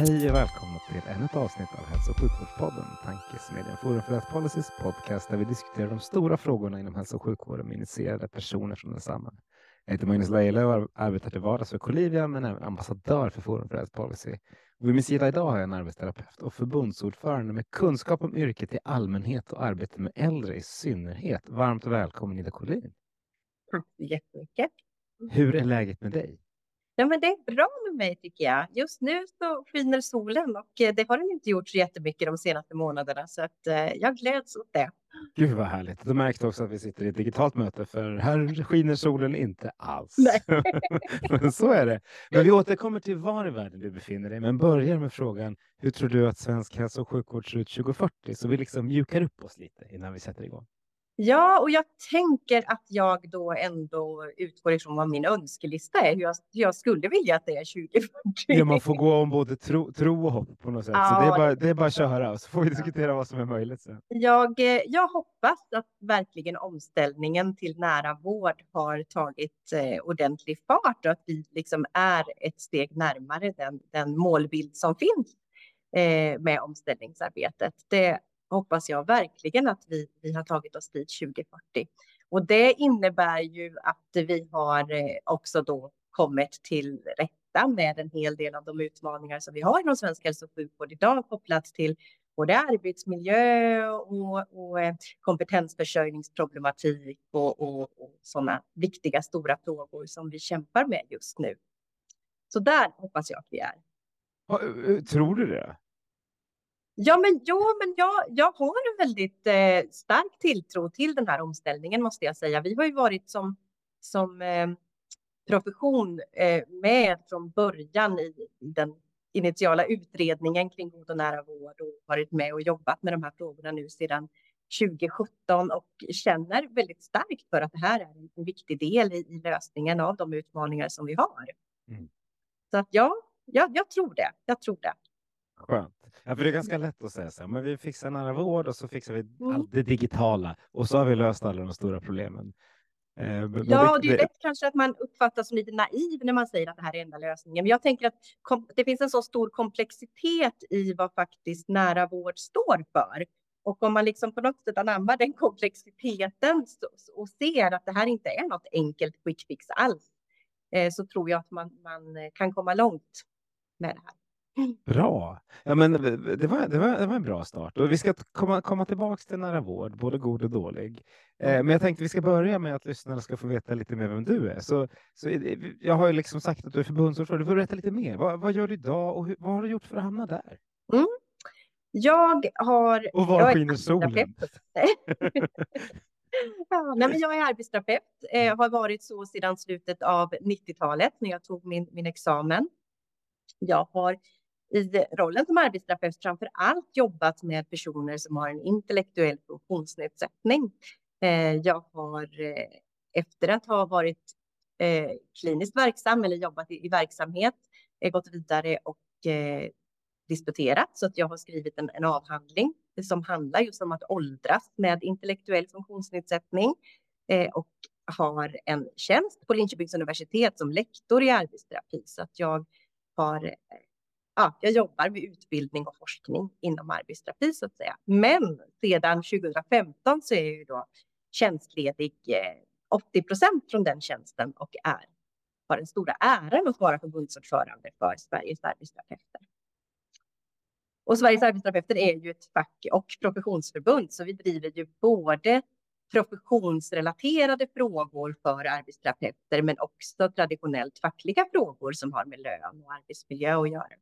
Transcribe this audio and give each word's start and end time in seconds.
Hej 0.00 0.30
och 0.30 0.34
välkomna 0.34 0.78
till 0.88 1.10
ännu 1.10 1.24
ett 1.24 1.36
avsnitt 1.36 1.68
av 1.78 1.84
Hälso 1.84 2.10
och 2.10 2.16
sjukvårdspodden, 2.20 2.84
Tankesmedjan 3.04 3.76
Forum 3.76 4.02
för 4.02 4.12
Health 4.12 4.32
Policies 4.32 4.70
podcast 4.82 5.30
där 5.30 5.36
vi 5.36 5.44
diskuterar 5.44 5.88
de 5.88 6.00
stora 6.00 6.36
frågorna 6.36 6.80
inom 6.80 6.94
hälso 6.94 7.16
och 7.16 7.22
sjukvården 7.22 7.66
med 7.66 7.76
initierade 7.76 8.28
personer 8.28 8.74
från 8.74 8.90
densamma. 8.90 9.32
Jag 9.84 9.92
heter 9.92 10.06
Magnus 10.06 10.30
Lejelöw 10.30 10.66
och 10.66 10.90
arbetar 10.94 11.30
till 11.30 11.40
vardags 11.40 11.70
för 11.70 11.78
Colivia 11.78 12.28
men 12.28 12.44
är 12.44 12.64
ambassadör 12.64 13.30
för 13.30 13.40
Forum 13.42 13.68
för 13.68 13.76
Health 13.76 13.92
Policy. 13.92 14.32
Och 14.80 14.88
vid 14.88 14.94
min 14.94 15.02
sida 15.02 15.28
idag 15.28 15.50
har 15.50 15.56
jag 15.56 15.64
en 15.64 15.72
arbetsterapeut 15.72 16.42
och 16.42 16.54
förbundsordförande 16.54 17.52
med 17.52 17.70
kunskap 17.70 18.22
om 18.22 18.36
yrket 18.36 18.74
i 18.74 18.78
allmänhet 18.84 19.52
och 19.52 19.64
arbete 19.64 20.00
med 20.00 20.12
äldre 20.14 20.56
i 20.56 20.62
synnerhet. 20.62 21.42
Varmt 21.48 21.86
välkommen 21.86 22.38
Ida 22.38 22.50
Collin. 22.50 22.92
Tack 23.70 23.84
så 23.96 24.02
jättemycket. 24.02 24.70
Hur 25.30 25.54
är 25.54 25.64
läget 25.64 26.00
med 26.00 26.12
dig? 26.12 26.40
Ja, 27.00 27.06
men 27.06 27.20
det 27.20 27.26
är 27.26 27.54
bra 27.54 27.68
med 27.88 27.96
mig 27.96 28.16
tycker 28.16 28.44
jag. 28.44 28.66
Just 28.70 29.00
nu 29.00 29.24
så 29.38 29.64
skiner 29.72 30.00
solen 30.00 30.56
och 30.56 30.80
eh, 30.80 30.94
det 30.94 31.08
har 31.08 31.18
den 31.18 31.30
inte 31.30 31.50
gjort 31.50 31.68
så 31.68 31.78
jättemycket 31.78 32.26
de 32.26 32.38
senaste 32.38 32.74
månaderna 32.74 33.26
så 33.26 33.42
att 33.42 33.66
eh, 33.66 33.94
jag 33.94 34.16
gläds 34.16 34.56
åt 34.56 34.68
det. 34.72 34.90
Gud 35.36 35.52
vad 35.52 35.66
härligt. 35.66 36.04
Du 36.04 36.14
märkte 36.14 36.46
också 36.46 36.64
att 36.64 36.70
vi 36.70 36.78
sitter 36.78 37.04
i 37.04 37.08
ett 37.08 37.16
digitalt 37.16 37.54
möte 37.54 37.84
för 37.84 38.16
här 38.16 38.64
skiner 38.64 38.94
solen 38.94 39.34
inte 39.34 39.70
alls. 39.76 40.16
Men 41.40 41.52
så 41.52 41.72
är 41.72 41.86
det. 41.86 42.00
Men 42.30 42.44
vi 42.44 42.50
återkommer 42.50 43.00
till 43.00 43.16
var 43.16 43.46
i 43.46 43.50
världen 43.50 43.80
du 43.80 43.90
befinner 43.90 44.30
dig, 44.30 44.40
men 44.40 44.58
börjar 44.58 44.98
med 44.98 45.12
frågan 45.12 45.56
hur 45.78 45.90
tror 45.90 46.08
du 46.08 46.28
att 46.28 46.38
svensk 46.38 46.76
hälso 46.76 47.00
och 47.00 47.08
sjukvård 47.08 47.50
ser 47.50 47.58
ut 47.58 47.68
2040? 47.68 48.34
Så 48.34 48.48
vi 48.48 48.56
liksom 48.56 48.86
mjukar 48.86 49.22
upp 49.22 49.44
oss 49.44 49.58
lite 49.58 49.84
innan 49.90 50.12
vi 50.12 50.20
sätter 50.20 50.44
igång. 50.44 50.66
Ja, 51.22 51.60
och 51.60 51.70
jag 51.70 51.84
tänker 52.10 52.72
att 52.72 52.84
jag 52.88 53.30
då 53.30 53.52
ändå 53.52 54.24
utgår 54.36 54.72
ifrån 54.72 54.96
vad 54.96 55.10
min 55.10 55.24
önskelista 55.24 55.98
är, 55.98 56.14
hur 56.14 56.22
jag, 56.22 56.34
hur 56.52 56.60
jag 56.60 56.74
skulle 56.74 57.08
vilja 57.08 57.36
att 57.36 57.46
det 57.46 57.56
är 57.56 57.90
2040. 57.90 58.10
Ja, 58.46 58.64
man 58.64 58.80
får 58.80 58.94
gå 58.94 59.14
om 59.14 59.30
både 59.30 59.56
tro, 59.56 59.92
tro 59.92 60.26
och 60.26 60.32
hopp 60.32 60.60
på 60.60 60.70
något 60.70 60.84
sätt. 60.84 60.94
så 60.94 61.00
det 61.20 61.26
är, 61.26 61.26
Ja, 61.26 61.36
bara, 61.36 61.54
det 61.54 61.68
är 61.68 61.74
bara 61.74 61.86
att 61.86 61.94
köra 61.94 62.30
och 62.30 62.40
så 62.40 62.50
får 62.50 62.62
vi 62.62 62.70
diskutera 62.70 63.14
vad 63.14 63.28
som 63.28 63.40
är 63.40 63.44
möjligt 63.44 63.80
sen. 63.80 64.00
Jag, 64.08 64.60
eh, 64.60 64.80
jag 64.86 65.08
hoppas 65.08 65.58
att 65.76 65.86
verkligen 66.00 66.56
omställningen 66.56 67.56
till 67.56 67.78
nära 67.78 68.18
vård 68.22 68.62
har 68.72 69.02
tagit 69.02 69.72
eh, 69.72 70.04
ordentlig 70.04 70.58
fart 70.66 71.06
och 71.06 71.12
att 71.12 71.22
vi 71.26 71.44
liksom 71.50 71.86
är 71.92 72.24
ett 72.46 72.60
steg 72.60 72.96
närmare 72.96 73.52
den, 73.56 73.80
den 73.92 74.18
målbild 74.18 74.76
som 74.76 74.94
finns 74.94 75.36
eh, 75.96 76.40
med 76.40 76.60
omställningsarbetet. 76.60 77.74
Det 77.90 78.20
hoppas 78.50 78.88
jag 78.88 79.06
verkligen 79.06 79.68
att 79.68 79.84
vi, 79.88 80.06
vi 80.20 80.32
har 80.32 80.44
tagit 80.44 80.76
oss 80.76 80.88
dit 80.88 81.08
2040. 81.20 81.88
Och 82.28 82.46
det 82.46 82.72
innebär 82.72 83.40
ju 83.40 83.76
att 83.82 84.08
vi 84.12 84.48
har 84.52 84.92
eh, 84.92 85.16
också 85.24 85.62
då 85.62 85.90
kommit 86.10 86.52
till 86.62 87.00
rätta 87.18 87.68
med 87.68 87.98
en 87.98 88.10
hel 88.10 88.36
del 88.36 88.54
av 88.54 88.64
de 88.64 88.80
utmaningar 88.80 89.40
som 89.40 89.54
vi 89.54 89.60
har 89.60 89.80
inom 89.80 89.96
svensk 89.96 90.24
hälso 90.24 90.44
och 90.44 90.50
sjukvård 90.54 90.92
idag 90.92 91.28
kopplat 91.28 91.64
till 91.64 91.96
både 92.36 92.58
arbetsmiljö 92.58 93.88
och, 93.90 94.46
och 94.52 94.80
eh, 94.80 94.94
kompetensförsörjningsproblematik 95.20 97.18
och, 97.30 97.62
och, 97.62 97.80
och 97.82 98.18
sådana 98.22 98.62
viktiga 98.74 99.22
stora 99.22 99.56
frågor 99.64 100.06
som 100.06 100.30
vi 100.30 100.38
kämpar 100.38 100.84
med 100.84 101.02
just 101.10 101.38
nu. 101.38 101.54
Så 102.48 102.60
där 102.60 102.92
hoppas 102.96 103.30
jag 103.30 103.38
att 103.38 103.46
vi 103.50 103.58
är. 103.58 103.74
Eh, 104.52 105.02
tror 105.02 105.34
du 105.34 105.46
det? 105.46 105.76
Ja, 106.94 107.16
men, 107.18 107.40
jo, 107.44 107.58
men 107.80 107.94
jag, 107.96 108.24
jag 108.28 108.52
har 108.52 108.66
en 108.68 109.06
väldigt 109.06 109.46
eh, 109.46 109.90
stark 109.90 110.38
tilltro 110.38 110.90
till 110.90 111.14
den 111.14 111.28
här 111.28 111.40
omställningen 111.40 112.02
måste 112.02 112.24
jag 112.24 112.36
säga. 112.36 112.60
Vi 112.60 112.74
har 112.74 112.84
ju 112.84 112.92
varit 112.92 113.30
som, 113.30 113.56
som 114.00 114.42
eh, 114.42 114.68
profession 115.48 116.20
eh, 116.32 116.62
med 116.68 117.18
från 117.28 117.50
början 117.50 118.18
i, 118.18 118.34
den 118.58 118.94
initiala 119.32 119.84
utredningen 119.84 120.70
kring 120.70 120.90
god 120.90 121.10
och 121.10 121.16
nära 121.16 121.42
vård 121.42 121.80
och 121.80 121.94
varit 122.06 122.32
med 122.32 122.52
och 122.52 122.62
jobbat 122.62 123.02
med 123.02 123.12
de 123.12 123.22
här 123.22 123.32
frågorna 123.36 123.72
nu 123.72 123.88
sedan 123.88 124.28
2017 124.80 125.70
och 125.70 125.86
känner 126.12 126.74
väldigt 126.74 127.02
starkt 127.02 127.50
för 127.50 127.60
att 127.60 127.72
det 127.72 127.78
här 127.78 128.00
är 128.00 128.28
en 128.34 128.44
viktig 128.44 128.78
del 128.78 129.12
i, 129.12 129.16
i 129.16 129.40
lösningen 129.44 130.00
av 130.00 130.16
de 130.16 130.32
utmaningar 130.32 130.88
som 130.88 131.06
vi 131.06 131.14
har. 131.14 131.46
Mm. 131.88 132.08
Så 132.70 132.76
att 132.76 132.88
ja, 132.90 133.14
ja, 133.44 133.68
jag 133.74 133.90
tror 133.90 134.14
det. 134.14 134.32
Jag 134.44 134.60
tror 134.60 134.78
det. 134.82 134.94
Skönt. 135.68 135.94
Ja, 136.24 136.36
för 136.36 136.44
det 136.44 136.50
är 136.50 136.52
ganska 136.52 136.78
lätt 136.78 137.02
att 137.02 137.12
säga 137.12 137.30
så 137.30 137.40
här, 137.42 137.48
men 137.48 137.64
vi 137.64 137.76
fixar 137.76 138.10
nära 138.10 138.32
vård 138.32 138.68
och 138.68 138.76
så 138.76 138.88
fixar 138.88 139.14
vi 139.14 139.20
Mm. 139.20 139.54
allt 139.56 139.72
det 139.72 139.82
digitala 139.82 140.56
och 140.72 140.88
så 140.88 140.98
har 140.98 141.04
vi 141.04 141.16
löst 141.16 141.42
alla 141.44 141.60
de 141.62 141.72
stora 141.74 142.00
problemen. 142.00 142.52
Eh, 143.20 143.26
men- 143.26 143.64
Ja, 143.68 143.98
det 144.02 144.08
är 144.08 144.12
ju 144.12 144.16
lätt 144.16 144.36
kanske 144.40 144.66
att 144.68 144.74
man 144.74 144.94
uppfattas 144.98 145.48
som 145.48 145.56
lite 145.56 145.72
naiv 145.72 146.20
när 146.24 146.32
man 146.32 146.46
säger 146.46 146.70
att 146.70 146.76
det 146.76 146.82
här 146.82 146.96
är 146.96 147.02
enda 147.02 147.18
lösningen. 147.18 147.64
Men 147.64 147.70
jag 147.70 147.82
tänker 147.82 148.06
att 148.06 148.14
kom, 148.42 148.68
det 148.76 148.84
finns 148.84 149.00
en 149.00 149.10
så 149.10 149.22
stor 149.22 149.48
komplexitet 149.50 150.54
i 150.70 150.92
vad 150.92 151.12
faktiskt 151.14 151.68
nära 151.68 152.06
vård 152.06 152.38
står 152.38 152.84
för. 152.92 153.24
Och 153.62 153.82
om 153.82 153.92
man 153.92 154.04
liksom 154.04 154.34
på 154.34 154.40
något 154.40 154.64
sätt 154.64 154.78
anammar 154.78 155.16
den 155.16 155.32
komplexiteten 155.32 156.66
och 157.14 157.28
ser 157.28 157.74
att 157.74 157.84
det 157.84 157.92
här 157.92 158.06
inte 158.06 158.28
är 158.28 158.48
något 158.48 158.66
enkelt 158.72 159.14
quick 159.24 159.44
fix 159.48 159.66
alls, 159.76 160.10
eh, 160.72 160.90
så 160.90 161.06
tror 161.06 161.30
jag 161.30 161.40
att 161.40 161.50
man, 161.50 161.70
man 161.82 162.02
kan 162.34 162.52
komma 162.54 162.74
långt 162.74 163.22
med 163.78 163.90
det 163.96 164.00
här. 164.04 164.14
Bra. 164.84 165.40
Ja, 165.62 165.74
men 165.74 165.92
det 165.92 165.98
var, 165.98 166.36
det, 166.36 166.78
var, 166.78 166.98
det 166.98 167.06
var 167.06 167.16
en 167.16 167.22
bra 167.22 167.44
start 167.44 167.78
och 167.78 167.92
vi 167.92 167.98
ska 167.98 168.14
komma, 168.32 168.62
komma 168.62 168.84
tillbaka 168.84 169.22
till 169.28 169.38
nära 169.38 169.60
vård, 169.60 169.96
både 169.96 170.18
god 170.18 170.42
och 170.42 170.50
dålig. 170.50 171.02
Eh, 171.42 171.52
men 171.62 171.68
jag 171.68 171.80
tänkte 171.80 172.02
vi 172.02 172.08
ska 172.08 172.20
börja 172.20 172.58
med 172.58 172.74
att 172.74 172.84
lyssnarna 172.84 173.20
ska 173.20 173.36
få 173.36 173.46
veta 173.46 173.74
lite 173.74 173.96
mer 173.96 174.08
vem 174.08 174.24
du 174.24 174.50
är. 174.50 174.60
Så, 174.60 174.88
så 175.14 175.28
jag 175.80 175.94
har 175.94 176.06
ju 176.06 176.12
liksom 176.12 176.40
sagt 176.40 176.66
att 176.66 176.72
du 176.72 176.80
är 176.80 176.84
förbundsordförande. 176.84 177.44
Du 177.44 177.48
får 177.48 177.54
berätta 177.54 177.76
lite 177.76 177.90
mer. 177.90 178.16
Vad, 178.16 178.40
vad 178.40 178.52
gör 178.52 178.68
du 178.68 178.74
idag 178.74 179.16
och 179.16 179.26
hur, 179.26 179.36
vad 179.38 179.54
har 179.54 179.62
du 179.62 179.68
gjort 179.68 179.84
för 179.84 179.96
att 179.96 180.02
hamna 180.02 180.26
där? 180.26 180.58
Jag 181.90 182.44
har... 182.54 183.16
Och 183.16 183.26
var 183.26 183.40
jag 183.40 183.50
är 183.50 183.54
skiner 183.54 183.74
solen? 183.74 184.34
Ja, 186.68 186.94
nej, 186.96 187.08
men 187.08 187.18
jag 187.18 187.36
är 187.36 187.42
arbetsterapeut, 187.42 188.02
eh, 188.32 188.56
har 188.56 188.68
varit 188.68 189.02
så 189.02 189.26
sedan 189.26 189.56
slutet 189.56 190.02
av 190.02 190.30
90-talet 190.30 191.12
när 191.18 191.30
jag 191.30 191.44
tog 191.44 191.64
min, 191.64 191.88
min 191.92 192.06
examen. 192.06 192.68
Jag 193.58 193.88
har 193.92 194.16
i 194.70 195.04
rollen 195.18 195.46
som 195.46 195.58
arbetsterapeut 195.58 196.22
framför 196.22 196.48
allt 196.52 196.96
jobbat 196.96 197.42
med 197.42 197.70
personer 197.70 198.16
som 198.16 198.36
har 198.36 198.48
en 198.48 198.60
intellektuell 198.60 199.38
funktionsnedsättning. 199.46 200.72
Eh, 201.20 201.54
jag 201.54 201.84
har 201.92 202.40
eh, 202.40 202.66
efter 203.12 203.48
att 203.48 203.66
ha 203.66 203.86
varit 203.86 204.32
eh, 204.78 205.10
kliniskt 205.40 205.76
verksam 205.76 206.24
eller 206.24 206.36
jobbat 206.36 206.70
i, 206.70 206.88
verksamhet 206.88 207.54
gått 208.12 208.28
vidare 208.32 208.78
och 208.84 208.98
disputerat 210.28 210.90
så 210.94 211.06
att 211.06 211.18
jag 211.18 211.28
har 211.28 211.36
skrivit 211.36 211.78
en, 211.78 211.90
en 211.94 212.04
avhandling 212.04 212.74
som 213.02 213.22
handlar 213.22 213.60
just 213.60 213.82
om 213.82 213.92
att 213.92 214.02
åldras 214.08 214.70
med 214.76 215.02
intellektuell 215.02 215.66
funktionsnedsättning 215.66 216.74
och 217.54 217.68
har 218.16 218.56
en 218.64 218.88
tjänst 218.96 219.46
på 219.46 219.54
Linköpings 219.54 219.94
universitet 219.94 220.58
som 220.58 220.70
lektor 220.70 221.22
i 221.22 221.30
arbetsterapi 221.30 222.02
så 222.04 222.22
att 222.22 222.38
jag 222.38 222.66
har 223.16 223.54
Ja, 224.40 224.58
jag 224.60 224.72
jobbar 224.72 225.10
med 225.10 225.22
utbildning 225.22 225.86
och 225.86 225.96
forskning 225.96 226.50
inom 226.60 226.90
arbetsterapi 226.90 227.52
så 227.52 227.66
att 227.66 227.76
säga. 227.76 227.96
Men 228.04 228.60
sedan 228.80 229.22
2015 229.22 230.22
så 230.22 230.34
är 230.34 230.44
jag 230.44 230.54
ju 230.54 230.64
då 230.64 230.86
tjänstledig 231.30 232.14
eh, 232.28 232.62
80 232.88 233.22
procent 233.22 233.70
från 233.70 233.84
den 233.84 234.00
tjänsten 234.00 234.52
och 234.52 234.76
är 234.84 235.06
har 235.68 235.76
den 235.76 235.86
stora 235.86 236.12
äran 236.20 236.68
att 236.68 236.80
vara 236.80 236.98
förbundsordförande 236.98 237.90
för 237.98 238.14
Sveriges 238.18 238.64
arbetsterapeuter. 238.64 239.40
Och 241.04 241.18
Sveriges 241.18 241.42
arbetsterapeuter 241.42 241.96
är 241.96 242.14
ju 242.14 242.30
ett 242.30 242.52
fack 242.52 242.86
och 242.92 243.06
professionsförbund, 243.20 244.12
så 244.12 244.24
vi 244.24 244.32
driver 244.32 244.70
ju 244.74 244.86
både 245.00 245.62
professionsrelaterade 246.12 247.66
frågor 247.74 248.36
för 248.42 248.64
arbetsterapeuter, 248.64 249.62
men 249.62 249.76
också 249.78 250.30
traditionellt 250.32 250.98
fackliga 250.98 251.46
frågor 251.52 251.92
som 251.92 252.12
har 252.12 252.24
med 252.24 252.40
lön 252.40 252.82
och 252.84 252.92
arbetsmiljö 252.92 253.60
att 253.60 253.70
göra. 253.70 253.96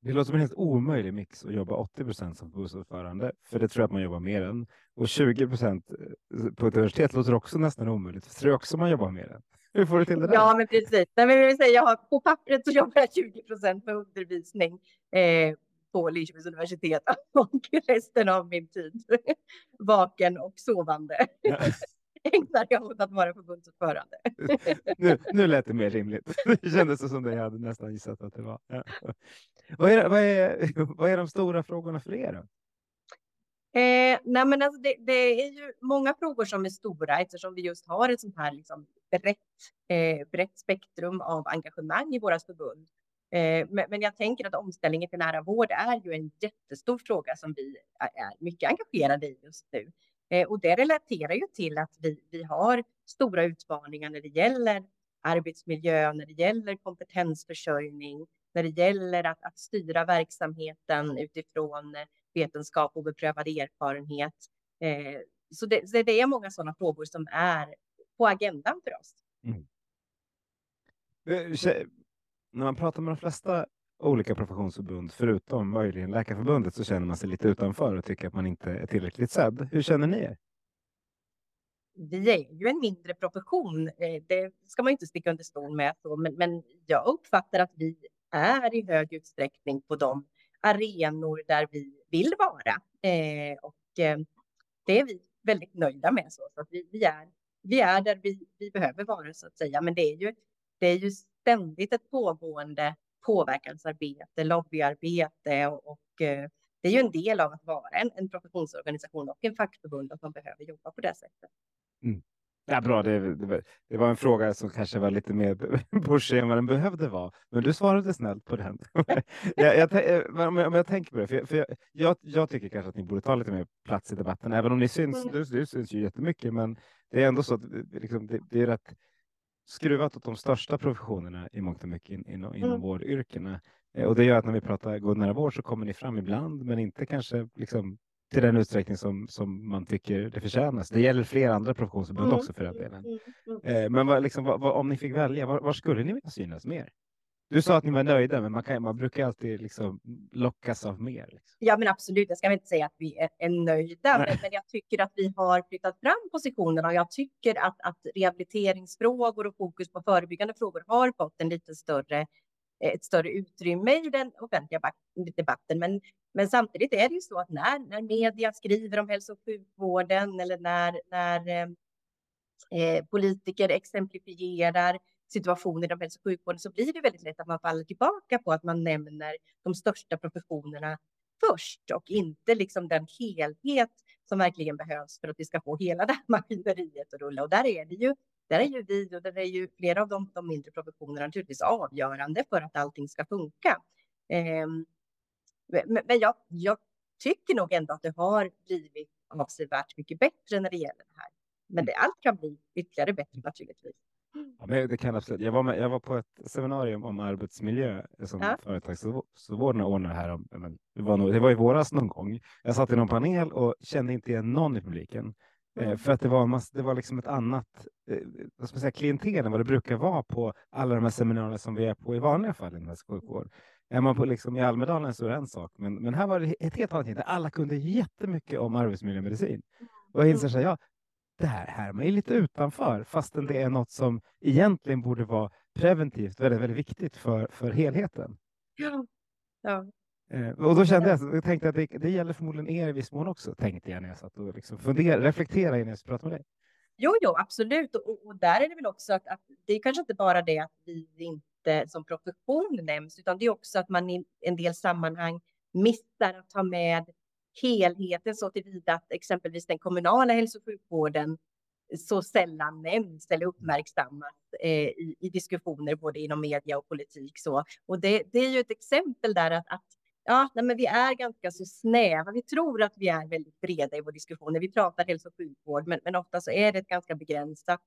Det 0.00 0.12
låter 0.12 0.24
som 0.24 0.34
en 0.34 0.40
helt 0.40 0.54
omöjlig 0.56 1.14
mix 1.14 1.44
att 1.44 1.54
jobba 1.54 1.74
80 1.74 2.04
procent 2.04 2.38
som 2.38 2.50
förbundsordförande, 2.50 3.32
för 3.44 3.58
det 3.58 3.68
tror 3.68 3.82
jag 3.82 3.84
att 3.86 3.92
man 3.92 4.02
jobbar 4.02 4.20
mer 4.20 4.42
än. 4.42 4.66
Och 4.96 5.08
20 5.08 5.48
procent 5.48 5.90
eh, 5.90 6.52
på 6.52 6.66
ett 6.66 6.76
universitet 6.76 7.12
låter 7.12 7.34
också 7.34 7.58
nästan 7.58 7.88
omöjligt, 7.88 8.26
för 8.26 8.30
det 8.34 8.40
tror 8.40 8.50
jag 8.50 8.56
också 8.56 8.76
man 8.76 8.90
jobbar 8.90 9.10
mer 9.10 9.32
än. 9.32 9.42
Hur 9.72 9.86
får 9.86 9.98
du 9.98 10.04
till 10.04 10.20
det 10.20 10.26
där? 10.26 10.34
Ja, 10.34 10.54
men 10.56 10.66
precis. 10.66 11.08
Nej, 11.16 11.26
men 11.26 11.46
vill 11.46 11.56
säga, 11.56 11.68
jag 11.68 11.86
har, 11.86 11.96
på 11.96 12.20
pappret 12.20 12.64
så 12.64 12.70
jobbar 12.70 12.92
jag 12.94 13.12
20 13.12 13.42
procent 13.42 13.86
med 13.86 13.94
undervisning 13.94 14.80
eh, 15.12 15.54
på 15.92 16.10
Linköpings 16.10 16.46
universitet 16.46 17.02
och 17.34 17.50
resten 17.86 18.28
av 18.28 18.48
min 18.48 18.68
tid 18.68 19.04
vaken 19.78 20.38
och 20.38 20.52
sovande. 20.56 21.26
Ja. 21.42 21.58
Ägnar 22.24 22.66
jag 22.70 22.82
åt 22.82 23.00
att 23.00 23.12
vara 23.12 23.34
förbundsordförande. 23.34 24.16
nu, 24.98 25.18
nu 25.32 25.46
lät 25.46 25.66
det 25.66 25.72
mer 25.72 25.90
rimligt. 25.90 26.34
Det 26.60 26.70
kändes 26.70 27.10
som 27.10 27.22
det 27.22 27.34
jag 27.34 27.42
hade 27.42 27.58
nästan 27.58 27.92
gissat 27.92 28.22
att 28.22 28.34
det 28.34 28.42
var. 28.42 28.58
Ja. 28.66 28.84
Vad, 29.78 29.90
är, 29.90 30.08
vad, 30.08 30.20
är, 30.20 30.72
vad 30.96 31.10
är 31.10 31.16
de 31.16 31.28
stora 31.28 31.62
frågorna 31.62 32.00
för 32.00 32.14
er? 32.14 32.32
Då? 32.32 32.46
Eh, 33.80 34.18
nej 34.24 34.44
men 34.46 34.62
alltså 34.62 34.80
det, 34.80 34.96
det, 34.98 35.42
är 35.42 35.50
ju 35.50 35.72
många 35.80 36.14
frågor 36.18 36.44
som 36.44 36.64
är 36.64 36.70
stora 36.70 37.20
eftersom 37.20 37.54
vi 37.54 37.62
just 37.62 37.86
har 37.86 38.08
ett 38.08 38.20
sånt 38.20 38.36
här 38.36 38.52
liksom 38.52 38.86
brett, 39.10 39.38
eh, 39.88 40.28
brett 40.28 40.58
spektrum 40.58 41.20
av 41.20 41.48
engagemang 41.48 42.14
i 42.14 42.18
våra 42.18 42.38
förbund. 42.38 42.88
Eh, 43.30 43.66
men, 43.70 43.84
men, 43.88 44.00
jag 44.00 44.16
tänker 44.16 44.46
att 44.46 44.54
omställningen 44.54 45.08
till 45.10 45.18
nära 45.18 45.42
vård 45.42 45.70
är 45.70 46.00
ju 46.04 46.12
en 46.12 46.30
jättestor 46.40 46.98
fråga 46.98 47.36
som 47.36 47.52
vi 47.56 47.76
är 47.98 48.44
mycket 48.44 48.70
engagerade 48.70 49.26
i 49.26 49.38
just 49.42 49.66
nu. 49.72 49.92
Eh, 50.28 50.48
och 50.48 50.60
det 50.60 50.74
relaterar 50.74 51.34
ju 51.34 51.46
till 51.54 51.78
att 51.78 51.96
vi, 51.98 52.20
vi 52.30 52.42
har 52.42 52.84
stora 53.06 53.44
utmaningar 53.44 54.10
när 54.10 54.20
det 54.20 54.28
gäller 54.28 54.84
arbetsmiljö, 55.22 56.12
när 56.12 56.26
det 56.26 56.32
gäller 56.32 56.76
kompetensförsörjning, 56.76 58.26
när 58.54 58.62
det 58.62 58.68
gäller 58.68 59.24
att, 59.24 59.44
att 59.44 59.58
styra 59.58 60.04
verksamheten 60.04 61.18
utifrån 61.18 61.94
eh, 61.94 62.06
vetenskap 62.34 62.92
och 62.94 63.04
beprövad 63.04 63.48
erfarenhet. 63.48 64.34
Eh, 64.80 65.20
så, 65.50 65.66
det, 65.66 65.88
så 65.88 66.02
det 66.02 66.20
är 66.20 66.26
många 66.26 66.50
sådana 66.50 66.74
frågor 66.74 67.04
som 67.04 67.26
är 67.32 67.74
på 68.16 68.26
agendan 68.26 68.80
för 68.84 69.00
oss. 69.00 69.14
Mm. 69.44 69.66
Eh, 71.26 71.86
när 72.52 72.64
man 72.64 72.76
pratar 72.76 73.02
med 73.02 73.12
de 73.12 73.16
flesta 73.16 73.66
olika 73.98 74.34
professionsförbund, 74.34 75.12
förutom 75.12 75.70
möjligen 75.70 76.10
Läkarförbundet, 76.10 76.74
så 76.74 76.84
känner 76.84 77.06
man 77.06 77.16
sig 77.16 77.28
lite 77.28 77.48
utanför 77.48 77.96
och 77.96 78.04
tycker 78.04 78.26
att 78.26 78.34
man 78.34 78.46
inte 78.46 78.70
är 78.70 78.86
tillräckligt 78.86 79.30
sedd. 79.30 79.68
Hur 79.72 79.82
känner 79.82 80.06
ni 80.06 80.18
er? 80.18 80.36
Vi 81.94 82.30
är 82.30 82.52
ju 82.52 82.68
en 82.68 82.80
mindre 82.80 83.14
profession. 83.14 83.88
Eh, 83.88 84.22
det 84.26 84.52
ska 84.66 84.82
man 84.82 84.92
inte 84.92 85.06
sticka 85.06 85.30
under 85.30 85.44
stol 85.44 85.76
med. 85.76 85.94
Men, 86.18 86.34
men 86.34 86.62
jag 86.86 87.06
uppfattar 87.06 87.60
att 87.60 87.72
vi 87.74 87.96
är 88.30 88.74
i 88.74 88.86
hög 88.86 89.12
utsträckning 89.12 89.82
på 89.82 89.96
de 89.96 90.26
arenor 90.60 91.42
där 91.46 91.66
vi 91.70 91.94
vill 92.10 92.32
vara. 92.38 92.74
Eh, 93.12 93.58
och 93.62 94.04
eh, 94.04 94.18
det 94.86 95.00
är 95.00 95.04
vi 95.04 95.20
väldigt 95.42 95.74
nöjda 95.74 96.12
med. 96.12 96.32
Så, 96.32 96.42
så 96.54 96.60
att 96.60 96.68
vi, 96.70 96.88
vi, 96.92 97.04
är, 97.04 97.28
vi 97.62 97.80
är 97.80 98.00
där 98.00 98.20
vi, 98.22 98.46
vi 98.58 98.70
behöver 98.70 99.04
vara 99.04 99.34
så 99.34 99.46
att 99.46 99.58
säga. 99.58 99.80
Men 99.80 99.94
det 99.94 100.02
är 100.02 100.16
ju, 100.16 100.34
det 100.78 100.86
är 100.86 100.96
ju 100.96 101.10
ständigt 101.10 101.92
ett 101.92 102.10
pågående 102.10 102.96
påverkansarbete, 103.28 104.44
lobbyarbete 104.44 105.66
och, 105.66 105.86
och 105.86 106.22
eh, 106.22 106.48
det 106.82 106.88
är 106.88 106.92
ju 106.92 106.98
en 106.98 107.10
del 107.10 107.40
av 107.40 107.52
att 107.52 107.64
vara 107.64 107.88
en, 107.88 108.10
en 108.14 108.28
professionsorganisation 108.28 109.28
och 109.28 109.38
en 109.40 109.54
fackförbund 109.54 110.12
att 110.12 110.22
man 110.22 110.32
behöver 110.32 110.64
jobba 110.64 110.90
på 110.90 111.00
det 111.00 111.14
sättet. 111.14 111.50
Mm. 112.04 112.22
Ja, 112.70 112.80
bra, 112.80 113.02
det, 113.02 113.34
det, 113.34 113.62
det, 113.88 113.96
var 113.96 114.08
en 114.08 114.16
fråga 114.16 114.54
som 114.54 114.70
kanske 114.70 114.98
var 114.98 115.10
lite 115.10 115.32
mer 115.32 115.54
pushig 116.06 116.38
än 116.38 116.48
vad 116.48 116.56
den 116.56 116.66
behövde 116.66 117.08
vara, 117.08 117.32
men 117.50 117.62
du 117.62 117.72
svarade 117.72 118.14
snällt 118.14 118.44
på 118.44 118.56
den. 118.56 118.78
jag, 119.56 119.78
jag, 119.78 120.10
eh, 120.10 120.46
om, 120.46 120.56
jag, 120.56 120.66
om 120.66 120.74
jag 120.74 120.86
tänker 120.86 121.10
på 121.10 121.18
det, 121.18 121.26
för, 121.26 121.44
för 121.44 121.66
jag, 121.92 122.16
jag, 122.20 122.50
tycker 122.50 122.68
kanske 122.68 122.88
att 122.88 122.96
ni 122.96 123.04
borde 123.04 123.20
ta 123.20 123.34
lite 123.34 123.52
mer 123.52 123.66
plats 123.84 124.12
i 124.12 124.16
debatten, 124.16 124.52
även 124.52 124.72
om 124.72 124.78
ni 124.78 124.88
syns, 124.88 125.24
mm. 125.24 125.32
du, 125.32 125.44
du 125.44 125.66
syns 125.66 125.92
ju 125.92 126.02
jättemycket, 126.02 126.54
men 126.54 126.76
det 127.10 127.22
är 127.22 127.28
ändå 127.28 127.42
så 127.42 127.54
att 127.54 127.62
liksom, 127.92 128.26
det, 128.26 128.40
det 128.50 128.60
är 128.60 128.66
rätt 128.66 128.94
skruvat 129.68 130.16
åt 130.16 130.24
de 130.24 130.36
största 130.36 130.78
professionerna 130.78 131.48
i 131.52 131.60
mångt 131.60 131.82
och 131.82 131.88
mycket 131.88 132.10
in, 132.10 132.24
inom, 132.26 132.54
inom 132.54 132.68
mm. 132.68 132.80
vårdyrkena. 132.80 133.60
Eh, 133.94 134.04
och 134.04 134.14
det 134.14 134.24
gör 134.24 134.36
att 134.36 134.44
när 134.44 134.52
vi 134.52 134.60
pratar 134.60 134.98
god 134.98 135.16
nära 135.16 135.32
vård 135.32 135.56
så 135.56 135.62
kommer 135.62 135.86
ni 135.86 135.94
fram 135.94 136.18
ibland, 136.18 136.64
men 136.64 136.78
inte 136.78 137.06
kanske 137.06 137.48
liksom 137.54 137.98
till 138.32 138.42
den 138.42 138.56
utsträckning 138.56 138.96
som, 138.96 139.28
som 139.28 139.68
man 139.68 139.86
tycker 139.86 140.30
det 140.30 140.40
förtjänas. 140.40 140.88
Det 140.88 141.00
gäller 141.00 141.22
flera 141.22 141.54
andra 141.54 141.74
professionsförbund 141.74 142.26
mm. 142.26 142.38
också 142.38 142.52
för 142.52 142.64
den 142.64 142.76
delen. 142.76 143.04
Mm. 143.04 143.18
mm. 143.64 143.84
Eh, 143.84 143.90
men 143.90 144.06
vad, 144.06 144.22
liksom, 144.22 144.44
vad, 144.44 144.60
vad, 144.60 144.72
om 144.72 144.88
ni 144.88 144.96
fick 144.96 145.16
välja, 145.16 145.46
var, 145.46 145.60
var, 145.60 145.72
skulle 145.72 146.04
ni 146.04 146.12
vilja 146.12 146.30
synas 146.30 146.66
mer? 146.66 146.88
Du 147.50 147.62
sa 147.62 147.76
att 147.76 147.84
ni 147.84 147.90
var 147.90 148.02
nöjda, 148.02 148.40
men 148.40 148.52
man, 148.52 148.62
kan, 148.62 148.82
man 148.82 148.96
brukar 148.96 149.26
alltid 149.26 149.62
liksom 149.62 150.00
lockas 150.32 150.86
av 150.86 151.02
mer. 151.02 151.26
Liksom. 151.26 151.56
Ja, 151.58 151.76
men 151.76 151.88
absolut. 151.88 152.28
Jag 152.28 152.38
ska 152.38 152.52
inte 152.52 152.66
säga 152.66 152.86
att 152.86 152.94
vi 152.98 153.18
är, 153.18 153.28
är 153.38 153.48
nöjda, 153.48 154.18
men, 154.18 154.38
men, 154.42 154.50
jag 154.52 154.66
tycker 154.66 155.00
att 155.00 155.12
vi 155.14 155.32
har 155.36 155.62
flyttat 155.68 156.00
fram 156.00 156.28
positionerna 156.32 156.88
och 156.88 156.94
jag 156.94 157.10
tycker 157.10 157.58
att, 157.58 157.76
att 157.78 157.98
rehabiliteringsfrågor 158.14 159.46
och 159.46 159.56
fokus 159.56 159.88
på 159.88 160.02
förebyggande 160.02 160.54
frågor 160.54 160.82
har 160.86 161.12
fått 161.16 161.34
en 161.38 161.48
lite 161.48 161.74
större 161.74 162.26
ett 162.80 163.04
större 163.04 163.30
utrymme 163.30 164.06
i 164.06 164.10
den 164.10 164.32
offentliga 164.40 164.80
debatten. 165.36 165.78
Men, 165.78 166.00
men 166.34 166.48
samtidigt 166.48 166.92
är 166.92 167.08
det 167.08 167.14
ju 167.14 167.20
så 167.20 167.38
att 167.40 167.48
när, 167.48 167.78
när 167.78 168.02
media 168.02 168.52
skriver 168.52 168.98
om 168.98 169.08
hälso 169.08 169.32
och 169.32 169.38
sjukvården 169.44 170.40
eller 170.40 170.58
när, 170.58 171.00
när 171.10 171.48
eh, 171.48 171.68
eh 172.70 173.04
politiker 173.04 173.68
exemplifierar 173.68 174.98
situationer 175.28 175.84
inom 175.84 176.00
hälso 176.00 176.18
och 176.18 176.24
sjukvården 176.24 176.58
så 176.58 176.70
blir 176.70 176.92
det 176.92 177.00
väldigt 177.00 177.22
lätt 177.22 177.40
att 177.40 177.46
man 177.46 177.60
faller 177.60 177.84
tillbaka 177.84 178.38
på 178.38 178.52
att 178.52 178.62
man 178.62 178.84
nämner 178.84 179.36
de 179.64 179.74
största 179.74 180.18
professionerna 180.18 180.98
först 181.40 181.90
och 181.90 182.10
inte 182.10 182.54
liksom 182.54 182.88
den 182.88 183.06
helhet 183.18 183.90
som 184.28 184.38
verkligen 184.38 184.76
behövs 184.76 185.20
för 185.20 185.28
att 185.28 185.38
vi 185.38 185.44
ska 185.44 185.60
få 185.60 185.76
hela 185.76 186.06
det 186.06 186.12
här 186.12 186.22
maskineriet 186.28 187.14
att 187.14 187.20
rulla. 187.20 187.42
Och 187.42 187.48
där 187.48 187.66
är 187.66 187.84
det 187.84 187.94
ju, 187.94 188.14
där 188.48 188.60
är 188.60 188.64
ju 188.64 188.82
vi 188.82 189.16
och 189.16 189.22
där 189.22 189.38
är 189.38 189.44
ju 189.44 189.68
flera 189.76 190.02
av 190.02 190.08
de, 190.08 190.30
de 190.34 190.48
mindre 190.48 190.70
professionerna 190.70 191.26
naturligtvis 191.26 191.60
avgörande 191.60 192.44
för 192.48 192.62
att 192.62 192.76
allting 192.76 193.08
ska 193.08 193.24
funka. 193.24 193.82
Eh, 194.28 194.66
men, 195.66 195.98
men 196.04 196.18
jag, 196.18 196.34
jag 196.48 196.78
tycker 197.18 197.54
nog 197.54 197.72
ändå 197.72 197.94
att 197.94 198.02
det 198.02 198.16
har 198.16 198.50
blivit 198.66 199.10
avsevärt 199.28 199.96
mycket 199.96 200.18
bättre 200.18 200.60
när 200.60 200.70
det 200.70 200.76
gäller 200.76 201.04
det 201.08 201.20
här. 201.20 201.28
Men 201.66 201.84
det, 201.84 201.94
allt 201.94 202.20
kan 202.20 202.36
bli 202.36 202.58
ytterligare 202.74 203.12
bättre 203.12 203.40
naturligtvis. 203.44 203.96
Ja, 204.58 204.66
men 204.66 204.88
det 204.88 204.96
kan 204.96 205.16
absolut. 205.16 205.40
Jag 205.40 205.52
var, 205.52 205.62
med, 205.62 205.78
jag 205.78 205.88
var 205.88 206.00
på 206.00 206.16
ett 206.16 206.50
seminarium 206.50 207.04
om 207.04 207.20
arbetsmiljö 207.20 208.02
som 208.24 208.40
ja. 208.42 208.56
företagshälsovården 208.62 209.82
ordnade 209.82 210.14
här. 210.14 210.28
Om, 210.28 210.46
men 210.50 210.78
det, 210.94 211.02
var 211.02 211.16
nog, 211.16 211.32
det 211.32 211.40
var 211.40 211.50
i 211.50 211.54
våras 211.54 211.92
någon 211.92 212.08
gång. 212.08 212.40
Jag 212.62 212.74
satt 212.74 212.92
i 212.92 212.96
någon 212.96 213.08
panel 213.08 213.52
och 213.52 213.74
kände 213.80 214.12
inte 214.12 214.30
igen 214.30 214.52
någon 214.52 214.76
i 214.76 214.80
publiken. 214.80 215.34
Eh, 215.80 215.86
mm. 215.86 215.98
för 215.98 216.12
att 216.12 216.20
det 216.20 216.28
var, 216.28 216.46
mass, 216.46 216.70
det 216.70 216.82
var 216.82 216.94
liksom 216.94 217.18
ett 217.18 217.26
annat 217.26 217.86
eh, 218.10 218.18
vad 218.56 218.68
ska 218.68 218.76
man 218.76 218.80
säga, 218.80 218.90
klientel 218.90 219.46
än 219.46 219.52
vad 219.52 219.60
det 219.60 219.64
brukar 219.64 219.96
vara 219.96 220.22
på 220.22 220.52
alla 220.70 220.94
de 220.94 221.04
här 221.04 221.10
seminarierna 221.10 221.58
som 221.58 221.74
vi 221.74 221.84
är 221.84 221.94
på 221.94 222.14
i 222.14 222.18
vanliga 222.18 222.54
fall 222.54 222.76
i 222.76 222.96
sjukvård. 223.08 223.50
Är 223.90 224.00
man 224.00 224.16
på 224.16 224.24
liksom, 224.24 224.56
i 224.56 224.60
Almedalen 224.60 225.14
så 225.14 225.24
är 225.24 225.28
det 225.28 225.36
en 225.36 225.46
sak, 225.46 225.72
men, 225.78 225.94
men 225.94 226.14
här 226.14 226.26
var 226.26 226.40
det 226.40 226.54
ett 226.60 226.76
helt 226.76 226.92
annat. 226.92 227.18
Alla 227.26 227.50
kunde 227.50 227.76
jättemycket 227.76 228.58
om 228.58 228.76
arbetsmiljömedicin. 228.76 229.62
Och 230.12 230.20
jag 230.20 230.30
inser 230.30 230.48
så 230.48 230.58
här, 230.58 230.64
ja, 230.64 230.76
det 231.38 231.46
här 231.46 231.66
härmar 231.66 232.04
ju 232.04 232.10
lite 232.10 232.34
utanför, 232.34 233.04
fastän 233.04 233.46
det 233.46 233.62
är 233.62 233.70
något 233.70 233.90
som 233.90 234.20
egentligen 234.40 235.02
borde 235.02 235.24
vara 235.24 235.50
preventivt 235.74 236.40
väldigt, 236.40 236.60
väldigt 236.60 236.78
viktigt 236.78 237.16
för, 237.16 237.48
för 237.50 237.70
helheten. 237.70 238.36
Ja. 238.76 239.06
ja. 239.62 239.86
Eh, 240.30 240.50
och 240.50 240.76
då 240.76 240.84
kände 240.84 241.08
jag, 241.08 241.34
jag 241.34 241.44
tänkte 241.44 241.68
att 241.68 241.74
det, 241.74 241.86
det 241.86 242.10
gäller 242.10 242.32
förmodligen 242.32 242.68
er 242.68 242.88
i 242.88 242.92
viss 242.92 243.12
mån 243.12 243.28
också, 243.28 243.54
tänkte 243.54 243.90
jag 243.90 244.02
när 244.02 244.08
jag 244.08 244.18
satt 244.18 244.36
och 244.36 244.54
liksom 244.54 244.78
funderade, 244.78 245.28
reflekterade 245.28 245.80
innan 245.80 245.88
jag 245.88 246.04
pratade 246.04 246.30
med 246.30 246.40
dig. 246.40 246.46
Jo, 246.96 247.12
jo, 247.20 247.34
absolut. 247.36 247.96
Och, 247.96 248.26
och, 248.26 248.36
där 248.36 248.60
är 248.60 248.68
det 248.68 248.74
väl 248.74 248.86
också 248.86 249.12
att, 249.12 249.26
att 249.26 249.40
det 249.66 249.72
är 249.72 249.82
kanske 249.82 250.00
inte 250.00 250.14
bara 250.14 250.42
det 250.42 250.58
att 250.58 250.72
vi 250.84 251.08
inte 251.18 251.88
som 251.88 252.04
profession 252.04 252.80
nämns, 252.82 253.18
utan 253.18 253.38
det 253.38 253.44
är 253.44 253.50
också 253.50 253.78
att 253.78 253.88
man 253.88 254.10
i 254.10 254.24
en 254.40 254.56
del 254.56 254.74
sammanhang 254.74 255.40
missar 255.72 256.34
att 256.38 256.50
ta 256.50 256.62
med 256.62 257.04
helheten 257.62 258.34
så 258.34 258.50
tillvida 258.50 258.94
att 258.94 259.12
exempelvis 259.12 259.66
den 259.66 259.78
kommunala 259.78 260.32
hälso 260.32 260.58
och 260.58 260.64
sjukvården 260.64 261.38
så 261.96 262.22
sällan 262.22 262.82
nämns 262.82 263.30
eller 263.30 263.46
uppmärksammas 263.46 264.34
eh, 264.60 264.70
i, 264.70 265.16
i, 265.20 265.28
diskussioner 265.30 265.94
både 265.94 266.20
inom 266.20 266.40
media 266.40 266.78
och 266.78 266.88
politik. 266.88 267.32
Så. 267.38 267.64
Och 267.86 268.00
det, 268.00 268.22
det 268.32 268.38
är 268.38 268.48
ju 268.48 268.60
ett 268.60 268.70
exempel 268.70 269.34
där 269.34 269.50
att, 269.50 269.64
att 269.68 269.84
ja, 270.24 270.48
nej, 270.54 270.64
men 270.64 270.76
vi 270.76 270.86
är 270.86 271.14
ganska 271.14 271.50
så 271.50 271.64
snäva. 271.64 272.32
Vi 272.32 272.42
tror 272.42 272.82
att 272.82 272.92
vi 272.96 273.08
är 273.08 273.28
väldigt 273.28 273.60
breda 273.60 273.96
i 273.96 274.00
vår 274.00 274.12
diskussion 274.12 274.52
när 274.52 274.60
vi 274.60 274.72
pratar 274.72 275.04
hälso 275.04 275.28
och 275.28 275.36
sjukvård, 275.36 275.86
men, 275.86 276.00
men 276.04 276.14
ofta 276.14 276.40
så 276.40 276.50
är 276.50 276.72
det 276.72 276.78
ett 276.78 276.88
ganska 276.88 277.14
begränsat 277.14 277.82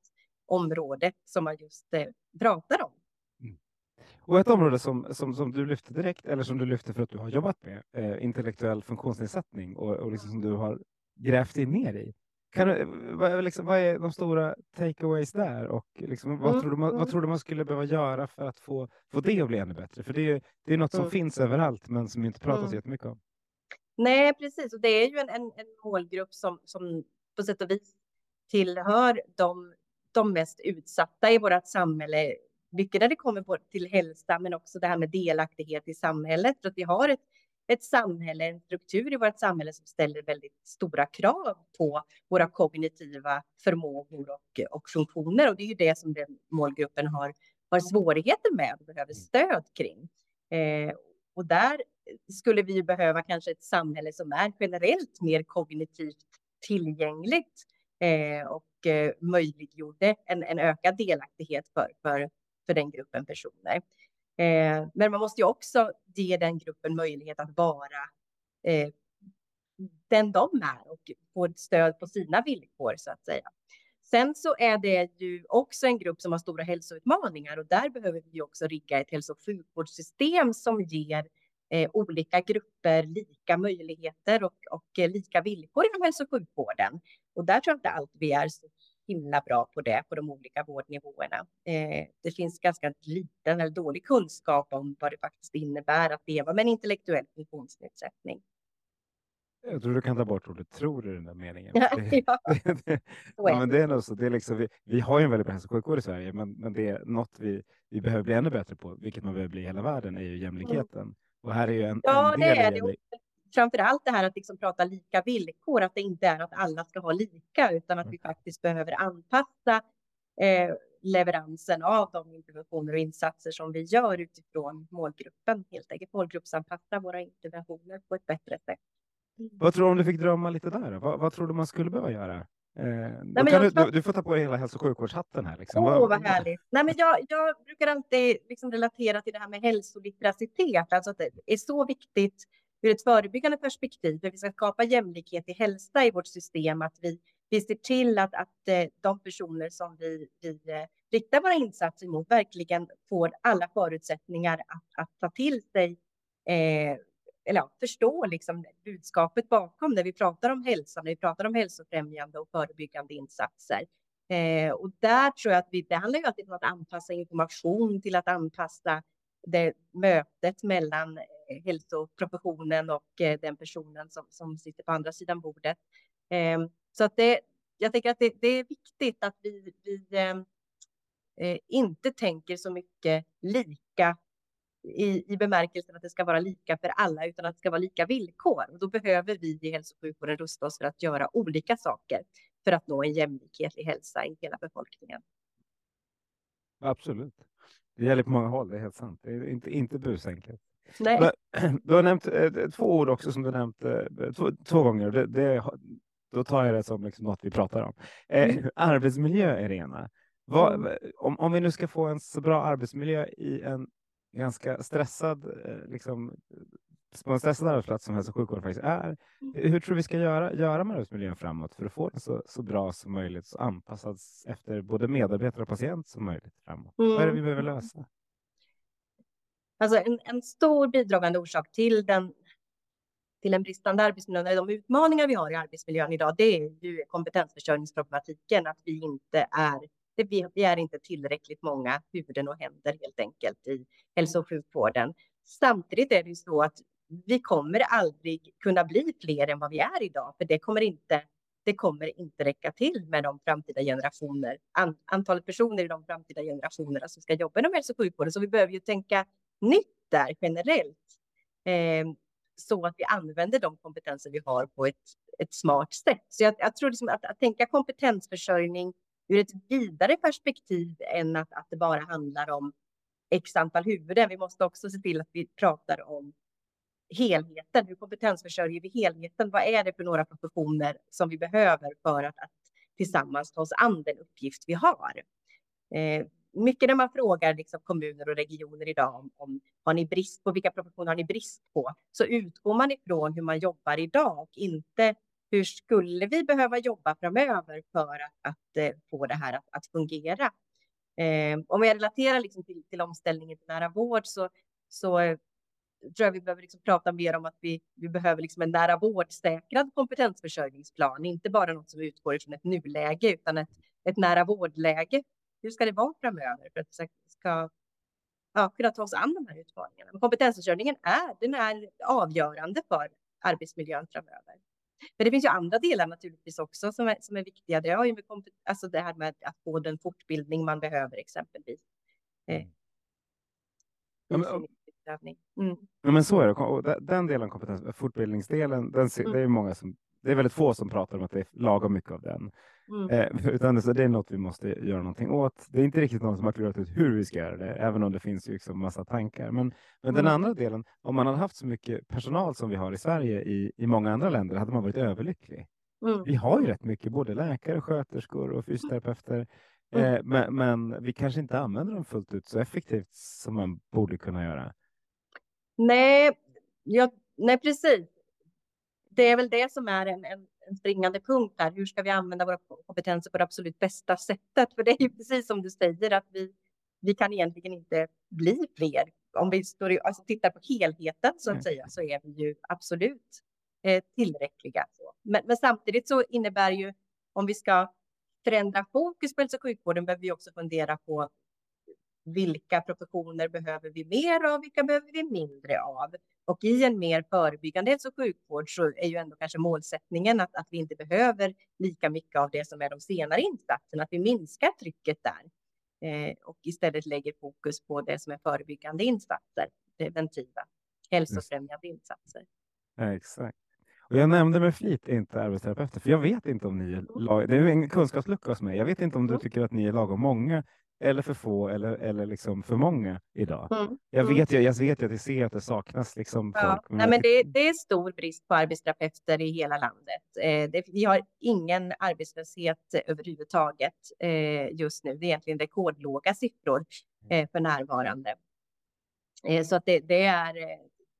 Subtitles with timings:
[0.46, 2.08] område som man just eh,
[2.40, 3.00] pratar om.
[4.22, 7.10] Och ett område som, som, som du lyfter direkt, eller som du lyfter för att
[7.10, 10.79] du har jobbat med, eh, intellektuell funktionsnedsättning och, och liksom som du har
[11.20, 12.13] grävt in ner i.
[12.53, 16.72] Kan du, vad, liksom, vad är de stora takeaways där och liksom, vad, Mm, tror
[16.72, 17.12] du man, vad mm.
[17.12, 20.03] tror du man skulle behöva göra för att få, få det att bli ännu bättre?
[20.03, 21.12] För det är, det är något som Mm.
[21.12, 22.75] finns överallt men som inte pratas Mm.
[22.75, 23.20] jättemycket om.
[23.98, 24.74] Nej, precis.
[24.74, 27.03] Och det är ju en, en, en målgrupp som, som
[27.38, 27.93] på sätt och vis
[28.50, 29.74] tillhör de,
[30.12, 32.36] de mest utsatta i vårt samhälle.
[32.72, 36.58] Mycket när det kommer på, till hälsa, men också det här med delaktighet i samhället.
[36.62, 37.20] För att vi har ett,
[37.68, 43.44] ett samhälle, en struktur i vårt samhälle som ställer väldigt stora krav på våra kognitiva
[43.63, 45.50] förmågor och, och funktioner.
[45.50, 47.34] Och det är ju det som den målgruppen har,
[47.70, 50.10] har svårigheter med och behöver stöd kring.
[50.60, 50.94] Eh,
[51.34, 51.82] och där
[52.32, 56.18] skulle vi behöva kanske ett samhälle som är generellt mer kognitivt
[56.68, 57.66] tillgängligt
[58.00, 62.30] eh, och eh, möjliggjorde en, en ökad delaktighet för, för,
[62.65, 63.75] för den gruppen personer.
[64.38, 68.10] Eh, men man måste ju också ge den gruppen möjlighet att vara
[68.63, 68.89] eh,
[70.08, 73.50] den de är och få ett stöd på sina villkor så att säga.
[74.03, 78.22] Sen så är det ju också en grupp som har stora hälsoutmaningar och där behöver
[78.32, 81.27] vi också rigga ett hälso och sjukvårdssystem som ger
[81.70, 87.01] eh, olika grupper lika möjligheter och, och eh, lika villkor inom hälso och sjukvården.
[87.36, 88.68] Och där tror jag inte allt vi är så
[89.08, 91.38] himla bra på det på de olika vårdnivåerna.
[91.65, 96.53] Eh, det finns ganska liten eller dålig kunskap om vad det faktiskt innebär att leva
[96.53, 98.41] med en intellektuell funktionsnedsättning.
[99.67, 101.72] Jag tror du kan ta bort ordet tror i den där meningen.
[101.75, 103.01] Ja, Det- ja, det- det-
[103.38, 103.77] Ja, men det.
[103.77, 104.15] det är nog så.
[104.15, 106.34] Det är liksom, vi, vi har ju en väldigt bra hälso och sjukvård i Sverige,
[106.34, 109.50] men, men det är något vi, vi behöver bli ännu bättre på, vilket man behöver
[109.51, 111.15] bli i hela världen, är ju jämlikheten.
[111.43, 112.01] Och här är ju en, Mm.
[112.03, 112.96] Ja, en det del i är det.
[113.53, 116.86] Framför allt det här att liksom prata lika villkor, att det inte är att alla
[116.86, 118.12] ska ha lika, utan att Mm.
[118.12, 119.81] vi faktiskt behöver anpassa
[120.41, 127.00] eh, leveransen av de interventioner och insatser som vi gör utifrån målgruppen, helt enkelt målgruppsanpassa
[127.00, 128.79] våra interventioner på ett bättre sätt.
[129.51, 130.91] Vad tror du om du fick drömma lite där?
[130.91, 132.48] Vad, vad tror du man skulle behöva göra?
[132.79, 132.86] Eh,
[133.36, 135.58] jag du, du, du får ta på dig hela hälso och sjukvårdshatten här.
[135.58, 135.84] Liksom.
[135.84, 136.62] Åh, vad härligt.
[136.70, 141.17] Nej, men jag, jag brukar alltid liksom relatera till det här med hälsolitteracitet, alltså att
[141.17, 142.43] det är så viktigt
[142.82, 146.98] ur ett förebyggande perspektiv, för vi ska skapa jämlikhet i hälsa i vårt system, att
[147.02, 147.20] vi,
[147.50, 152.08] vi ser till att, att eh, de personer som vi, vi eh, riktar våra insatser
[152.08, 155.98] mot verkligen får alla förutsättningar att, att ta till sig
[156.50, 156.98] eh,
[157.46, 161.56] eller ja, förstå liksom budskapet bakom när vi pratar om hälsa, när vi pratar om
[161.56, 163.86] hälsofrämjande och förebyggande insatser.
[164.30, 168.02] Eh, och där tror jag att vi, det handlar ju alltid om att anpassa information
[168.02, 169.04] till att anpassa
[169.48, 171.20] det mötet mellan
[171.51, 175.77] Eh, hälsoprofessionen och eh, den personen som, som sitter på andra sidan bordet.
[176.29, 176.60] Eh,
[176.91, 177.39] så att det,
[177.77, 180.46] jag tänker att det, det är viktigt att vi, vi
[181.67, 184.17] inte tänker så mycket lika
[184.84, 187.79] i, i bemärkelsen att det ska vara lika för alla, utan att det ska vara
[187.79, 188.63] lika villkor.
[188.72, 192.24] Och då behöver vi i hälso och sjukvården rusta oss för att göra olika saker
[192.63, 195.22] för att nå en jämlikhet i hälsa i hela befolkningen.
[196.79, 197.34] Absolut.
[197.96, 199.20] Det gäller på många håll, det är helt sant.
[199.24, 200.62] Det är inte, inte busenkelt.
[201.00, 201.32] Nej.
[201.62, 205.12] Men, Du har nämnt eh, två ord också som du nämnt eh, två, två gånger.
[205.12, 205.64] Det, det,
[206.32, 207.94] då tar jag det som liksom något vi pratar om.
[208.30, 208.70] Eh, Mm.
[208.76, 210.10] Arbetsmiljö är det ena.
[210.46, 213.88] Vad, om, om vi nu ska få en så bra arbetsmiljö i en
[214.38, 216.36] ganska stressad, eh, liksom,
[217.26, 219.18] på en stressad arbetsplats som hälso och sjukvård faktiskt är.
[219.54, 222.44] Hur tror du vi ska göra, göra med arbetsmiljön framåt för att få den så,
[222.46, 226.94] så bra som möjligt, så anpassad efter både medarbetare och patient som möjligt framåt?
[226.96, 227.36] Vad är det Mm.
[227.36, 228.06] vi behöver lösa?
[229.82, 232.34] Alltså en, en stor bidragande orsak till den
[233.42, 237.04] till en bristande arbetsmiljö, eller de utmaningar vi har i arbetsmiljön idag, det är ju
[237.08, 239.80] kompetensförsörjningsproblematiken, att vi inte är,
[240.18, 243.86] det, vi, vi är inte tillräckligt många huvuden och händer helt enkelt i
[244.16, 245.14] hälso och sjukvården.
[245.44, 246.78] Samtidigt är det ju så att
[247.26, 251.24] vi kommer aldrig kunna bli fler än vad vi är idag, för det kommer inte
[251.64, 256.42] det kommer inte räcka till med de framtida generationer, an, antalet personer i de framtida
[256.42, 258.32] generationerna som ska jobba inom hälso och sjukvården.
[258.32, 259.26] Så vi behöver ju tänka
[259.62, 260.98] nytt där generellt.
[261.65, 262.06] Eh,
[262.56, 264.96] så att vi använder de kompetenser vi har på ett,
[265.39, 266.25] ett smart sätt.
[266.30, 268.94] Så jag, jag tror liksom att, att tänka kompetensförsörjning
[269.27, 272.74] ur ett vidare perspektiv än att, att det bara handlar om
[273.30, 274.30] x antal huvuden.
[274.30, 276.34] Vi måste också se till att vi pratar om
[277.18, 277.88] helheten.
[277.88, 279.50] Hur kompetensförsörjer vi helheten?
[279.50, 282.51] Vad är det för några professioner som vi behöver för att, att
[282.98, 285.22] tillsammans ta oss an den uppgift vi har?
[285.96, 290.43] Eh, mycket när man frågar liksom kommuner och regioner idag om, om har ni brist
[290.43, 291.89] på vilka professioner har ni brist på?
[292.12, 295.15] Så utgår man ifrån hur man jobbar idag och inte
[295.51, 299.88] hur skulle vi behöva jobba framöver för att, att eh, få det här att, att
[299.88, 300.51] fungera?
[301.17, 304.50] Eh, om jag relaterar liksom till, till omställningen till nära vård så,
[304.88, 305.38] så eh,
[306.01, 308.98] tror jag vi behöver liksom prata mer om att vi, vi behöver liksom en nära
[308.98, 313.70] vårdsäkrad kompetensförsörjningsplan, inte bara något som utgår från ett nuläge utan ett,
[314.10, 315.24] ett nära vårdläge.
[315.62, 317.70] Hur ska det vara framöver för att vi ska
[318.53, 320.12] ja, kunna ta oss an de här utmaningarna?
[320.12, 324.56] Men kompetensförsörjningen är, den är avgörande för arbetsmiljön framöver.
[325.18, 327.82] Men det finns ju andra delar naturligtvis också som är, som är viktiga.
[327.82, 328.24] Det har ju med
[328.65, 331.80] alltså det här med att få den fortbildning man behöver exempelvis.
[332.48, 332.70] Eh, mm.
[336.01, 336.98] ja, men så är det.
[337.01, 339.32] Den delen kompetens, fortbildningsdelen, den, mm.
[339.32, 341.94] det är många som det är väldigt få som pratar om att det är lagom
[341.94, 342.51] mycket av den.
[342.92, 343.10] Mm.
[343.10, 345.68] Eh, utan det, det, är något vi måste göra någonting åt.
[345.70, 348.04] Det är inte riktigt någon som har klurat ut hur vi ska göra det, även
[348.04, 349.52] om det finns ju liksom massa tankar.
[349.52, 350.34] Men, men den mm.
[350.34, 353.72] andra delen, om man hade haft så mycket personal som vi har i Sverige i,
[353.78, 355.68] i många andra länder, hade man varit överlycklig.
[356.06, 356.24] Mm.
[356.24, 359.48] Vi har ju rätt mycket, både läkare, sköterskor och fysioterapeuter.
[359.92, 360.14] Mm.
[360.14, 364.18] Eh, men, men, vi kanske inte använder dem fullt ut så effektivt som man borde
[364.18, 364.74] kunna göra.
[365.78, 366.32] Nej,
[366.84, 368.08] jag, nej precis
[369.16, 371.72] det är väl det som är en, en, en springande punkt här.
[371.72, 374.74] Hur ska vi använda våra kompetenser på det absolut bästa sättet?
[374.75, 376.51] För det är ju precis som du säger att vi,
[377.01, 379.03] vi kan egentligen inte bli fler.
[379.38, 381.63] Om vi står i, alltså tittar på helheten så att mm.
[381.63, 383.41] säga så är vi ju absolut
[383.84, 384.86] eh, tillräckliga.
[385.22, 386.94] Men, men, samtidigt så innebär ju
[387.34, 387.94] om vi ska
[388.44, 391.30] förändra fokus på hälso och sjukvården behöver vi också fundera på
[392.25, 396.16] vilka professioner behöver vi mer av, vilka behöver vi mindre av?
[396.46, 400.56] Och i en mer förebyggande hälso och sjukvård så är ju ändå kanske målsättningen att,
[400.56, 404.20] att vi inte behöver lika mycket av det som är de senare insatserna, att vi
[404.20, 405.44] minskar trycket där
[406.10, 410.62] eh, och istället lägger fokus på det som är förebyggande insatser, preventiva,
[411.12, 412.46] hälsofrämjande insatser.
[412.96, 413.58] Ja, exakt.
[414.10, 417.56] Och jag nämnde med flit inte arbetsterapeuter, för jag vet inte om ni är Det
[417.56, 418.78] är en kunskapslucka hos mig.
[418.78, 419.42] Jag vet inte om du mm.
[419.42, 420.63] tycker att ni är lagom många
[421.01, 423.72] eller för få eller, eller liksom för många idag.
[423.72, 423.98] Mm.
[424.10, 424.36] Jag, mm.
[424.36, 426.62] vet, jag, jag vet att jag ser att det saknas liksom ja.
[426.62, 426.89] folk.
[426.89, 430.24] Men Nej, men det, det, är stor brist på arbetsterapeuter i hela landet.
[430.41, 432.77] Eh, det, vi har ingen arbetslöshet
[433.08, 435.17] överhuvudtaget eh, just nu.
[435.17, 436.86] Det är egentligen rekordlåga siffror
[437.24, 437.43] mm.
[437.43, 438.36] eh, för närvarande.
[439.48, 440.53] Eh, så att det, det, är,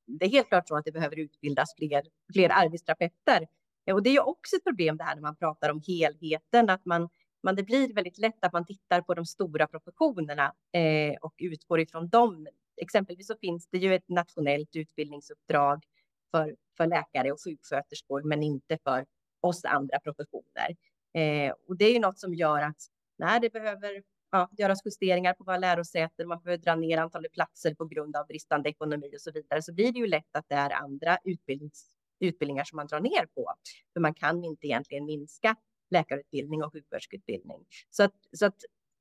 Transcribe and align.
det 0.07 0.25
är 0.25 0.29
helt 0.29 0.47
klart 0.47 0.67
så 0.67 0.75
att 0.75 0.85
det 0.85 0.91
behöver 0.91 1.19
utbildas 1.19 1.75
fler, 1.77 2.03
fler 2.33 2.50
arbetsterapeuter. 2.50 3.47
Och 3.91 4.03
det 4.03 4.09
är 4.09 4.13
ju 4.13 4.19
också 4.19 4.55
ett 4.55 4.63
problem 4.63 4.97
det 4.97 5.03
här 5.03 5.15
när 5.15 5.21
man 5.21 5.35
pratar 5.35 5.69
om 5.69 5.81
helheten, 5.88 6.69
att 6.69 6.85
man 6.85 7.09
men 7.43 7.55
det 7.55 7.63
blir 7.63 7.93
väldigt 7.93 8.17
lätt 8.17 8.45
att 8.45 8.53
man 8.53 8.65
tittar 8.65 9.01
på 9.01 9.13
de 9.13 9.25
stora 9.25 9.67
professionerna 9.67 10.53
eh, 10.74 11.15
och 11.21 11.33
utgår 11.38 11.79
ifrån 11.79 12.09
dem. 12.09 12.48
Exempelvis 12.81 13.27
så 13.27 13.35
finns 13.42 13.68
det 13.68 13.77
ju 13.77 13.96
ett 13.96 14.09
nationellt 14.09 14.75
utbildningsuppdrag 14.75 15.83
för, 16.31 16.55
för 16.77 16.87
läkare 16.87 17.31
och 17.31 17.44
sjuksköterskor, 17.44 18.24
men 18.24 18.44
inte 18.44 18.77
för 18.83 19.05
oss 19.42 19.66
andra 19.66 20.00
professioner. 20.00 20.75
Eh, 21.13 21.53
och 21.68 21.77
det 21.77 21.85
är 21.85 21.94
ju 21.94 22.00
något 22.00 22.20
som 22.20 22.33
gör 22.33 22.61
att 22.61 22.81
när 23.18 23.39
det 23.39 23.53
behöver 23.53 24.03
ja, 24.31 24.50
göras 24.57 24.79
justeringar 24.85 25.33
på 25.33 25.44
våra 25.44 25.57
lärosäten, 25.57 26.27
man 26.27 26.42
behöver 26.44 26.63
dra 26.63 26.75
ner 26.75 26.98
antalet 26.98 27.31
platser 27.31 27.74
på 27.74 27.85
grund 27.85 28.16
av 28.16 28.27
bristande 28.27 28.70
ekonomi 28.70 29.11
och 29.16 29.22
så 29.22 29.31
vidare, 29.31 29.61
så 29.61 29.74
blir 29.74 29.92
det 29.92 30.00
ju 30.00 30.07
lätt 30.07 30.35
att 30.35 30.46
det 30.50 30.55
är 30.55 30.70
andra 30.70 31.18
utbildnings, 31.24 31.89
utbildningar 32.20 32.63
som 32.63 32.75
man 32.75 32.87
drar 32.87 33.00
ner 33.00 33.25
på. 33.35 33.53
För 33.94 34.00
man 34.00 34.13
kan 34.13 34.44
inte 34.44 34.68
egentligen 34.68 35.05
minska 35.05 35.55
läkarutbildning 35.92 36.64
och 36.64 36.74
sjuksköterskeutbildning. 36.74 37.66
Så 37.90 38.04
att, 38.04 38.14
så 38.32 38.46
att 38.46 38.56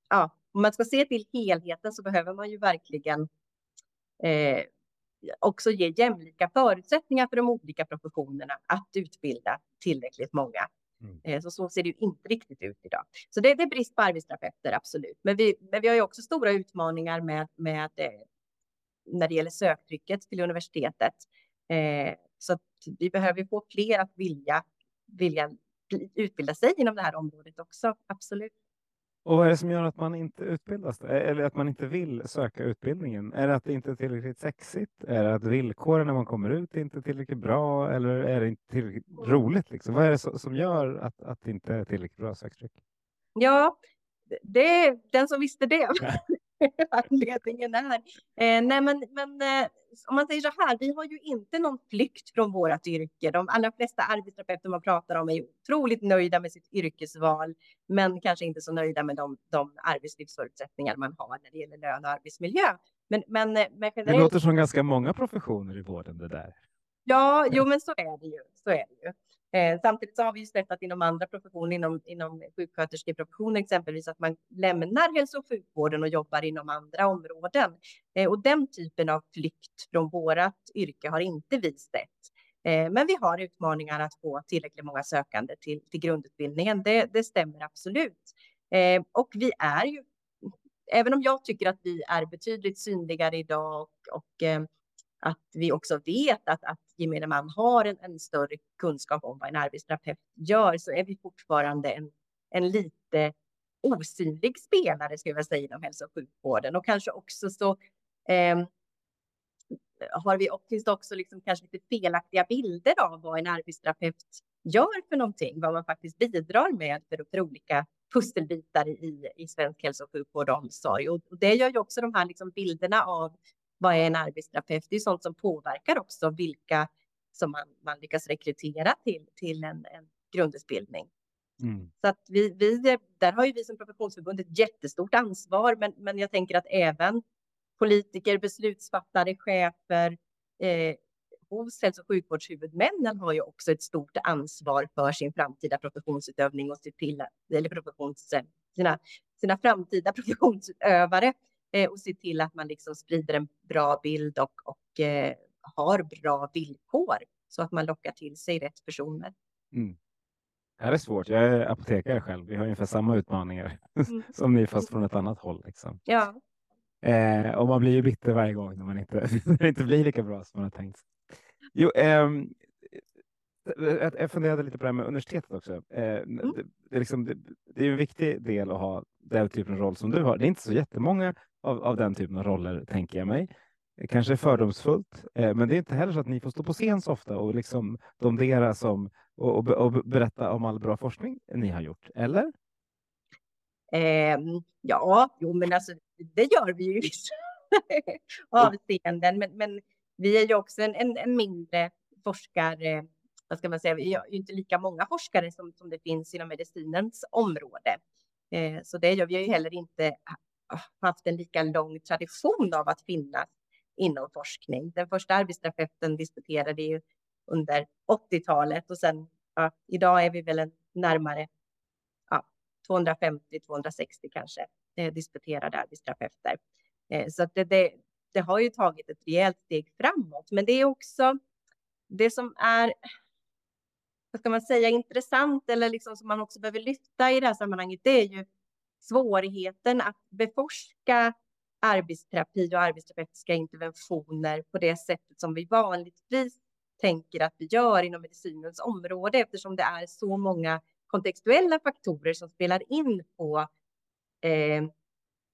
ja, 0.08 0.30
om 0.52 0.62
man 0.62 0.72
ska 0.72 0.84
se 0.84 1.04
till 1.04 1.26
helheten 1.32 1.92
så 1.92 2.02
behöver 2.02 2.34
man 2.34 2.50
ju 2.50 2.58
verkligen 2.58 3.28
eh, 4.22 4.64
också 5.38 5.70
ge 5.70 5.92
jämlika 5.96 6.50
förutsättningar 6.52 7.26
för 7.26 7.36
de 7.36 7.48
olika 7.48 7.86
professionerna 7.86 8.58
att 8.66 8.88
utbilda 8.94 9.60
tillräckligt 9.80 10.32
många. 10.32 10.68
Mm. 11.02 11.20
Eh, 11.24 11.40
så, 11.40 11.50
så 11.50 11.68
ser 11.68 11.82
det 11.82 11.88
ju 11.88 11.94
inte 11.98 12.28
riktigt 12.28 12.62
ut 12.62 12.78
idag. 12.82 13.04
Så 13.30 13.40
det, 13.40 13.54
det 13.54 13.62
är 13.62 13.66
brist 13.66 13.96
på 13.96 14.02
arbetsterapeuter, 14.02 14.72
absolut. 14.72 15.18
Men 15.22 15.36
vi, 15.36 15.54
men 15.72 15.80
vi 15.80 15.88
har 15.88 15.94
ju 15.94 16.02
också 16.02 16.22
stora 16.22 16.50
utmaningar 16.50 17.20
med, 17.20 17.48
med 17.56 17.90
eh, 17.96 18.10
när 19.06 19.28
det 19.28 19.34
gäller 19.34 19.50
söktrycket 19.50 20.22
till 20.22 20.40
universitetet. 20.40 21.14
Eh, 21.68 22.14
så 22.38 22.58
vi 22.98 23.10
behöver 23.10 23.44
få 23.44 23.64
fler 23.70 23.98
att 23.98 24.12
vilja, 24.14 24.64
vilja 25.06 25.50
utbilda 26.14 26.54
sig 26.54 26.74
inom 26.76 26.94
det 26.94 27.02
här 27.02 27.14
området 27.14 27.58
också, 27.58 27.94
absolut. 28.06 28.52
Och 29.22 29.36
vad 29.36 29.46
är 29.46 29.50
det 29.50 29.56
som 29.56 29.70
gör 29.70 29.84
att 29.84 29.96
man 29.96 30.14
inte 30.14 30.44
utbildas 30.44 31.00
eller 31.00 31.42
att 31.42 31.54
man 31.54 31.68
inte 31.68 31.86
vill 31.86 32.22
söka 32.28 32.64
utbildningen? 32.64 33.32
Är 33.32 33.48
det 33.48 33.54
att 33.54 33.64
det 33.64 33.72
inte 33.72 33.90
är 33.90 33.94
tillräckligt 33.94 34.38
sexigt? 34.38 35.04
Är 35.04 35.24
det 35.24 35.34
att 35.34 35.44
villkoren 35.44 36.06
när 36.06 36.14
man 36.14 36.24
kommer 36.24 36.50
ut 36.50 36.74
är 36.74 36.80
inte 36.80 37.02
tillräckligt 37.02 37.38
bra 37.38 37.92
eller 37.92 38.08
är 38.08 38.40
det 38.40 38.48
inte 38.48 38.66
tillräckligt 38.70 39.06
roligt? 39.26 39.70
Liksom? 39.70 39.94
Vad 39.94 40.04
är 40.04 40.10
det 40.10 40.38
som 40.38 40.56
gör 40.56 40.94
att, 40.94 41.22
att 41.22 41.38
det 41.42 41.50
inte 41.50 41.74
är 41.74 41.84
tillräckligt 41.84 42.16
bra 42.16 42.34
söktryck? 42.34 42.72
Ja, 43.34 43.78
det 44.42 44.86
är 44.86 45.00
den 45.10 45.28
som 45.28 45.40
visste 45.40 45.66
det. 45.66 45.88
anledningen 46.90 47.74
är. 47.74 47.94
Eh, 47.94 48.62
nej, 48.62 48.80
men, 48.80 49.04
men 49.10 49.42
eh, 49.42 49.68
om 50.08 50.14
man 50.14 50.26
säger 50.26 50.40
så 50.40 50.50
här, 50.58 50.78
vi 50.80 50.94
har 50.94 51.04
ju 51.04 51.18
inte 51.18 51.58
någon 51.58 51.78
flykt 51.90 52.30
från 52.30 52.52
vårt 52.52 52.86
yrke. 52.86 53.30
De 53.30 53.48
allra 53.48 53.72
flesta 53.72 54.02
arbetsterapeuter 54.02 54.68
man 54.68 54.82
pratar 54.82 55.16
om 55.16 55.28
är 55.28 55.42
otroligt 55.42 56.02
nöjda 56.02 56.40
med 56.40 56.52
sitt 56.52 56.68
yrkesval, 56.72 57.54
men 57.88 58.20
kanske 58.20 58.44
inte 58.44 58.60
så 58.60 58.72
nöjda 58.72 59.02
med 59.02 59.16
de, 59.16 59.36
de 59.50 59.72
arbetslivsförutsättningar 59.82 60.96
man 60.96 61.14
har 61.18 61.38
när 61.42 61.50
det 61.50 61.58
gäller 61.58 61.78
lön 61.78 62.04
och 62.04 62.10
arbetsmiljö. 62.10 62.76
Men, 63.08 63.22
men, 63.26 63.56
eh, 63.56 63.66
men 63.72 63.90
generellt... 63.96 64.18
Det 64.18 64.22
låter 64.22 64.38
som 64.38 64.56
ganska 64.56 64.82
många 64.82 65.12
professioner 65.12 65.78
i 65.78 65.82
vården 65.82 66.18
det 66.18 66.28
där. 66.28 66.54
Ja, 67.04 67.46
jo, 67.52 67.64
men 67.64 67.80
så 67.80 67.92
är 67.96 68.18
det 68.20 68.26
ju. 68.26 68.40
Så 68.64 68.70
är 68.70 68.84
det 68.88 69.06
ju. 69.06 69.12
Eh, 69.52 69.80
samtidigt 69.82 70.16
så 70.16 70.22
har 70.22 70.32
vi 70.32 70.40
ju 70.40 70.46
sett 70.46 70.70
att 70.70 70.82
inom 70.82 71.02
andra 71.02 71.26
professioner, 71.26 71.76
inom, 71.76 72.00
inom 72.04 72.42
sjuksköterskeprofessionen 72.56 73.56
exempelvis, 73.56 74.08
att 74.08 74.18
man 74.18 74.36
lämnar 74.56 75.18
hälso 75.18 75.38
och 75.38 75.48
sjukvården 75.48 76.02
och 76.02 76.08
jobbar 76.08 76.44
inom 76.44 76.68
andra 76.68 77.06
områden. 77.06 77.72
Eh, 78.14 78.28
och 78.28 78.42
den 78.42 78.66
typen 78.66 79.08
av 79.08 79.22
flykt 79.34 79.90
från 79.90 80.08
vårat 80.08 80.56
yrke 80.74 81.08
har 81.10 81.20
inte 81.20 81.58
vi 81.58 81.72
sett. 81.72 82.08
Eh, 82.64 82.90
men 82.90 83.06
vi 83.06 83.16
har 83.20 83.40
utmaningar 83.40 84.00
att 84.00 84.14
få 84.20 84.42
tillräckligt 84.46 84.84
många 84.84 85.02
sökande 85.02 85.56
till, 85.60 85.80
till 85.90 86.00
grundutbildningen. 86.00 86.82
Det, 86.82 87.12
det 87.12 87.24
stämmer 87.24 87.62
absolut. 87.64 88.34
Eh, 88.70 89.02
och 89.12 89.28
vi 89.34 89.52
är 89.58 89.86
ju, 89.86 90.04
även 90.92 91.14
om 91.14 91.22
jag 91.22 91.44
tycker 91.44 91.68
att 91.68 91.80
vi 91.82 92.02
är 92.02 92.26
betydligt 92.26 92.78
synligare 92.78 93.36
idag 93.36 93.82
och, 93.82 94.16
och 94.16 94.42
eh, 94.42 94.62
att 95.20 95.38
vi 95.54 95.72
också 95.72 96.00
vet 96.06 96.48
att, 96.48 96.64
att 96.64 96.80
gemene 96.96 97.26
man 97.26 97.48
har 97.48 97.84
en, 97.84 97.98
en, 98.00 98.18
större 98.18 98.56
kunskap 98.78 99.24
om 99.24 99.38
vad 99.38 99.48
en 99.48 99.56
arbetsterapeut 99.56 100.18
gör, 100.34 100.78
så 100.78 100.92
är 100.92 101.04
vi 101.04 101.16
fortfarande 101.16 101.90
en, 101.90 102.10
en 102.50 102.68
lite 102.68 103.32
osynlig 103.82 104.60
spelare, 104.60 105.18
skulle 105.18 105.34
jag 105.34 105.46
säga, 105.46 105.64
inom 105.64 105.82
hälso 105.82 106.04
och 106.04 106.10
sjukvården. 106.14 106.76
Och 106.76 106.84
kanske 106.84 107.10
också 107.10 107.50
så 107.50 107.76
eh, 108.28 108.58
har 110.10 110.36
vi, 110.36 110.48
finns 110.68 110.84
det 110.84 110.92
också 110.92 111.14
liksom 111.14 111.40
kanske 111.40 111.66
lite 111.72 111.86
felaktiga 111.88 112.44
bilder 112.48 113.00
av 113.00 113.20
vad 113.22 113.38
en 113.38 113.46
arbetsterapeut 113.46 114.16
gör 114.62 115.08
för 115.08 115.16
någonting, 115.16 115.60
vad 115.60 115.72
man 115.72 115.84
faktiskt 115.84 116.18
bidrar 116.18 116.72
med 116.72 117.02
för, 117.08 117.24
för 117.30 117.40
olika 117.40 117.86
pusselbitar 118.14 118.88
i, 118.88 119.28
i 119.36 119.48
svensk 119.48 119.82
hälso 119.82 120.04
och 120.04 120.10
sjukvård 120.12 120.50
och 120.50 120.58
omsorg. 120.58 121.08
Och, 121.08 121.20
det 121.40 121.54
gör 121.54 121.70
ju 121.70 121.78
också 121.78 122.00
de 122.00 122.14
här 122.14 122.26
liksom 122.26 122.50
bilderna 122.50 123.04
av 123.04 123.36
vad 123.80 123.94
är 123.94 124.06
en 124.06 124.16
arbetsterapeut? 124.16 124.86
Det 124.90 124.96
är 124.96 125.00
sånt 125.00 125.22
som 125.22 125.34
påverkar 125.34 125.98
också 125.98 126.30
vilka 126.30 126.88
som 127.32 127.50
man, 127.50 127.66
man 127.84 128.00
lyckas 128.00 128.26
rekrytera 128.26 128.94
till, 129.04 129.26
till 129.34 129.64
en, 129.64 129.86
en 129.86 130.08
grundutbildning. 130.32 131.08
Mm. 131.62 131.90
Så 132.00 132.08
att 132.08 132.24
vi, 132.28 132.54
vi, 132.58 132.98
där 133.18 133.32
har 133.32 133.44
ju 133.44 133.52
vi 133.52 133.64
som 133.64 133.76
professionsförbund 133.76 134.40
ett 134.40 134.58
jättestort 134.58 135.14
ansvar, 135.14 135.76
men, 135.76 135.92
men 135.96 136.18
jag 136.18 136.30
tänker 136.30 136.56
att 136.56 136.66
även 136.70 137.22
politiker, 137.78 138.38
beslutsfattare, 138.38 139.36
chefer 139.36 140.18
eh, 140.58 140.96
hos 141.50 141.82
hälso 141.82 142.00
och 142.00 142.06
sjukvårdshuvudmännen 142.06 143.20
har 143.20 143.32
ju 143.32 143.40
också 143.40 143.72
ett 143.72 143.82
stort 143.82 144.16
ansvar 144.24 144.88
för 144.94 145.12
sin 145.12 145.32
framtida 145.32 145.78
professionsutövning 145.78 146.70
och 146.70 146.78
se 146.78 146.92
till, 146.92 147.22
eller 147.54 147.68
professions, 147.68 148.34
sina, 148.74 148.98
sina 149.40 149.58
framtida 149.58 150.12
professionsutövare 150.16 151.34
eh, 151.72 151.90
och 151.90 152.00
se 152.00 152.14
till 152.14 152.40
att 152.40 152.54
man 152.54 152.68
liksom 152.68 152.94
sprider 152.94 153.34
en 153.34 153.48
bra 153.68 154.00
bild 154.02 154.38
och, 154.38 154.52
och 154.64 155.00
eh, 155.00 155.34
har 155.60 156.02
bra 156.22 156.50
villkor 156.54 157.16
så 157.48 157.62
att 157.62 157.72
man 157.72 157.86
lockar 157.86 158.12
till 158.12 158.36
sig 158.36 158.58
rätt 158.58 158.84
personer. 158.84 159.34
Mm. 159.72 159.96
Det 160.78 160.84
här 160.84 160.92
är 160.92 160.96
svårt. 160.96 161.28
Jag 161.28 161.44
är 161.44 161.70
apotekare 161.70 162.20
själv. 162.20 162.46
Vi 162.46 162.56
har 162.56 162.64
ungefär 162.64 162.86
samma 162.86 163.16
utmaningar 163.16 163.78
mm. 163.94 164.22
som 164.34 164.54
ni, 164.54 164.66
fast 164.66 164.90
från 164.90 165.04
ett 165.04 165.14
annat 165.14 165.38
håll. 165.38 165.62
Liksom. 165.66 166.00
Ja. 166.04 166.34
Eh, 167.02 167.50
och 167.50 167.68
man 167.68 167.80
blir 167.80 167.90
ju 167.92 168.02
bitter 168.02 168.32
varje 168.32 168.54
gång 168.54 168.78
när 168.78 168.84
man 168.84 168.98
inte, 168.98 169.14
när 169.44 169.58
det 169.58 169.68
inte 169.68 169.84
blir 169.84 170.04
lika 170.04 170.22
bra 170.22 170.44
som 170.44 170.60
man 170.60 170.64
har 170.64 170.70
tänkt. 170.70 171.00
Jo, 171.72 171.90
eh, 171.90 172.28
jag 174.18 174.30
funderade 174.30 174.62
lite 174.62 174.78
på 174.78 174.84
det 174.84 174.88
här 174.88 174.92
med 174.92 175.06
universitetet 175.06 175.50
också. 175.50 175.82
Eh, 175.90 176.16
mm. 176.16 176.36
det, 176.36 176.62
det, 176.90 176.96
är 176.96 176.98
liksom, 176.98 177.24
det, 177.24 177.34
det, 177.74 177.86
är 177.86 177.90
en 177.90 177.96
viktig 177.96 178.42
del 178.42 178.70
att 178.70 178.78
ha 178.78 179.04
den 179.18 179.48
typen 179.48 179.74
av 179.74 179.80
roll 179.80 179.96
som 179.96 180.10
du 180.10 180.22
har. 180.22 180.38
Det 180.38 180.44
är 180.44 180.48
inte 180.48 180.62
så 180.62 180.72
jättemånga 180.72 181.34
av, 181.62 181.84
av 181.84 181.96
den 181.96 182.14
typen 182.14 182.38
av 182.38 182.44
roller, 182.44 182.84
tänker 182.84 183.18
jag 183.18 183.28
mig. 183.28 183.48
Kanske 184.08 184.36
fördomsfullt, 184.36 185.24
eh, 185.34 185.54
men 185.54 185.68
det 185.68 185.74
är 185.74 185.78
inte 185.78 185.94
heller 185.94 186.12
så 186.12 186.20
att 186.20 186.28
ni 186.28 186.40
får 186.40 186.50
stå 186.50 186.62
på 186.62 186.72
scen 186.72 187.00
så 187.00 187.12
ofta 187.12 187.36
och 187.36 187.54
liksom 187.54 187.98
domdera 188.18 188.74
som 188.74 189.10
och, 189.36 189.58
och, 189.58 189.68
och 189.68 189.92
berätta 189.92 190.52
om 190.52 190.64
all 190.64 190.80
bra 190.80 190.96
forskning 190.96 191.38
ni 191.54 191.68
har 191.68 191.80
gjort, 191.80 192.10
eller? 192.14 192.52
Eh, 193.92 194.38
ja, 194.80 195.36
jo, 195.40 195.52
men 195.52 195.72
alltså 195.72 195.92
det 196.18 196.42
gör 196.42 196.72
vi 196.72 196.84
ju 196.84 196.98
i 196.98 197.00
vissa 197.00 197.34
avseenden, 198.50 199.38
men, 199.38 199.56
men 199.56 199.80
vi 200.16 200.42
är 200.42 200.48
ju 200.48 200.54
också 200.54 200.82
en, 200.82 200.94
en, 200.94 201.16
en 201.16 201.36
mindre 201.36 201.90
forskare 202.24 203.06
vad 203.50 203.58
ska 203.58 203.68
man 203.68 203.80
säga, 203.80 203.94
vi 203.94 204.14
har 204.14 204.26
ju 204.30 204.36
inte 204.36 204.52
lika 204.52 204.78
många 204.78 205.06
forskare 205.06 205.52
som, 205.52 205.72
som 205.72 205.90
det 205.90 205.98
finns 205.98 206.34
inom 206.34 206.48
medicinens 206.48 207.24
område. 207.30 207.96
Eh, 208.50 208.82
så 208.82 208.98
det 208.98 209.12
gör 209.12 209.26
vi 209.26 209.38
ju 209.38 209.52
heller 209.52 209.74
inte 209.74 210.16
haft 211.00 211.26
en 211.26 211.36
lika 211.36 211.62
lång 211.62 212.00
tradition 212.00 212.74
av 212.74 212.88
att 212.88 213.02
finnas 213.02 213.48
inom 213.96 214.30
forskning. 214.30 214.90
Den 214.90 215.08
första 215.08 215.34
arbetsterapeuten 215.34 216.16
disputerade 216.16 216.82
ju 216.82 217.00
under 217.46 217.86
80-talet 218.32 218.90
och 218.90 218.98
sen 218.98 219.28
ja, 219.54 219.70
idag 219.86 220.24
är 220.24 220.30
vi 220.30 220.42
väl 220.42 220.58
en 220.58 220.72
närmare 220.92 221.48
ja, 222.30 222.46
250-260 222.88 223.40
kanske 224.32 224.66
eh, 224.96 225.12
disputerade 225.12 225.78
arbetsterapeuter. 225.78 226.56
Eh, 227.08 227.26
så 227.28 227.48
det, 227.54 227.64
det, 227.64 227.92
det 228.32 228.40
har 228.40 228.58
ju 228.58 228.70
tagit 228.70 229.10
ett 229.10 229.18
rejält 229.26 229.58
steg 229.64 229.92
framåt, 230.00 230.50
men 230.50 230.64
det 230.64 230.72
är 230.72 230.84
också 230.84 231.38
det 232.08 232.30
som 232.30 232.54
är 232.56 232.94
vad 234.30 234.40
ska 234.40 234.50
man 234.50 234.62
säga, 234.62 234.88
intressant 234.88 235.70
eller 235.70 235.90
liksom 235.90 236.16
som 236.16 236.28
man 236.28 236.40
också 236.40 236.60
behöver 236.60 236.80
lyfta 236.80 237.32
i 237.32 237.40
det 237.40 237.46
här 237.46 237.54
sammanhanget, 237.54 238.00
det 238.02 238.10
är 238.10 238.24
ju 238.24 238.44
svårigheten 239.00 240.00
att 240.00 240.16
beforska 240.30 241.32
arbetsterapi 241.80 242.74
och 242.74 242.80
arbetsterapeutiska 242.80 243.54
interventioner 243.54 244.62
på 244.62 244.78
det 244.78 244.96
sättet 244.96 245.40
som 245.40 245.54
vi 245.54 245.64
vanligtvis 245.64 246.58
tänker 247.00 247.40
att 247.40 247.54
vi 247.58 247.68
gör 247.70 248.02
inom 248.02 248.22
medicinens 248.22 248.80
område 248.80 249.38
eftersom 249.38 249.76
det 249.76 249.82
är 249.82 250.06
så 250.06 250.36
många 250.36 250.80
kontextuella 251.06 251.80
faktorer 251.80 252.32
som 252.32 252.48
spelar 252.48 252.92
in 252.92 253.24
på 253.36 253.58
eh, 254.40 254.84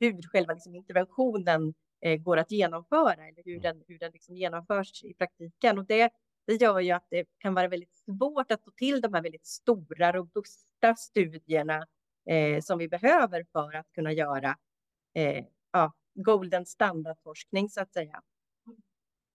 hur 0.00 0.30
själva 0.32 0.52
liksom 0.52 0.74
interventionen 0.74 1.74
eh, 2.00 2.16
går 2.16 2.36
att 2.36 2.50
genomföra 2.50 3.28
eller 3.28 3.42
hur 3.44 3.56
mm. 3.56 3.62
den, 3.62 3.84
hur 3.88 3.98
den 3.98 4.12
liksom 4.12 4.36
genomförs 4.36 5.04
i 5.04 5.14
praktiken. 5.14 5.78
Och 5.78 5.86
det, 5.86 6.12
det 6.46 6.54
gör 6.54 6.80
ju 6.80 6.90
att 6.90 7.06
det 7.10 7.26
kan 7.38 7.54
vara 7.54 7.68
väldigt 7.68 7.94
svårt 7.94 8.52
att 8.52 8.64
få 8.64 8.70
till 8.70 9.00
de 9.00 9.14
här 9.14 9.22
väldigt 9.22 9.46
stora, 9.46 10.12
robusta 10.12 10.94
studierna 10.96 11.86
eh, 12.30 12.60
som 12.60 12.78
vi 12.78 12.88
behöver 12.88 13.44
för 13.52 13.76
att 13.76 13.86
kunna 13.94 14.12
göra 14.12 14.56
eh, 15.14 15.44
ja, 15.72 15.92
golden 16.14 16.66
standardforskning 16.66 17.68
så 17.68 17.80
att 17.80 17.92
säga. 17.92 18.22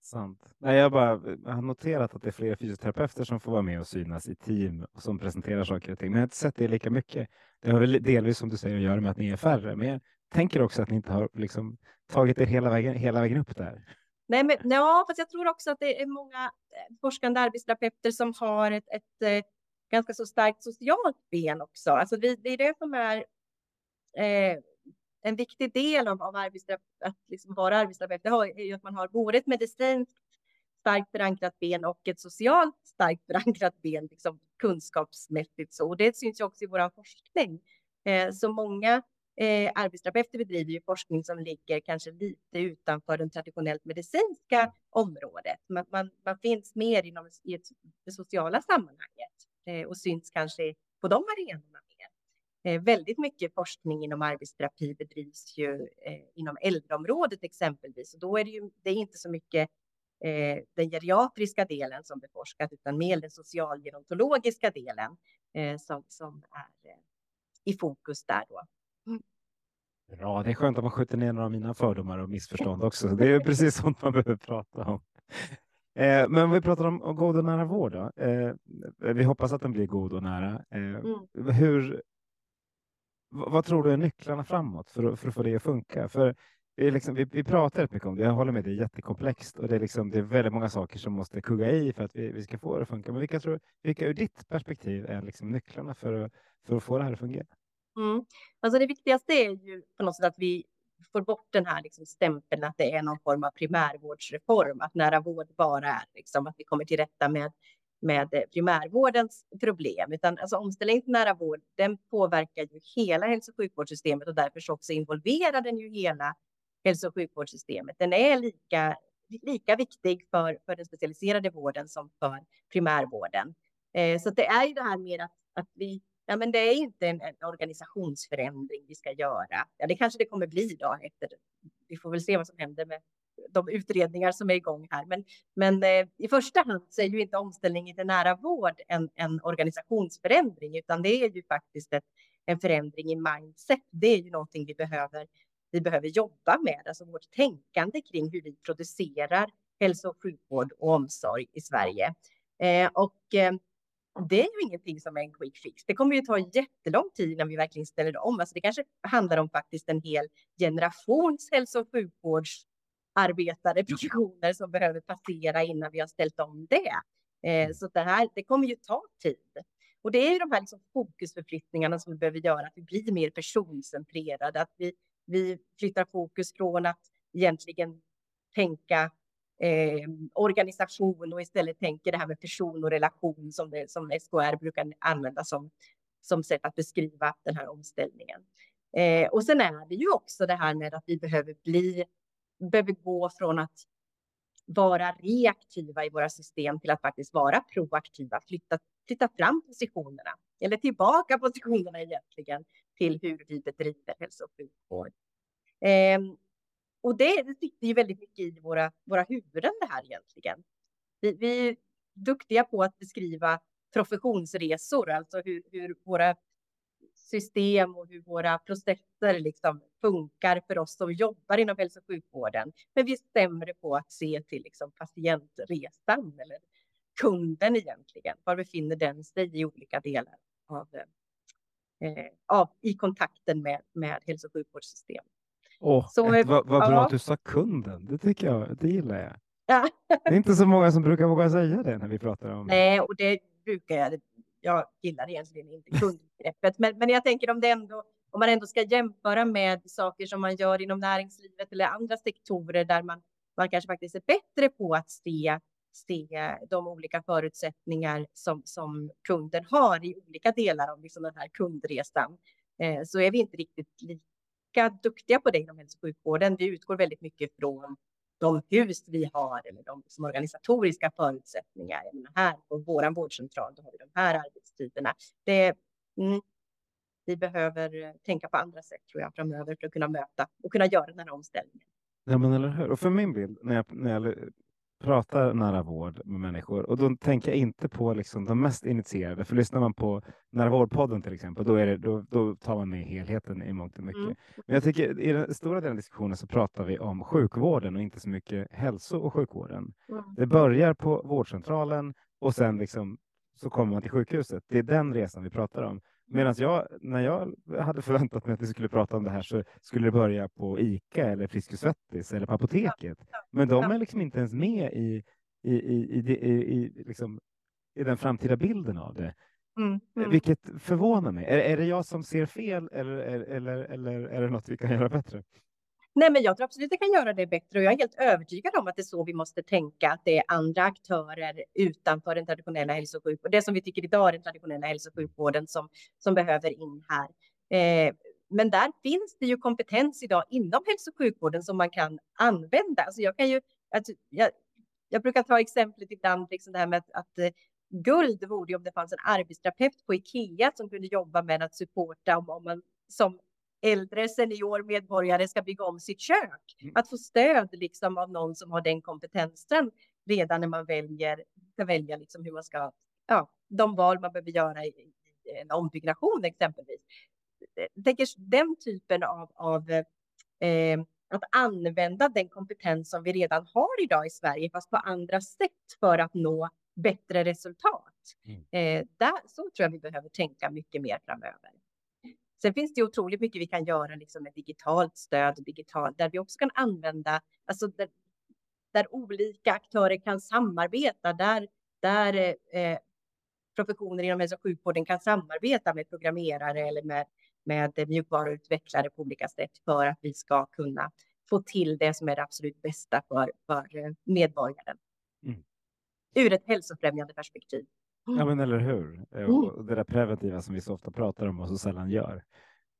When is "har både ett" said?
28.94-29.46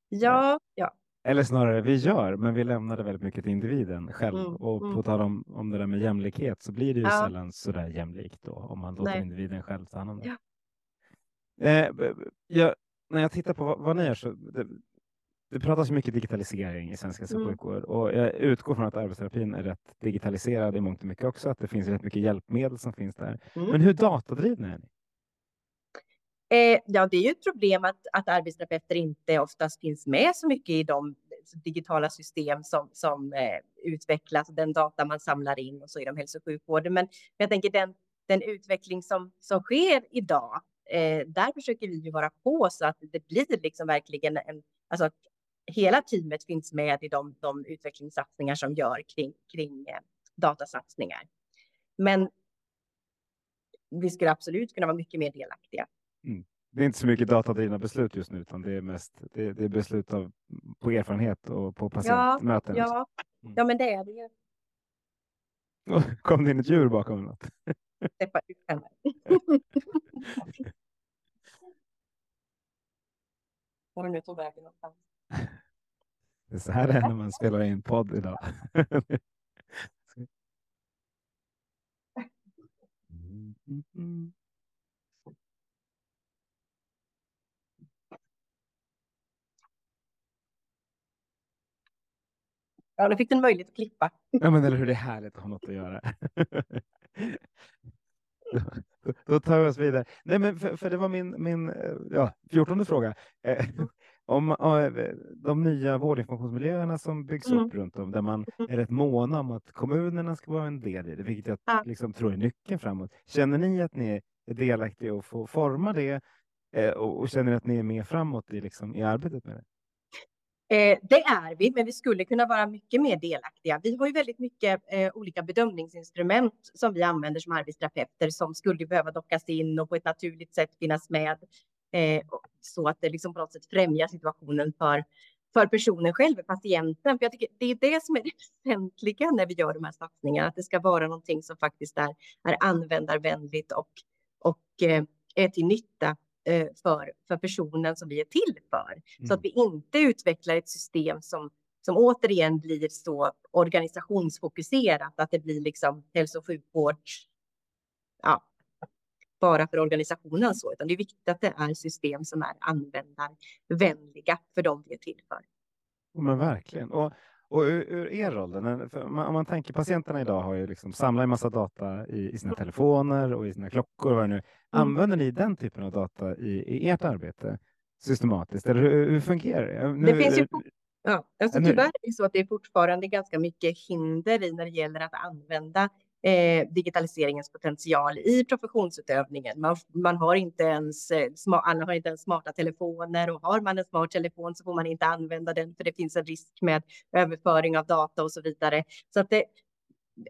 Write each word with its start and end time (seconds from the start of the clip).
Ja, 0.09 0.59
ja. 0.75 0.93
Eller 1.23 1.43
snarare, 1.43 1.81
vi 1.81 1.95
gör, 1.95 2.35
men 2.35 2.53
vi 2.53 2.63
lämnar 2.63 2.97
det 2.97 3.03
väldigt 3.03 3.23
mycket 3.23 3.43
till 3.43 3.51
individen 3.51 4.13
själv. 4.13 4.39
Mm, 4.39 4.55
och 4.55 4.79
på 4.79 4.85
mm. 4.85 5.03
tal 5.03 5.21
om, 5.21 5.43
om 5.47 5.69
det 5.71 5.77
där 5.77 5.87
med 5.87 5.99
jämlikhet 5.99 6.61
så 6.61 6.71
blir 6.71 6.93
det 6.93 6.99
ju 6.99 7.05
ja. 7.05 7.23
sällan 7.25 7.51
så 7.51 7.71
där 7.71 7.87
jämlikt 7.87 8.39
då, 8.43 8.51
om 8.51 8.79
man 8.79 8.95
låter 8.95 9.11
Nej. 9.11 9.21
individen 9.21 9.63
själv 9.63 9.85
ta 9.85 9.97
hand 9.97 10.09
om 10.09 10.19
det. 10.19 10.27
Ja. 10.27 11.67
Eh, 11.67 12.11
jag, 12.47 12.75
när 13.09 13.21
jag 13.21 13.31
tittar 13.31 13.53
på 13.53 13.63
vad, 13.63 13.79
vad 13.79 13.95
ni 13.95 14.05
gör 14.05 14.13
så 14.13 14.31
det, 14.31 14.67
det 15.51 15.59
pratas 15.59 15.91
mycket 15.91 16.13
digitalisering 16.13 16.91
i 16.91 16.97
svensk 16.97 17.19
hälso 17.19 17.35
och 17.35 17.41
mm. 17.41 17.51
sjukvård 17.51 17.83
och 17.83 18.13
jag 18.13 18.33
utgår 18.33 18.75
från 18.75 18.85
att 18.85 18.97
arbetsterapin 18.97 19.53
är 19.53 19.63
rätt 19.63 19.95
digitaliserad 19.99 20.75
i 20.75 20.81
mångt 20.81 20.99
och 21.01 21.07
mycket 21.07 21.25
också, 21.25 21.49
att 21.49 21.59
det 21.59 21.67
finns 21.67 21.87
rätt 21.87 22.03
mycket 22.03 22.21
hjälpmedel 22.21 22.77
som 22.77 22.93
finns 22.93 23.15
där. 23.15 23.39
Mm. 23.55 23.69
Men 23.71 23.81
hur 23.81 23.93
datadrivna 23.93 24.73
är 24.73 24.77
ni? 24.77 24.87
Eh, 26.53 26.79
ja, 26.85 27.07
det 27.07 27.17
är 27.17 27.21
ju 27.21 27.29
ett 27.29 27.43
problem 27.43 27.83
att, 27.83 28.07
att 28.13 28.29
arbetsterapeuter 28.29 28.95
inte 28.95 29.39
oftast 29.39 29.79
finns 29.79 30.07
med 30.07 30.35
så 30.35 30.47
mycket 30.47 30.69
i 30.69 30.83
de 30.83 31.15
liksom, 31.39 31.61
digitala 31.63 32.09
system 32.09 32.63
som, 32.63 32.89
som 32.93 33.33
eh, 33.33 33.59
utvecklas, 33.83 34.47
den 34.47 34.73
data 34.73 35.05
man 35.05 35.19
samlar 35.19 35.59
in 35.59 35.81
och 35.81 35.89
så 35.89 35.99
inom 35.99 36.17
hälso 36.17 36.37
och 36.37 36.43
sjukvården. 36.43 36.93
Men 36.93 37.07
jag 37.37 37.49
tänker 37.49 37.69
den, 37.69 37.93
den 38.27 38.41
utveckling 38.41 39.03
som, 39.03 39.31
som 39.39 39.61
sker 39.61 40.03
idag, 40.11 40.61
eh, 40.89 41.27
där 41.27 41.53
försöker 41.53 41.87
vi 41.87 41.97
ju 41.97 42.11
vara 42.11 42.29
på 42.43 42.67
så 42.71 42.85
att 42.85 42.97
det 43.01 43.27
blir 43.27 43.61
liksom 43.61 43.87
verkligen 43.87 44.37
en, 44.37 44.63
alltså 44.87 45.05
att 45.05 45.15
hela 45.65 46.01
teamet 46.01 46.43
finns 46.43 46.73
med 46.73 46.97
i 47.01 47.07
de, 47.07 47.35
de 47.39 47.65
utvecklingssatsningar 47.65 48.55
som 48.55 48.73
gör 48.73 49.01
kring, 49.15 49.33
kring 49.53 49.85
eh, 49.87 49.99
datasatsningar. 50.35 51.21
Men 51.97 52.29
vi 53.89 54.09
skulle 54.09 54.31
absolut 54.31 54.73
kunna 54.73 54.87
vara 54.87 54.97
mycket 54.97 55.19
mer 55.19 55.31
delaktiga. 55.31 55.87
Mm. 56.23 56.45
Det 56.71 56.81
är 56.81 56.85
inte 56.85 56.97
så 56.97 57.07
mycket 57.07 57.27
datadrivna 57.27 57.79
beslut 57.79 58.15
just 58.15 58.31
nu, 58.31 58.39
utan 58.39 58.61
det 58.61 58.71
är 58.71 58.81
mest 58.81 59.21
det, 59.33 59.53
det 59.53 59.63
är 59.63 59.69
beslut 59.69 60.13
av, 60.13 60.31
på 60.79 60.91
erfarenhet 60.91 61.49
och 61.49 61.75
på 61.75 61.89
patientmöten. 61.89 62.75
Ja, 62.75 62.87
ja. 62.87 63.07
Mm. 63.43 63.53
ja 63.57 63.63
men 63.63 63.77
det 63.77 63.93
är 63.93 64.03
det 64.05 64.11
ju. 64.11 64.29
Kom 66.21 66.43
det 66.43 66.51
in 66.51 66.59
ett 66.59 66.69
djur 66.69 66.89
bakom 66.89 67.23
något? 67.23 67.47
Var 73.93 74.09
nu 74.09 74.21
tog 74.21 74.37
vägen 74.37 74.63
någonstans. 74.63 74.95
Det 76.47 76.55
är 76.55 76.59
så 76.59 76.71
här 76.71 76.87
det 76.87 76.93
är 76.93 77.01
när 77.01 77.15
man 77.15 77.31
spelar 77.31 77.61
in 77.61 77.81
podd 77.81 78.13
idag. 78.13 78.39
Ja, 92.95 93.09
då 93.09 93.15
fick 93.15 93.29
du 93.29 93.35
en 93.35 93.41
möjlighet 93.41 93.67
att 93.67 93.75
klippa. 93.75 94.09
Ja, 94.31 94.49
men 94.49 94.63
eller 94.63 94.77
hur, 94.77 94.85
det 94.85 94.91
är 94.91 94.95
härligt 94.95 95.35
att 95.35 95.41
ha 95.41 95.49
något 95.49 95.65
att 95.67 95.73
göra. 95.73 96.01
då 99.25 99.39
tar 99.39 99.59
vi 99.59 99.69
oss 99.69 99.77
vidare. 99.77 100.05
Nej, 100.23 100.39
men 100.39 100.59
för, 100.59 100.75
för 100.75 100.89
det 100.89 100.97
var 100.97 101.09
min, 101.09 101.43
min 101.43 101.69
eh, 101.69 101.93
ja, 102.11 102.33
fjortonde 102.51 102.85
fråga. 102.85 103.13
Eh, 103.43 103.65
om 104.25 104.51
eh, 104.51 104.91
de 105.35 105.63
nya 105.63 105.97
vårdinformationsmiljöerna 105.97 106.97
som 106.97 107.25
byggs 107.25 107.51
mm. 107.51 107.65
upp 107.65 107.73
runt 107.73 107.97
om, 107.97 108.11
där 108.11 108.21
man 108.21 108.45
mm. 108.59 108.71
är 108.71 108.77
rätt 108.77 108.89
måna 108.89 109.39
om 109.39 109.51
att 109.51 109.71
kommunerna 109.71 110.35
ska 110.35 110.51
vara 110.51 110.67
en 110.67 110.79
del 110.79 111.09
i 111.09 111.15
det, 111.15 111.23
vilket 111.23 111.47
jag 111.47 111.57
ja. 111.65 111.83
liksom 111.85 112.13
tror 112.13 112.33
är 112.33 112.37
nyckeln 112.37 112.79
framåt. 112.79 113.11
Känner 113.25 113.57
ni 113.57 113.81
att 113.81 113.95
ni 113.95 114.21
är 114.45 114.53
delaktiga 114.53 115.13
och 115.13 115.25
får 115.25 115.47
forma 115.47 115.93
det 115.93 116.21
och, 116.95 117.19
och 117.19 117.29
känner 117.29 117.53
att 117.53 117.65
ni 117.65 117.77
är 117.77 117.83
med 117.83 118.07
framåt 118.07 118.53
i, 118.53 118.61
liksom, 118.61 118.95
i 118.95 119.03
arbetet 119.03 119.45
med 119.45 119.55
det? 119.55 119.63
Eh, 120.73 120.97
det 121.01 121.23
är 121.23 121.55
vi, 121.55 121.71
men 121.75 121.85
vi 121.85 121.93
skulle 121.93 122.25
kunna 122.25 122.45
vara 122.45 122.67
mycket 122.67 123.01
mer 123.01 123.17
delaktiga. 123.17 123.79
Vi 123.83 123.95
har 123.95 124.07
ju 124.07 124.13
väldigt 124.13 124.39
mycket 124.39 124.81
eh, 124.87 125.11
olika 125.13 125.41
bedömningsinstrument 125.41 126.71
som 126.73 126.93
vi 126.93 127.03
använder 127.03 127.39
som 127.39 127.53
arbetsterapeuter 127.53 128.29
som 128.29 128.55
skulle 128.55 128.85
behöva 128.85 129.11
dockas 129.11 129.49
in 129.49 129.79
och 129.79 129.89
på 129.89 129.95
ett 129.95 130.05
naturligt 130.05 130.55
sätt 130.55 130.69
finnas 130.79 131.09
med 131.09 131.37
eh, 131.91 132.21
så 132.61 132.87
att 132.87 132.97
det 133.01 133.09
liksom 133.09 133.33
på 133.33 133.39
något 133.39 133.53
sätt 133.53 133.65
främjar 133.65 134.07
situationen 134.07 134.73
för, 134.77 135.03
för 135.53 135.67
personen 135.67 136.13
själv, 136.13 136.35
patienten. 136.35 137.19
För 137.19 137.25
jag 137.25 137.31
tycker 137.31 137.47
det 137.57 137.65
är 137.65 137.75
det 137.75 138.03
som 138.03 138.15
är 138.15 138.23
det 138.23 138.31
väsentliga 138.63 139.31
när 139.31 139.45
vi 139.45 139.53
gör 139.53 139.73
de 139.73 139.83
här 139.83 139.91
satsningarna, 139.91 140.47
att 140.47 140.55
det 140.55 140.63
ska 140.63 140.79
vara 140.79 141.07
någonting 141.07 141.43
som 141.43 141.57
faktiskt 141.57 141.97
är, 141.97 142.15
är 142.43 142.57
användarvänligt 142.59 143.71
och, 143.71 143.89
och 144.39 144.83
eh, 144.89 145.03
är 145.35 145.47
till 145.47 145.65
nytta 145.65 146.17
för, 146.83 147.11
för 147.27 147.37
personen 147.37 147.95
som 147.95 148.09
vi 148.09 148.21
är 148.21 148.25
till 148.25 148.59
för. 148.69 148.91
Mm. 148.91 149.27
Så 149.27 149.33
att 149.33 149.43
vi 149.43 149.49
inte 149.49 149.99
utvecklar 149.99 150.55
ett 150.55 150.69
system 150.69 151.21
som, 151.21 151.49
som 151.81 151.97
återigen 151.97 152.59
blir 152.59 152.89
så 152.89 153.31
organisationsfokuserat 153.51 155.13
att 155.17 155.31
det 155.31 155.39
blir 155.39 155.61
liksom 155.61 156.03
hälso 156.13 156.39
och 156.39 156.47
sjukvård 156.47 156.97
ja, 158.21 158.43
bara 159.39 159.67
för 159.67 159.79
organisationen 159.79 160.55
så, 160.55 160.73
utan 160.73 160.87
det 160.87 160.93
är 160.93 160.97
viktigt 160.97 161.29
att 161.29 161.41
det 161.41 161.53
är 161.57 161.73
system 161.73 162.25
som 162.25 162.41
är 162.41 162.53
användarvänliga 162.59 164.39
för 164.55 164.61
dem 164.61 164.83
vi 164.85 164.93
är 164.93 164.97
till 164.97 165.21
för. 165.27 165.41
Men 166.21 166.37
verkligen. 166.37 166.91
Och 166.91 167.13
och 167.53 167.61
ur, 167.61 167.85
ur 167.89 168.11
er 168.11 168.31
roll, 168.31 168.55
om 169.03 169.33
man 169.33 169.45
tänker 169.45 169.73
patienterna 169.73 170.21
idag 170.21 170.41
har 170.41 170.53
ju 170.53 170.67
liksom 170.67 170.93
samlat 170.93 171.23
en 171.23 171.29
massa 171.29 171.49
data 171.49 172.07
i, 172.07 172.29
i, 172.33 172.37
sina 172.37 172.55
telefoner 172.55 173.33
och 173.33 173.47
i 173.47 173.53
sina 173.53 173.69
klockor. 173.69 174.11
Och 174.11 174.17
vad 174.17 174.29
nu. 174.29 174.35
Mm. 174.35 174.43
Använder 174.71 175.17
ni 175.17 175.31
den 175.31 175.55
typen 175.55 175.83
av 175.83 175.91
data 175.91 176.35
i, 176.35 176.63
i 176.67 176.89
ert 176.89 177.03
arbete 177.03 177.57
systematiskt? 178.01 178.67
Eller 178.67 178.81
hur, 178.81 179.09
hur 179.09 179.19
fungerar 179.19 179.67
det? 179.67 179.93
Nu, 179.93 180.05
det 180.05 180.15
finns 180.15 180.37
ju, 180.37 180.47
ja, 181.03 181.27
alltså 181.43 181.59
tyvärr 181.59 181.85
är 181.85 182.07
det 182.07 182.13
så 182.13 182.25
att 182.25 182.33
det 182.33 182.39
är 182.39 182.45
fortfarande 182.45 183.07
ganska 183.07 183.39
mycket 183.39 183.77
hinder 183.87 184.43
i 184.43 184.51
när 184.51 184.65
det 184.65 184.71
gäller 184.71 184.99
att 184.99 185.13
använda 185.13 185.89
eh, 186.23 186.67
digitaliseringens 186.69 187.49
potential 187.49 188.17
i 188.17 188.45
professionsutövningen. 188.45 189.59
Man, 189.59 189.75
man 189.93 190.17
har 190.17 190.35
inte 190.35 190.63
ens, 190.63 191.11
eh, 191.11 191.29
alla 191.45 191.85
har 191.85 191.93
inte 191.93 192.09
ens 192.09 192.21
smarta 192.21 192.51
telefoner 192.51 193.29
och 193.29 193.41
har 193.41 193.61
man 193.61 193.77
en 193.77 193.85
smart 193.85 194.11
telefon 194.11 194.55
så 194.55 194.63
får 194.63 194.73
man 194.73 194.85
inte 194.85 195.05
använda 195.05 195.53
den 195.53 195.75
för 195.75 195.83
det 195.83 195.95
finns 195.95 196.15
en 196.15 196.25
risk 196.25 196.61
med 196.61 196.83
överföring 197.17 197.77
av 197.77 197.85
data 197.85 198.23
och 198.23 198.31
så 198.31 198.41
vidare. 198.41 198.83
Så 199.13 199.19
att 199.19 199.29
det, 199.29 199.43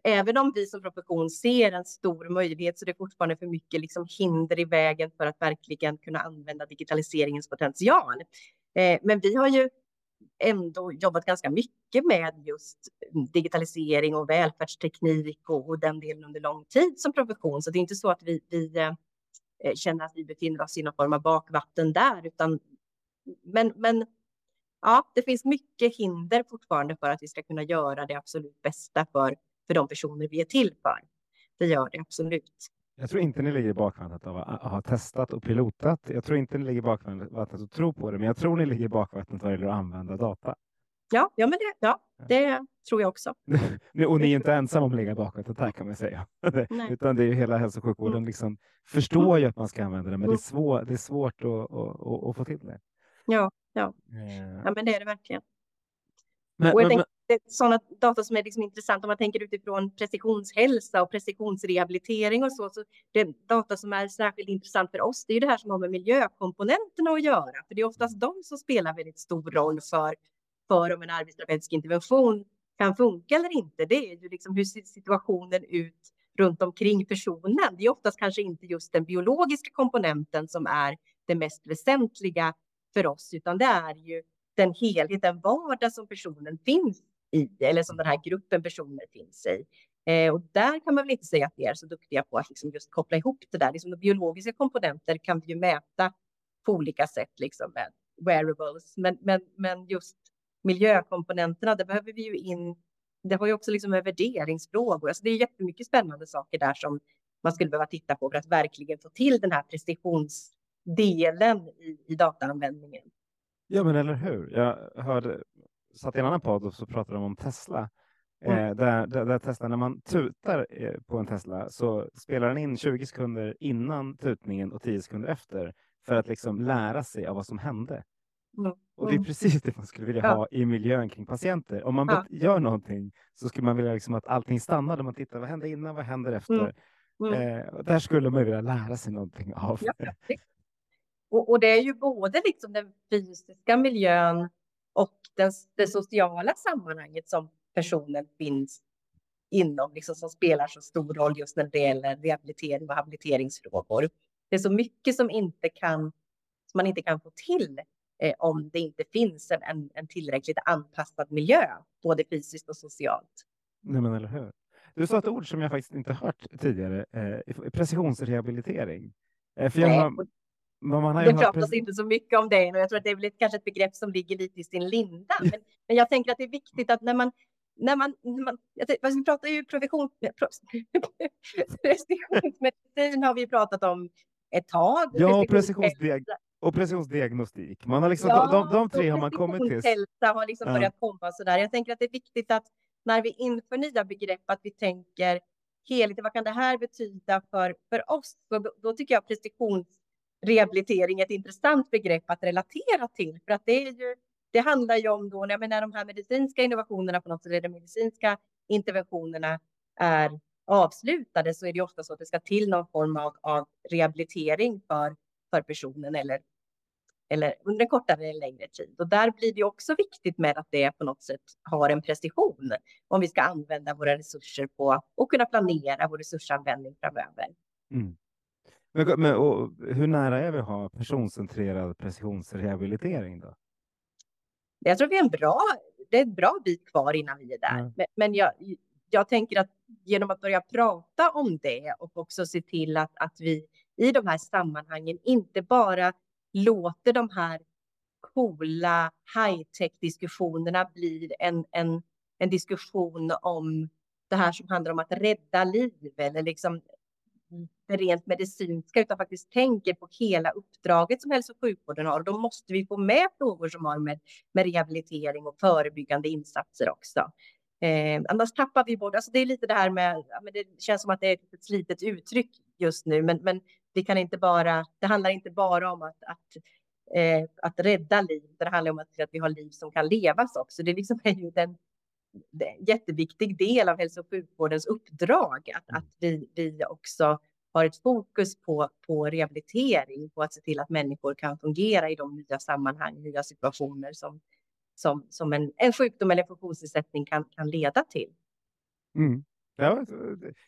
även 0.04 0.38
om 0.38 0.52
vi 0.56 0.66
som 0.66 0.82
profession 0.82 1.30
ser 1.30 1.72
en 1.72 1.86
stor 1.86 2.30
möjlighet 2.30 2.80
så 2.80 2.86
är 2.86 2.88
det 2.88 2.98
fortfarande 2.98 3.38
för 3.38 3.48
mycket 3.48 3.82
liksom 3.82 4.06
hinder 4.20 4.60
i 4.60 4.66
vägen 4.66 5.12
för 5.18 5.26
att 5.26 5.42
verkligen 5.42 5.98
kunna 5.98 6.20
använda 6.20 6.66
digitaliseringens 6.66 7.50
potential. 7.50 8.22
Eh, 8.76 9.00
men 9.04 9.20
vi 9.20 9.36
har 9.36 9.48
ju 9.48 9.70
ändå 10.40 10.92
jobbat 10.92 11.26
ganska 11.26 11.50
mycket 11.50 12.06
med 12.06 12.44
just 12.46 12.78
digitalisering 13.34 14.16
och 14.16 14.30
välfärdsteknik 14.30 15.50
och, 15.50 15.80
den 15.80 16.00
delen 16.00 16.24
under 16.24 16.40
lång 16.40 16.66
tid 16.66 17.00
som 17.00 17.14
profession. 17.14 17.62
Så 17.62 17.72
det 17.72 17.80
är 17.80 17.82
inte 17.82 17.96
så 17.96 18.10
att 18.10 18.24
vi, 18.24 18.40
vi 18.50 18.78
eh, 18.78 18.94
eh, 19.64 19.74
känner 19.76 20.06
att 20.06 20.12
vi 20.16 20.26
befinner 20.26 20.62
oss 20.62 20.78
i 20.78 20.84
någon 20.84 20.94
form 20.94 21.14
av 21.14 21.22
bakvatten 21.22 21.94
där, 21.94 22.28
utan 22.28 22.60
men, 23.44 23.74
men 23.76 24.06
ja, 24.82 25.12
det 25.16 25.22
finns 25.22 25.46
mycket 25.46 25.96
hinder 25.98 26.44
fortfarande 26.50 26.96
för 26.96 27.10
att 27.10 27.24
vi 27.24 27.28
ska 27.28 27.44
kunna 27.44 27.64
göra 27.64 28.06
det 28.06 28.16
absolut 28.16 28.62
bästa 28.62 29.06
för, 29.12 29.36
för 29.68 29.74
de 29.74 29.88
personer 29.88 30.28
vi 30.28 30.42
är 30.42 30.46
till 30.46 30.76
för. 30.82 31.00
Det 31.58 31.66
gör 31.66 31.90
det 31.92 32.00
absolut. 32.00 32.68
Jag 32.96 33.10
tror 33.10 33.22
inte 33.22 33.42
ni 33.42 33.52
ligger 33.52 33.70
i 33.70 33.74
bakvattnet 33.74 34.28
av 34.28 34.38
att 34.38 34.62
ha 34.62 34.82
testat 34.82 35.34
och 35.34 35.44
pilotat. 35.44 36.02
Jag 36.08 36.24
tror 36.24 36.38
inte 36.38 36.58
ni 36.58 36.66
ligger 36.66 36.80
i 36.80 36.82
bakvattnet 36.82 37.62
och 37.62 37.72
tror 37.72 37.94
på 37.94 38.12
det, 38.12 38.18
men 38.18 38.28
jag 38.28 38.38
tror 38.38 38.58
ni 38.58 38.66
ligger 38.66 38.86
i 38.86 38.90
bakvattnet 38.90 39.44
vad 39.44 39.52
gäller 39.52 39.68
att 39.68 39.74
använda 39.74 40.18
data. 40.18 40.56
Ja, 41.12 41.30
ja, 41.36 41.48
men 41.48 41.60
det, 41.60 41.74
ja, 41.80 42.00
det 42.28 42.66
tror 42.90 43.02
jag 43.02 43.10
också. 43.10 43.34
och 44.08 44.20
ni 44.20 44.32
är 44.32 44.36
inte 44.36 44.54
ensamma 44.54 44.86
om 44.86 44.92
att 44.92 44.98
ligga 44.98 45.12
i 45.12 45.16
bakvattnet 45.16 45.60
här 45.60 45.72
kan 45.72 45.88
man 45.88 45.96
säga. 45.96 46.28
Utan 46.90 47.16
det 47.16 47.24
är 47.24 47.28
ju 47.28 47.34
hela 47.34 47.58
hälso 47.58 47.80
och 47.80 47.84
sjukvården 47.84 48.18
mm. 48.18 48.26
liksom 48.26 48.58
förstår 48.88 49.40
ju 49.40 49.46
att 49.46 49.58
man 49.58 49.68
ska 49.68 49.86
använda 49.86 50.12
det, 50.12 50.18
men 50.18 50.22
det 50.22 50.26
är, 50.26 50.28
mm. 50.28 50.38
svår, 50.38 50.84
det 50.84 50.94
är 50.94 50.98
svårt 50.98 51.44
att, 51.44 51.72
att, 51.72 52.30
att, 52.30 52.36
få 52.36 52.46
till 52.46 52.60
det. 52.60 52.80
Ja, 53.26 53.52
ja. 53.74 53.94
Eh. 54.12 54.62
ja, 54.66 54.74
men 54.76 54.86
det 54.86 54.96
är 54.96 55.00
det 55.00 55.06
verkligen. 55.06 55.42
Men, 56.58 56.74
och 56.74 56.82
jag 56.82 56.88
men, 56.88 56.98
tänker, 56.98 57.13
det 57.34 57.48
är 57.50 57.52
sådana 57.52 57.80
data 58.02 58.24
som 58.24 58.38
är 58.38 58.44
liksom 58.44 58.64
intressant 58.64 59.04
om 59.04 59.08
man 59.08 59.18
tänker 59.18 59.44
utifrån 59.44 59.92
precisionshälsa 59.92 61.02
och 61.02 61.12
precisionsrehabilitering 61.12 62.44
och 62.44 62.54
så. 62.54 62.70
så 62.70 62.84
det 63.12 63.48
data 63.48 63.78
som 63.78 63.94
är 63.94 64.08
särskilt 64.08 64.50
intressant 64.50 64.92
för 64.92 65.02
oss, 65.02 65.26
det 65.26 65.34
är 65.34 65.36
ju 65.36 65.40
det 65.40 65.48
här 65.48 65.58
som 65.58 65.72
har 65.72 65.78
med 65.78 65.92
miljökomponenterna 65.92 67.12
att 67.12 67.24
göra. 67.24 67.64
För 67.68 67.76
det 67.76 67.82
är 67.82 67.86
oftast 67.86 68.20
de 68.20 68.42
som 68.44 68.58
spelar 68.58 68.96
väldigt 68.96 69.20
stor 69.20 69.52
roll 69.52 69.82
för, 69.82 70.16
för 70.68 70.94
om 70.96 71.02
en 71.02 71.10
arbetsterapeutisk 71.10 71.74
intervention 71.74 72.46
kan 72.78 72.96
funka 72.96 73.36
eller 73.36 73.58
inte. 73.58 73.86
Det 73.86 74.12
är 74.12 74.22
ju 74.22 74.30
liksom 74.30 74.56
hur 74.56 74.66
ser 74.66 74.82
situationen 74.82 75.64
ut 75.70 76.14
runt 76.38 76.62
omkring 76.62 77.06
personen. 77.06 77.76
Det 77.78 77.86
är 77.86 77.90
oftast 77.90 78.20
kanske 78.20 78.42
inte 78.42 78.66
just 78.66 78.92
den 78.92 79.04
biologiska 79.04 79.70
komponenten 79.74 80.48
som 80.48 80.66
är 80.66 80.98
det 81.28 81.36
mest 81.36 81.68
väsentliga 81.68 82.54
för 82.94 83.08
oss, 83.08 83.34
utan 83.34 83.58
det 83.58 83.66
är 83.66 83.96
ju 83.96 84.24
den 84.56 84.74
helhet, 84.74 85.22
den 85.22 85.40
vardag 85.40 85.94
som 85.94 86.08
personen 86.08 86.58
finns 86.66 87.02
i, 87.34 87.50
eller 87.60 87.84
som 87.84 87.98
den 87.98 88.06
här 88.06 88.20
gruppen 88.24 88.64
personer 88.64 89.06
finns 89.14 89.46
i. 89.46 89.66
Eh, 90.06 90.34
och 90.34 90.42
där 90.52 90.86
kan 90.86 90.96
man 90.96 91.04
väl 91.04 91.12
inte 91.12 91.26
säga 91.26 91.46
att 91.46 91.54
vi 91.56 91.66
är 91.66 91.74
så 91.74 91.86
duktiga 91.86 92.24
på 92.24 92.38
att 92.38 92.50
liksom 92.50 92.70
just 92.70 92.92
koppla 92.92 93.18
ihop 93.18 93.44
det 93.52 93.58
där. 93.58 93.72
Liksom 93.72 93.92
de 93.92 93.98
biologiska 93.98 94.54
komponenter 94.54 95.18
kan 95.18 95.40
vi 95.40 95.48
ju 95.48 95.56
mäta 95.56 96.14
på 96.66 96.72
olika 96.72 97.08
sätt, 97.08 97.40
liksom 97.40 97.72
med 97.76 97.92
wearables, 98.26 98.98
men, 98.98 99.18
men, 99.22 99.42
men 99.56 99.86
just 99.86 100.18
miljökomponenterna, 100.64 101.76
det 101.76 101.86
behöver 101.86 102.14
vi 102.14 102.22
ju 102.22 102.38
in. 102.38 102.76
Det 103.24 103.36
har 103.36 103.48
ju 103.48 103.54
också 103.54 103.72
liksom 103.72 103.92
med 103.92 104.04
värderingsfrågor. 104.04 105.08
Alltså 105.08 105.24
det 105.24 105.30
är 105.30 105.38
jättemycket 105.38 105.88
spännande 105.88 106.28
saker 106.28 106.60
där 106.60 106.74
som 106.74 107.00
man 107.44 107.54
skulle 107.54 107.70
behöva 107.70 107.86
titta 107.86 108.16
på 108.16 108.30
för 108.30 108.38
att 108.38 108.48
verkligen 108.48 109.00
få 109.00 109.10
till 109.10 109.40
den 109.40 109.52
här 109.52 109.64
precisionsdelen 109.64 111.68
i, 111.68 111.98
i 112.08 112.16
dataanvändningen. 112.16 113.04
Ja, 113.68 113.84
men 113.84 113.96
eller 113.96 114.14
hur? 114.14 114.50
Jag 114.52 115.04
hörde, 115.04 115.44
satt 115.94 116.16
i 116.16 116.20
en 116.20 116.26
annan 116.26 116.42
podd 116.42 116.64
och 116.64 116.74
så 116.74 116.86
pratade 116.86 117.18
de 117.18 117.24
om 117.24 117.36
Tesla. 117.36 117.90
Mm. 118.46 118.58
Eh, 118.58 118.76
där, 118.76 119.08
där, 119.08 119.26
där 119.26 119.40
Tesla, 119.40 119.68
när 119.68 119.78
man 119.78 120.02
tutar 120.02 120.68
eh, 120.70 120.94
på 121.08 121.18
en 121.18 121.26
Tesla 121.26 121.70
så 121.70 122.10
spelar 122.14 122.48
den 122.48 122.58
in 122.58 122.78
20 122.78 123.06
sekunder 123.06 123.58
innan 123.60 124.18
tutningen 124.18 124.72
och 124.72 124.82
10 124.82 125.02
sekunder 125.02 125.30
efter 125.30 125.74
för 126.06 126.16
att 126.16 126.28
liksom 126.28 126.62
lära 126.62 127.04
sig 127.04 127.26
av 127.26 127.36
vad 127.36 127.46
som 127.46 127.58
hände. 127.58 128.04
Mm. 128.58 128.72
Och 128.96 129.08
det 129.08 129.14
är 129.14 129.16
mm. 129.16 129.26
precis 129.26 129.62
det 129.62 129.78
man 129.78 129.86
skulle 129.86 130.08
vilja 130.08 130.22
ja. 130.24 130.34
ha 130.34 130.48
i 130.52 130.66
miljön 130.66 131.10
kring 131.10 131.26
patienter. 131.26 131.84
Om 131.84 131.96
man 131.96 132.08
ja. 132.08 132.26
gör 132.30 132.60
någonting 132.60 133.12
så 133.34 133.50
skulle 133.50 133.66
man 133.66 133.76
vilja 133.76 133.94
liksom 133.94 134.14
att 134.14 134.28
allting 134.28 134.60
stannar 134.60 134.98
där 134.98 135.04
man 135.04 135.14
tittar. 135.14 135.40
Vad 135.40 135.50
hände 135.50 135.70
innan? 135.70 135.96
Vad 135.96 136.06
händer 136.06 136.32
efter? 136.32 136.54
Mm. 136.54 136.74
Mm. 137.22 137.60
Eh, 137.60 137.84
där 137.84 138.00
skulle 138.00 138.30
man 138.30 138.44
vilja 138.44 138.62
lära 138.62 138.98
sig 138.98 139.14
någonting 139.14 139.54
av. 139.54 139.80
Ja, 139.82 140.14
och, 141.30 141.50
och, 141.50 141.60
det 141.60 141.68
är 141.68 141.82
ju 141.82 141.94
både 141.94 142.42
liksom 142.46 142.74
den 142.74 142.94
fysiska 143.12 143.78
miljön 143.78 144.50
och 144.94 145.14
den, 145.36 145.52
det 145.76 145.88
sociala 145.88 146.54
sammanhanget 146.56 147.30
som 147.30 147.50
personen 147.76 148.28
finns 148.38 148.82
inom, 149.52 149.94
liksom, 149.94 150.16
som 150.16 150.30
spelar 150.30 150.68
så 150.68 150.82
stor 150.82 151.14
roll 151.14 151.34
just 151.38 151.58
när 151.58 151.70
det 151.72 151.80
gäller 151.80 152.18
rehabilitering 152.18 152.90
och 152.90 152.96
habiliteringsfrågor. 152.96 154.10
Det 154.50 154.56
är 154.56 154.60
så 154.60 154.72
mycket 154.72 155.16
som, 155.16 155.30
inte 155.30 155.70
kan, 155.70 156.00
som 156.72 156.78
man 156.78 156.88
inte 156.88 157.02
kan 157.02 157.20
få 157.20 157.32
till 157.36 157.80
eh, 158.20 158.34
om 158.40 158.70
det 158.70 158.80
inte 158.80 159.04
finns 159.14 159.52
en, 159.52 159.90
en 159.94 160.08
tillräckligt 160.08 160.58
anpassad 160.66 161.32
miljö, 161.32 161.68
både 162.04 162.24
fysiskt 162.30 162.70
och 162.70 162.78
socialt. 162.78 163.46
Nej, 163.82 164.02
men 164.02 164.14
eller 164.14 164.28
hur? 164.28 164.52
Du 164.96 165.08
sa 165.08 165.20
ett 165.20 165.28
ord 165.28 165.50
som 165.50 165.62
jag 165.62 165.72
faktiskt 165.72 165.96
inte 165.96 166.14
hört 166.14 166.46
tidigare, 166.60 167.06
eh, 167.12 167.70
precisionsrehabilitering. 167.70 169.14
Eh, 169.60 169.70
för 169.70 169.82
man 169.82 169.92
har 169.92 170.28
det 171.26 171.34
pratas 171.34 171.54
precis... 171.54 171.74
inte 171.74 171.94
så 171.94 172.06
mycket 172.06 172.40
om 172.40 172.50
det 172.50 172.72
och 172.72 172.78
jag 172.78 172.90
tror 172.90 172.98
att 172.98 173.04
det 173.04 173.10
är 173.10 173.16
väl 173.16 173.26
ett, 173.26 173.38
kanske 173.38 173.58
ett 173.58 173.64
begrepp 173.64 173.96
som 173.96 174.12
ligger 174.12 174.38
lite 174.38 174.60
i 174.60 174.64
sin 174.64 174.88
linda. 174.90 175.36
Men, 175.42 175.52
men 175.88 175.98
jag 175.98 176.10
tänker 176.10 176.32
att 176.32 176.38
det 176.38 176.44
är 176.44 176.50
viktigt 176.50 176.92
att 176.92 177.02
när 177.02 177.14
man 177.14 177.32
när 177.76 177.96
man, 177.96 178.14
när 178.24 178.44
man 178.44 178.58
jag 178.74 178.88
vi 178.88 179.24
pratar 179.24 179.48
ju 179.48 179.64
profession, 179.66 180.10
precisionsmedicin 181.82 183.24
har 183.24 183.34
vi 183.34 183.48
pratat 183.48 183.84
om 183.84 184.10
ett 184.52 184.68
tag. 184.68 185.12
Ja, 185.14 185.42
och, 185.42 185.48
precisionsdiag 185.48 186.24
och 186.60 186.74
precisionsdiagnostik. 186.74 187.86
Man 187.86 188.04
har 188.04 188.10
liksom, 188.10 188.30
ja, 188.30 188.50
de, 188.52 188.70
de, 188.70 188.90
tre 188.90 189.10
har 189.10 189.20
man 189.20 189.32
kommit 189.32 189.62
till. 189.62 189.82
Hälsa 189.84 190.34
har 190.34 190.48
liksom 190.48 190.68
ja. 190.68 190.74
börjat 190.74 190.96
komma 191.00 191.32
så 191.32 191.44
där. 191.44 191.58
Jag 191.58 191.72
tänker 191.72 191.94
att 191.94 192.00
det 192.00 192.06
är 192.06 192.12
viktigt 192.12 192.52
att 192.52 192.64
när 193.06 193.22
vi 193.22 193.30
inför 193.30 193.78
nya 193.78 194.04
begrepp 194.06 194.42
att 194.46 194.60
vi 194.64 194.72
tänker 194.72 195.40
helhet. 195.90 196.20
Vad 196.24 196.34
kan 196.34 196.44
det 196.44 196.52
här 196.52 196.78
betyda 196.78 197.42
för, 197.52 197.76
för 197.90 198.12
oss? 198.12 198.36
Då, 198.50 198.74
då 198.82 198.94
tycker 198.94 199.14
jag 199.14 199.28
precisionsrehabilitering 199.28 199.88
är 200.52 201.22
ett 201.22 201.30
intressant 201.30 201.92
begrepp 201.92 202.24
att 202.26 202.44
relatera 202.44 203.08
till 203.08 203.40
för 203.46 203.54
att 203.54 203.62
det 203.66 203.88
är 203.88 203.92
ju 203.92 204.16
det 204.54 204.60
handlar 204.60 204.98
ju 204.98 205.10
om 205.10 205.30
då, 205.30 205.46
när 205.46 205.82
de 205.82 205.94
här 205.94 206.06
medicinska 206.06 206.64
innovationerna 206.64 207.22
på 207.22 207.30
något 207.30 207.44
sätt, 207.44 207.64
de 207.64 207.70
medicinska 207.70 208.38
interventionerna 208.68 209.60
är 210.00 210.40
avslutade 210.66 211.54
så 211.54 211.66
är 211.66 211.74
det 211.74 211.82
ofta 211.82 212.04
så 212.04 212.14
att 212.14 212.20
det 212.20 212.26
ska 212.26 212.40
till 212.40 212.70
någon 212.70 212.88
form 212.88 213.18
av, 213.18 213.34
av 213.42 213.68
rehabilitering 213.90 214.82
för, 214.88 215.16
för 215.50 215.62
personen 215.62 216.16
eller, 216.16 216.42
eller 217.30 217.56
under 217.66 217.86
en 217.86 217.90
kortare 217.90 218.30
eller 218.30 218.40
längre 218.40 218.68
tid. 218.68 218.96
Och 219.00 219.08
där 219.08 219.32
blir 219.32 219.54
det 219.54 219.64
också 219.64 219.96
viktigt 219.98 220.38
med 220.38 220.58
att 220.58 220.68
det 220.70 220.92
på 220.92 221.04
något 221.04 221.24
sätt 221.24 221.42
har 221.64 221.90
en 221.90 222.02
precision 222.02 222.72
om 223.08 223.22
vi 223.22 223.28
ska 223.28 223.42
använda 223.42 223.94
våra 223.94 224.18
resurser 224.18 224.68
på 224.68 225.02
och 225.16 225.32
kunna 225.32 225.46
planera 225.46 226.08
vår 226.08 226.18
resursanvändning 226.18 226.96
framöver. 227.00 227.48
Mm. 227.92 228.16
Men, 228.94 229.22
men 229.22 229.34
hur 229.96 230.08
nära 230.08 230.40
är 230.40 230.52
vi 230.52 230.58
att 230.58 230.68
ha 230.68 230.90
personcentrerad 230.90 231.98
precisionsrehabilitering 231.98 233.40
då? 233.40 233.56
Jag 234.80 234.98
tror 234.98 235.08
vi 235.08 235.18
är 235.18 235.24
en 235.24 235.30
bra, 235.30 235.60
det 236.10 236.18
är 236.18 236.22
en 236.22 236.34
bra 236.34 236.60
bit 236.66 236.86
kvar 236.86 237.14
innan 237.14 237.38
vi 237.38 237.54
är 237.54 237.60
där. 237.60 237.80
Mm. 237.80 237.94
Men, 237.96 238.06
men 238.16 238.34
jag, 238.34 238.52
jag 239.10 239.30
tänker 239.30 239.60
att 239.60 239.70
genom 240.04 240.32
att 240.32 240.42
börja 240.42 240.62
prata 240.62 241.30
om 241.30 241.58
det 241.58 241.94
och 242.00 242.18
också 242.18 242.46
se 242.46 242.62
till 242.62 242.98
att, 242.98 243.12
att 243.16 243.36
vi 243.40 243.68
i 243.96 244.12
de 244.12 244.28
här 244.28 244.38
sammanhangen 244.38 245.18
inte 245.24 245.62
bara 245.62 246.14
låter 246.54 247.14
de 247.14 247.30
här 247.30 247.62
coola 248.22 249.12
high-tech 249.36 249.92
diskussionerna 250.00 250.90
bli 250.94 251.32
en, 251.40 251.66
en, 251.72 252.02
en 252.38 252.50
diskussion 252.50 253.32
om 253.42 253.90
det 254.28 254.36
här 254.36 254.52
som 254.52 254.70
handlar 254.70 254.92
om 254.92 255.00
att 255.00 255.12
rädda 255.12 255.64
liv 255.64 256.14
eller 256.18 256.44
liksom 256.44 256.82
Mm. 257.54 257.68
det 257.88 257.96
rent 257.96 258.26
medicinska 258.26 259.02
utan 259.02 259.18
faktiskt 259.18 259.52
tänker 259.52 259.94
på 259.94 260.08
hela 260.20 260.50
uppdraget 260.52 261.22
som 261.22 261.32
hälso 261.32 261.54
och 261.54 261.60
sjukvården 261.62 262.06
har. 262.06 262.20
Och 262.20 262.26
då 262.26 262.38
måste 262.38 262.74
vi 262.74 262.86
få 262.86 262.98
med 262.98 263.28
frågor 263.38 263.70
som 263.70 263.86
har 263.86 264.00
med, 264.00 264.20
med 264.54 264.74
rehabilitering 264.74 265.46
och 265.46 265.60
förebyggande 265.60 266.30
insatser 266.30 266.90
också. 266.90 267.20
Eh, 267.82 268.22
annars 268.30 268.52
tappar 268.52 268.84
vi 268.86 268.98
bort, 268.98 269.16
alltså 269.16 269.32
det 269.32 269.40
är 269.40 269.46
lite 269.46 269.68
det 269.68 269.74
här 269.74 269.90
med, 269.90 270.24
men 270.44 270.54
det 270.54 270.82
känns 270.82 271.02
som 271.02 271.12
att 271.12 271.20
det 271.20 271.28
är 271.28 271.34
ett 271.34 271.64
slitet 271.64 272.04
uttryck 272.04 272.50
just 272.78 273.06
nu, 273.06 273.22
men, 273.22 273.38
men 273.38 273.62
vi 273.94 274.04
kan 274.04 274.18
inte 274.18 274.38
bara, 274.38 274.86
det 275.00 275.08
handlar 275.08 275.30
inte 275.30 275.52
bara 275.52 275.92
om 275.92 276.02
att, 276.02 276.24
att, 276.28 276.56
eh, 277.16 277.44
att 277.62 277.80
rädda 277.80 278.22
liv, 278.22 278.44
det 278.60 278.70
handlar 278.70 278.92
om 278.92 279.00
att, 279.00 279.20
att 279.20 279.30
vi 279.32 279.40
har 279.40 279.50
liv 279.50 279.70
som 279.70 279.92
kan 279.92 280.08
levas 280.08 280.56
också. 280.56 280.84
Det 280.84 280.94
liksom 280.94 281.20
är 281.24 281.34
ju 281.34 281.52
den, 281.52 281.78
jätteviktig 282.80 283.58
del 283.58 283.90
av 283.90 283.98
hälso 283.98 284.22
och 284.22 284.30
sjukvårdens 284.30 284.86
uppdrag, 284.86 285.70
att, 285.76 285.98
att 285.98 286.06
vi, 286.20 286.50
vi 286.56 286.86
också 286.90 287.40
har 287.74 287.86
ett 287.86 287.98
fokus 287.98 288.62
på, 288.62 288.90
på 289.08 289.26
rehabilitering, 289.26 290.30
på 290.30 290.42
att 290.42 290.54
se 290.54 290.62
till 290.62 290.80
att 290.80 290.90
människor 290.90 291.36
kan 291.36 291.58
fungera 291.58 292.10
i 292.10 292.16
de 292.16 292.36
nya 292.36 292.60
sammanhang, 292.60 293.22
nya 293.22 293.44
situationer 293.44 294.14
som, 294.14 294.40
som, 294.96 295.28
som 295.30 295.54
en, 295.54 295.72
en 295.76 295.94
sjukdom 295.94 296.32
eller 296.32 296.44
funktionsnedsättning 296.44 297.26
kan, 297.26 297.44
kan 297.44 297.70
leda 297.70 298.04
till. 298.04 298.34
Mm. 299.16 299.44
Ja, 299.76 300.06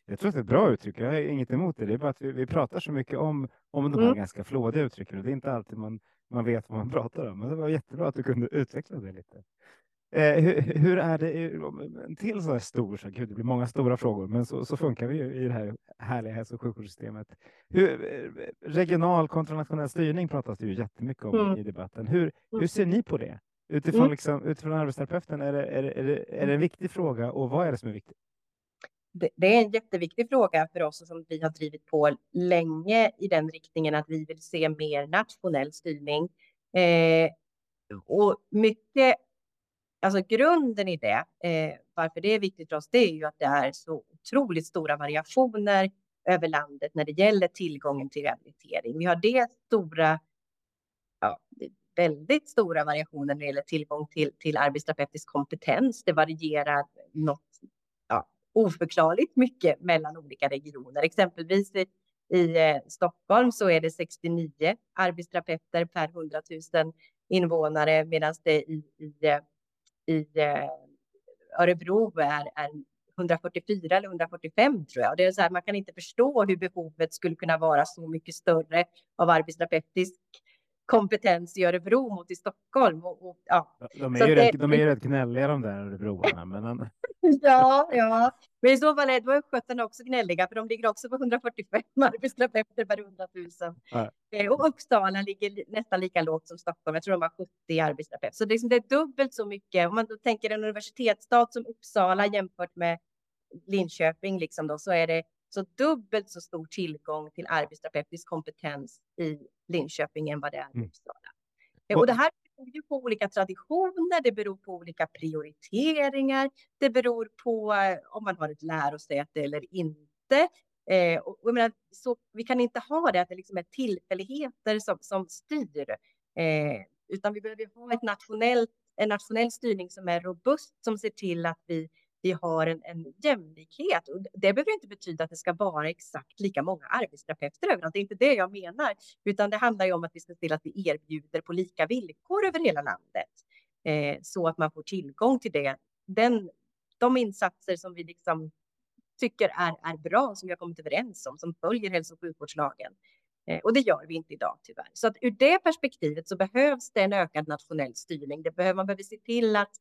jag 0.05 0.19
tror 0.19 0.29
att 0.29 0.35
det 0.35 0.39
är 0.39 0.41
ett 0.41 0.45
bra 0.45 0.69
uttryck. 0.71 0.99
Jag 0.99 1.05
har 1.05 1.13
inget 1.13 1.51
emot 1.51 1.77
det. 1.77 1.85
Det 1.85 1.93
är 1.93 1.97
bara 1.97 2.09
att 2.09 2.21
vi, 2.21 2.31
vi 2.31 2.45
pratar 2.45 2.79
så 2.79 2.91
mycket 2.91 3.17
om, 3.17 3.47
om 3.71 3.91
de 3.91 3.99
här 3.99 4.05
mm. 4.05 4.17
ganska 4.17 4.43
flådiga 4.43 4.83
uttrycken. 4.83 5.23
Det 5.23 5.29
är 5.29 5.33
inte 5.33 5.51
alltid 5.51 5.77
man, 5.77 5.99
man 6.29 6.45
vet 6.45 6.69
vad 6.69 6.77
man 6.77 6.89
pratar 6.89 7.25
om. 7.25 7.39
Men 7.39 7.49
det 7.49 7.55
var 7.55 7.69
jättebra 7.69 8.07
att 8.07 8.15
du 8.15 8.23
kunde 8.23 8.47
utveckla 8.47 8.99
det 8.99 9.11
lite. 9.11 9.43
Eh, 10.15 10.43
hur, 10.43 10.61
hur, 10.61 10.97
är 10.97 11.17
det 11.17 11.45
en 12.05 12.15
till 12.15 12.41
så 12.41 12.51
här 12.51 12.59
stor, 12.59 12.97
så 12.97 13.09
gud, 13.09 13.29
det 13.29 13.35
blir 13.35 13.45
många 13.45 13.67
stora 13.67 13.97
frågor, 13.97 14.27
men 14.27 14.45
så, 14.45 14.65
så 14.65 14.77
funkar 14.77 15.07
vi 15.07 15.17
ju 15.17 15.33
i 15.33 15.47
det 15.47 15.53
här 15.53 15.75
härliga 15.99 16.33
hälso 16.33 16.55
och 16.55 16.61
sjukvårdssystemet. 16.61 17.27
Hur, 17.69 18.13
eh, 18.13 18.69
regional 18.69 19.27
kontra 19.27 19.55
nationell 19.55 19.89
styrning 19.89 20.27
pratas 20.27 20.57
det 20.57 20.67
ju 20.67 20.73
jättemycket 20.73 21.25
om 21.25 21.39
mm. 21.39 21.57
i 21.57 21.63
debatten. 21.63 22.07
Hur, 22.07 22.31
hur 22.51 22.57
mm. 22.57 22.67
ser 22.67 22.85
ni 22.85 23.03
på 23.03 23.17
det? 23.17 23.39
Utifrån, 23.69 24.01
mm. 24.01 24.11
liksom, 24.11 24.43
utifrån 24.43 24.73
arbetsterapeuten, 24.73 25.41
är 25.41 25.53
det, 25.53 25.65
är, 25.65 25.83
det, 25.83 25.91
är, 25.91 26.03
det, 26.03 26.25
är 26.29 26.47
det 26.47 26.53
en 26.53 26.59
viktig 26.59 26.91
fråga 26.91 27.31
och 27.31 27.49
vad 27.49 27.67
är 27.67 27.71
det 27.71 27.77
som 27.77 27.89
är 27.89 27.93
viktigt? 27.93 28.17
Det, 29.11 29.29
det 29.35 29.55
är 29.55 29.65
en 29.65 29.71
jätteviktig 29.71 30.29
fråga 30.29 30.67
för 30.73 30.81
oss 30.81 31.07
som 31.07 31.25
vi 31.29 31.41
har 31.41 31.49
drivit 31.49 31.85
på 31.85 32.17
länge 32.33 33.11
i 33.17 33.27
den 33.27 33.49
riktningen 33.49 33.95
att 33.95 34.05
vi 34.07 34.25
vill 34.25 34.41
se 34.41 34.69
mer 34.69 35.07
nationell 35.07 35.73
styrning. 35.73 36.29
Eh, 36.73 37.31
och 38.05 38.37
mycket 38.49 39.15
Alltså 40.05 40.21
grunden 40.29 40.87
i 40.87 40.97
det, 40.97 41.25
eh, 41.43 41.75
varför 41.93 42.21
det 42.21 42.27
är 42.27 42.39
viktigt 42.39 42.69
för 42.69 42.75
oss, 42.75 42.87
det 42.91 42.97
är 42.97 43.13
ju 43.13 43.25
att 43.25 43.35
det 43.37 43.45
är 43.45 43.71
så 43.71 44.03
otroligt 44.13 44.67
stora 44.67 44.97
variationer 44.97 45.91
över 46.29 46.47
landet 46.47 46.91
när 46.93 47.05
det 47.05 47.11
gäller 47.11 47.47
tillgången 47.47 48.09
till 48.09 48.21
rehabilitering. 48.21 48.97
Vi 48.97 49.05
har 49.05 49.15
det 49.15 49.47
stora, 49.67 50.19
ja, 51.19 51.39
väldigt 51.95 52.49
stora 52.49 52.83
variationer 52.83 53.33
när 53.33 53.39
det 53.39 53.45
gäller 53.45 53.61
tillgång 53.61 54.07
till, 54.07 54.31
till 54.39 54.57
arbetsterapeutisk 54.57 55.27
kompetens. 55.27 56.03
Det 56.03 56.13
varierar 56.13 56.83
något 57.13 57.59
ja, 58.07 58.27
oförklarligt 58.53 59.35
mycket 59.35 59.81
mellan 59.81 60.17
olika 60.17 60.47
regioner. 60.47 61.03
Exempelvis 61.03 61.75
i, 61.75 61.85
i 62.33 62.57
eh, 62.57 62.77
Stockholm 62.87 63.51
så 63.51 63.69
är 63.69 63.81
det 63.81 63.91
69 63.91 64.75
arbetsterapeuter 64.93 65.85
per 65.85 66.07
100 66.07 66.41
000 66.73 66.93
invånare 67.29 68.05
medan 68.05 68.33
det 68.43 68.71
i, 68.71 68.83
i 68.97 69.27
eh, 69.27 69.39
i 70.07 70.27
eh, 70.33 70.69
Örebro 71.59 72.19
är, 72.19 72.45
är 72.55 72.69
144 73.17 73.97
eller 73.97 74.07
145 74.07 74.85
tror 74.85 75.03
jag. 75.03 75.17
Det 75.17 75.25
är 75.25 75.31
så 75.31 75.41
här, 75.41 75.49
man 75.49 75.61
kan 75.61 75.75
inte 75.75 75.93
förstå 75.93 76.45
hur 76.45 76.57
behovet 76.57 77.13
skulle 77.13 77.35
kunna 77.35 77.57
vara 77.57 77.85
så 77.85 78.07
mycket 78.07 78.35
större 78.35 78.85
av 79.15 79.29
arbetsterapeutisk 79.29 80.19
kompetens 80.85 81.57
i 81.57 81.63
Örebro 81.65 82.15
mot 82.15 82.31
i 82.31 82.35
Stockholm. 82.35 83.05
Och, 83.05 83.29
och 83.29 83.37
ja. 83.45 83.77
De 83.99 84.15
är, 84.15 84.27
ju 84.27 84.35
rätt, 84.35 84.59
de 84.59 84.73
är 84.73 84.77
ju 84.77 84.85
rätt 84.85 85.01
gnälliga 85.01 85.47
de 85.47 85.61
där 85.61 85.79
Örebroarna. 85.79 86.45
Men... 86.45 86.89
ja, 87.41 87.89
ja, 87.93 88.31
men 88.61 88.71
i 88.71 88.77
så 88.77 88.95
fall 88.95 89.09
är 89.09 89.29
östgötarna 89.29 89.83
också 89.83 90.03
gnälliga, 90.03 90.47
för 90.47 90.55
de 90.55 90.67
ligger 90.67 90.89
också 90.89 91.09
på 91.09 91.15
145 91.15 91.81
arbetsterapeuter 92.01 92.85
per 92.85 92.99
100 92.99 93.27
000. 93.35 93.75
Ja. 93.91 94.11
Eh, 94.31 94.51
och 94.51 94.67
Uppsala 94.67 95.21
ligger 95.21 95.63
nästan 95.67 95.99
lika 95.99 96.21
lågt 96.21 96.47
som 96.47 96.57
Stockholm. 96.57 96.95
Jag 96.95 97.03
tror 97.03 97.11
de 97.11 97.21
har 97.21 97.29
70 97.67 97.79
arbetsterapeuter. 97.79 98.35
Så 98.35 98.45
det 98.45 98.51
är, 98.51 98.53
liksom, 98.53 98.69
det 98.69 98.75
är 98.75 98.89
dubbelt 98.89 99.33
så 99.33 99.45
mycket. 99.45 99.87
Om 99.87 99.95
man 99.95 100.05
då 100.05 100.17
tänker 100.17 100.49
en 100.49 100.63
universitetsstad 100.63 101.47
som 101.49 101.65
Uppsala 101.65 102.25
jämfört 102.27 102.75
med 102.75 102.99
Linköping, 103.67 104.39
liksom 104.39 104.67
då, 104.67 104.77
så 104.77 104.91
är 104.91 105.07
det 105.07 105.23
så 105.49 105.65
dubbelt 105.77 106.29
så 106.29 106.41
stor 106.41 106.65
tillgång 106.65 107.31
till 107.31 107.45
arbetsterapeutisk 107.49 108.27
kompetens 108.27 108.99
i 109.21 109.37
Linköping 109.67 110.29
än 110.29 110.39
vad 110.39 110.51
det 110.51 110.57
är 110.57 110.69
i 110.73 110.77
mm. 110.77 110.87
Uppsala. 110.87 111.19
Mm. 111.87 111.99
Och 111.99 112.07
det 112.07 112.13
här 112.13 112.29
beror 112.57 112.69
ju 112.69 112.81
på 112.81 112.95
olika 112.95 113.29
traditioner, 113.29 114.21
det 114.23 114.31
beror 114.31 114.57
på 114.57 114.75
olika 114.75 115.07
prioriteringar, 115.07 116.49
det 116.77 116.89
beror 116.89 117.29
på 117.43 117.73
eh, 117.73 117.97
om 118.11 118.23
man 118.23 118.37
har 118.37 118.49
ett 118.49 118.63
lärosäte 118.63 119.41
eller 119.41 119.73
inte. 119.73 120.47
Eh, 120.89 121.19
och, 121.19 121.45
och 121.45 121.53
menar, 121.53 121.71
så 121.91 122.15
vi 122.33 122.43
kan 122.43 122.59
inte 122.59 122.79
ha 122.79 123.11
det 123.11 123.21
att 123.21 123.29
det 123.29 123.35
liksom 123.35 123.57
är 123.57 123.65
tillfälligheter 123.71 124.79
som, 124.79 124.97
som 125.01 125.27
styr. 125.29 125.89
Eh, 126.39 126.81
utan 127.07 127.33
vi 127.33 127.41
behöver 127.41 127.75
ha 127.75 127.93
ett 127.93 128.03
nationellt, 128.03 128.69
en 128.95 129.09
nationell 129.09 129.51
styrning 129.51 129.89
som 129.89 130.07
är 130.07 130.21
robust, 130.21 130.73
som 130.83 130.97
ser 130.97 131.09
till 131.09 131.45
att 131.45 131.59
vi, 131.67 131.89
vi 132.25 132.31
har 132.31 132.67
en, 132.67 132.81
en 132.83 133.13
jämlikhet. 133.23 134.07
Och 134.07 134.21
det 134.33 134.53
behöver 134.53 134.73
inte 134.73 134.87
betyda 134.87 135.23
att 135.23 135.29
det 135.29 135.35
ska 135.35 135.53
vara 135.53 135.89
exakt 135.89 136.39
lika 136.39 136.63
många 136.63 136.85
arbetsterapeuter 136.85 137.67
överallt. 137.71 137.93
Det 137.93 137.99
är 137.99 138.01
inte 138.01 138.15
det 138.15 138.33
jag 138.33 138.51
menar, 138.51 138.93
utan 139.23 139.49
det 139.49 139.57
handlar 139.57 139.85
ju 139.85 139.93
om 139.93 140.03
att 140.03 140.11
vi 140.13 140.19
ska 140.19 140.33
se 140.33 140.39
till 140.39 140.53
att 140.53 140.61
vi 140.63 140.89
erbjuder 140.89 141.41
på 141.41 141.53
lika 141.53 141.85
villkor 141.85 142.45
över 142.47 142.59
hela 142.59 142.81
landet 142.81 143.33
eh, 143.83 144.17
så 144.21 144.47
att 144.47 144.57
man 144.57 144.71
får 144.71 144.83
tillgång 144.83 145.39
till 145.39 145.51
det. 145.51 145.77
Den, 146.05 146.49
de 146.97 147.17
insatser 147.17 147.75
som 147.75 147.93
vi 147.93 148.03
liksom 148.03 148.51
tycker 149.19 149.49
är, 149.49 149.93
är 149.93 149.97
bra, 149.97 150.35
som 150.35 150.47
vi 150.47 150.51
har 150.51 150.57
kommit 150.57 150.79
överens 150.79 151.25
om, 151.25 151.37
som 151.37 151.53
följer 151.53 151.91
hälso 151.91 152.13
och 152.13 152.19
sjukvårdslagen. 152.19 152.93
Eh, 153.47 153.59
och 153.59 153.73
det 153.73 153.79
gör 153.79 154.05
vi 154.07 154.15
inte 154.15 154.33
idag 154.33 154.57
tyvärr. 154.63 154.89
Så 154.93 155.07
att 155.07 155.17
ur 155.21 155.31
det 155.31 155.59
perspektivet 155.59 156.27
så 156.27 156.35
behövs 156.35 156.91
det 156.91 157.01
en 157.01 157.13
ökad 157.13 157.47
nationell 157.47 157.95
styrning. 157.95 158.43
Det 158.43 158.51
behöver, 158.51 158.75
man 158.75 158.85
behöver 158.85 159.03
se 159.03 159.17
till 159.17 159.55
att, 159.55 159.71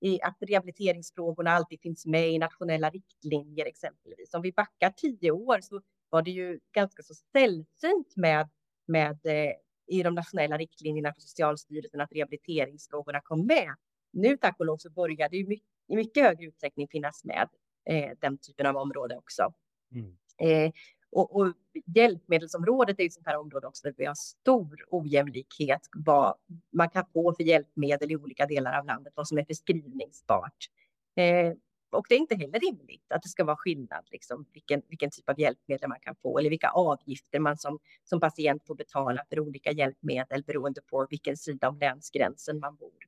i, 0.00 0.22
att 0.22 0.36
rehabiliteringsfrågorna 0.40 1.50
alltid 1.50 1.80
finns 1.80 2.06
med 2.06 2.32
i 2.32 2.38
nationella 2.38 2.90
riktlinjer 2.90 3.66
exempelvis. 3.66 4.34
Om 4.34 4.42
vi 4.42 4.52
backar 4.52 4.90
tio 4.90 5.30
år 5.30 5.60
så 5.60 5.80
var 6.10 6.22
det 6.22 6.30
ju 6.30 6.60
ganska 6.72 7.02
så 7.02 7.14
sällsynt 7.14 8.16
med, 8.16 8.48
med 8.86 9.26
eh, 9.26 9.52
i 9.86 10.02
de 10.02 10.14
nationella 10.14 10.58
riktlinjerna 10.58 11.12
för 11.14 11.20
Socialstyrelsen 11.20 12.00
att 12.00 12.12
rehabiliteringsfrågorna 12.12 13.20
kom 13.20 13.46
med. 13.46 13.74
Nu 14.12 14.36
tack 14.36 14.60
och 14.60 14.66
lov 14.66 14.76
så 14.76 14.90
börjar 14.90 15.28
det 15.28 15.36
ju 15.36 15.46
mycket, 15.46 15.68
i 15.88 15.96
mycket 15.96 16.22
högre 16.22 16.44
utsträckning 16.44 16.88
finnas 16.88 17.24
med 17.24 17.48
eh, 17.90 18.10
den 18.20 18.38
typen 18.38 18.66
av 18.66 18.76
område 18.76 19.16
också. 19.16 19.52
Mm. 19.92 20.16
Eh, 20.38 20.72
och, 21.12 21.36
och 21.36 21.52
hjälpmedelsområdet 21.94 23.00
är 23.00 23.06
ett 23.06 23.12
sånt 23.12 23.26
här 23.26 23.38
område 23.38 23.66
också 23.66 23.88
där 23.88 23.94
vi 23.96 24.04
har 24.04 24.14
stor 24.14 24.84
ojämlikhet 24.90 25.80
vad 25.92 26.34
man 26.72 26.88
kan 26.88 27.04
få 27.12 27.34
för 27.34 27.44
hjälpmedel 27.44 28.12
i 28.12 28.16
olika 28.16 28.46
delar 28.46 28.78
av 28.78 28.86
landet, 28.86 29.12
vad 29.16 29.28
som 29.28 29.38
är 29.38 29.44
förskrivningsbart. 29.44 30.70
Eh, 31.16 31.52
och 31.90 32.06
det 32.08 32.14
är 32.14 32.18
inte 32.18 32.34
heller 32.34 32.60
rimligt 32.60 33.12
att 33.12 33.22
det 33.22 33.28
ska 33.28 33.44
vara 33.44 33.56
skillnad, 33.56 34.04
liksom, 34.10 34.46
vilken, 34.52 34.82
vilken 34.88 35.10
typ 35.10 35.28
av 35.28 35.40
hjälpmedel 35.40 35.88
man 35.88 36.00
kan 36.00 36.16
få 36.22 36.38
eller 36.38 36.50
vilka 36.50 36.68
avgifter 36.68 37.38
man 37.38 37.56
som, 37.56 37.78
som 38.04 38.20
patient 38.20 38.66
får 38.66 38.74
betala 38.74 39.24
för 39.28 39.40
olika 39.40 39.72
hjälpmedel 39.72 40.42
beroende 40.44 40.80
på 40.80 41.06
vilken 41.10 41.36
sida 41.36 41.68
om 41.68 41.78
länsgränsen 41.78 42.58
man 42.58 42.76
bor. 42.76 43.06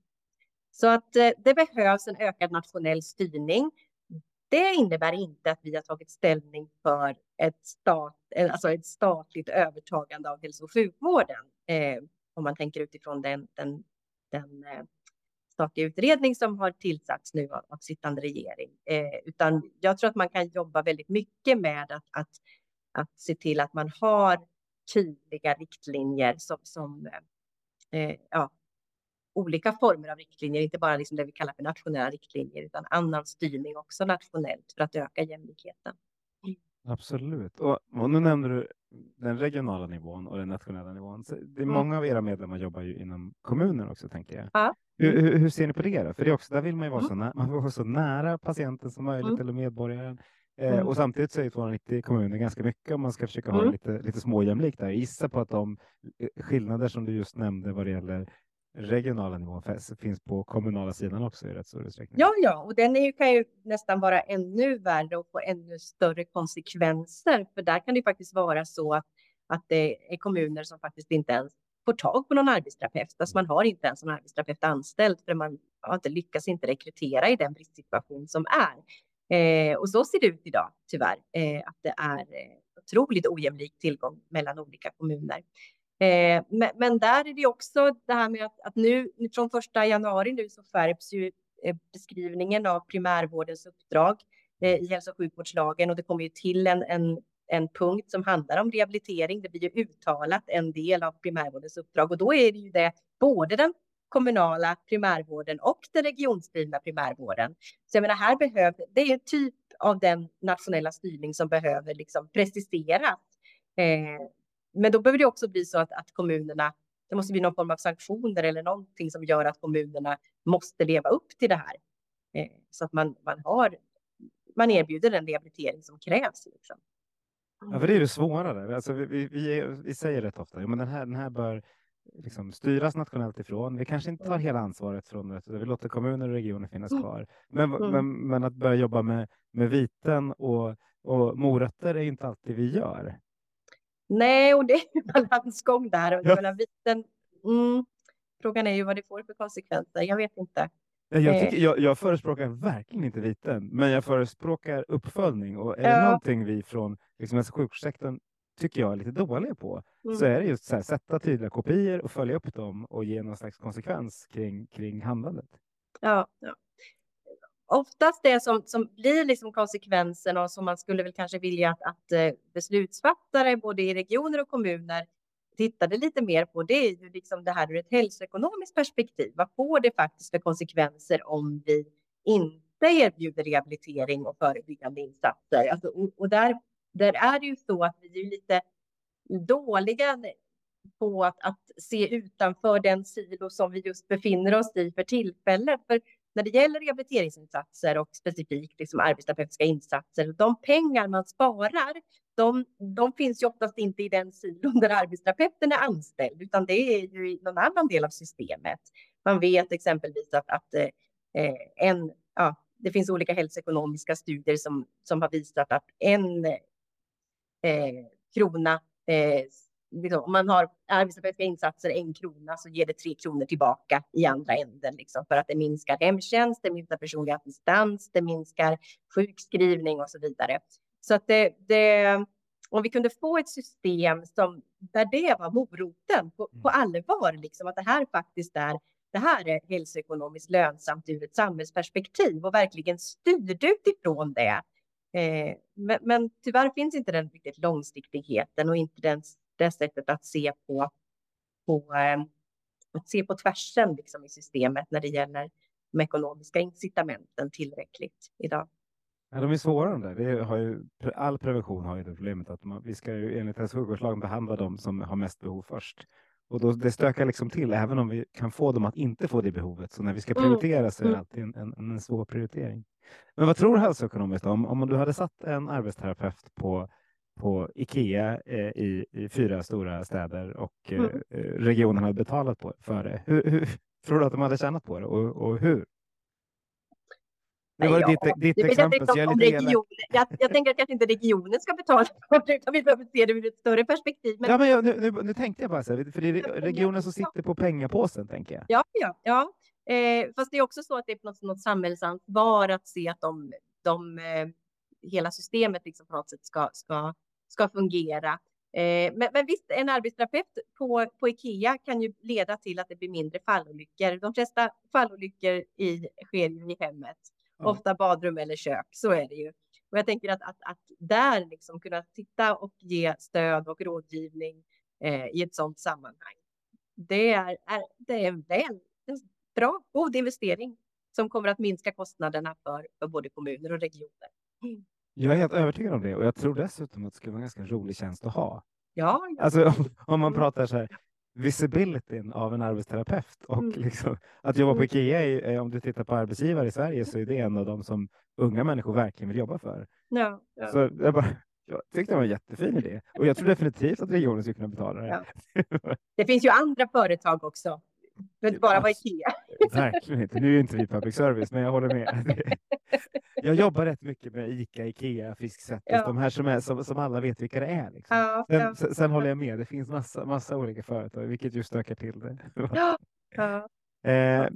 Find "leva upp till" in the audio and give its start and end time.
120.85-121.49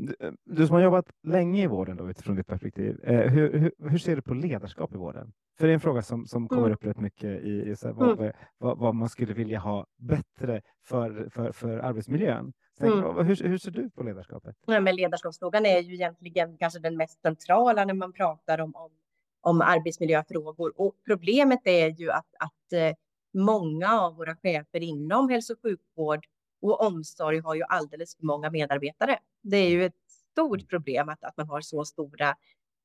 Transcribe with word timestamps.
du 0.45 0.67
som 0.67 0.75
har 0.75 0.83
jobbat 0.83 1.07
länge 1.23 1.63
i 1.63 1.67
vården 1.67 1.97
då, 1.97 2.11
utifrån 2.11 2.37
ditt 2.37 2.47
perspektiv, 2.47 3.01
eh, 3.03 3.31
hur, 3.31 3.59
hur, 3.59 3.73
hur, 3.89 3.99
ser 3.99 4.17
du 4.17 4.23
på 4.23 4.35
ledarskap 4.35 4.95
i 4.95 4.97
vården? 4.97 5.33
För 5.59 5.67
det 5.67 5.73
är 5.73 5.75
en 5.75 5.81
fråga 5.81 6.03
som, 6.03 6.27
som 6.27 6.49
kommer 6.49 6.63
mm. 6.63 6.73
upp 6.73 6.85
rätt 6.85 7.01
mycket 7.01 7.41
i, 7.45 7.51
i 7.51 7.77
här, 7.83 7.93
vad, 7.93 8.19
mm. 8.21 8.33
vad, 8.59 8.79
vad, 8.79 8.95
man 8.95 9.09
skulle 9.09 9.35
vilja 9.35 9.59
ha 9.59 9.87
bättre 9.99 10.63
för, 10.87 11.29
för, 11.31 11.53
för 11.53 11.79
arbetsmiljön. 11.79 12.53
Mm. 12.87 13.27
Hur, 13.27 13.49
hur, 13.49 13.59
ser 13.59 13.71
du 13.71 13.91
på 13.91 14.03
ledarskapet? 14.03 14.57
Ja, 14.67 14.81
men 14.81 14.97
ledarskapsfrågan 14.97 15.67
är 15.67 15.79
ju 15.79 15.95
egentligen 15.95 16.59
kanske 16.59 16.79
den 16.79 16.97
mest 16.97 17.23
centrala 17.23 17.85
när 17.85 17.95
man 17.95 18.13
pratar 18.13 18.59
om, 18.59 18.75
om, 18.77 18.91
om 19.41 19.61
arbetsmiljöfrågor. 19.61 20.73
Och 20.77 20.95
problemet 21.07 21.61
är 21.65 21.89
ju 21.89 22.11
att, 22.11 22.27
att 22.39 22.73
eh, 22.73 22.97
många 23.35 24.01
av 24.01 24.17
våra 24.17 24.37
chefer 24.37 24.81
inom 24.81 25.29
hälso 25.29 25.53
och 25.53 25.61
sjukvård 25.63 26.27
och 26.63 26.87
omsorg 26.87 27.39
har 27.39 27.55
ju 27.55 27.63
alldeles 27.63 28.17
för 28.17 28.25
många 28.25 28.51
medarbetare. 28.51 29.19
Det 29.43 29.57
är 29.57 29.69
ju 29.69 29.85
ett 29.85 30.11
stort 30.33 30.69
problem 30.69 31.09
att, 31.09 31.25
att 31.25 31.37
man 31.37 31.49
har 31.49 31.61
så 31.61 31.85
stora 31.85 32.37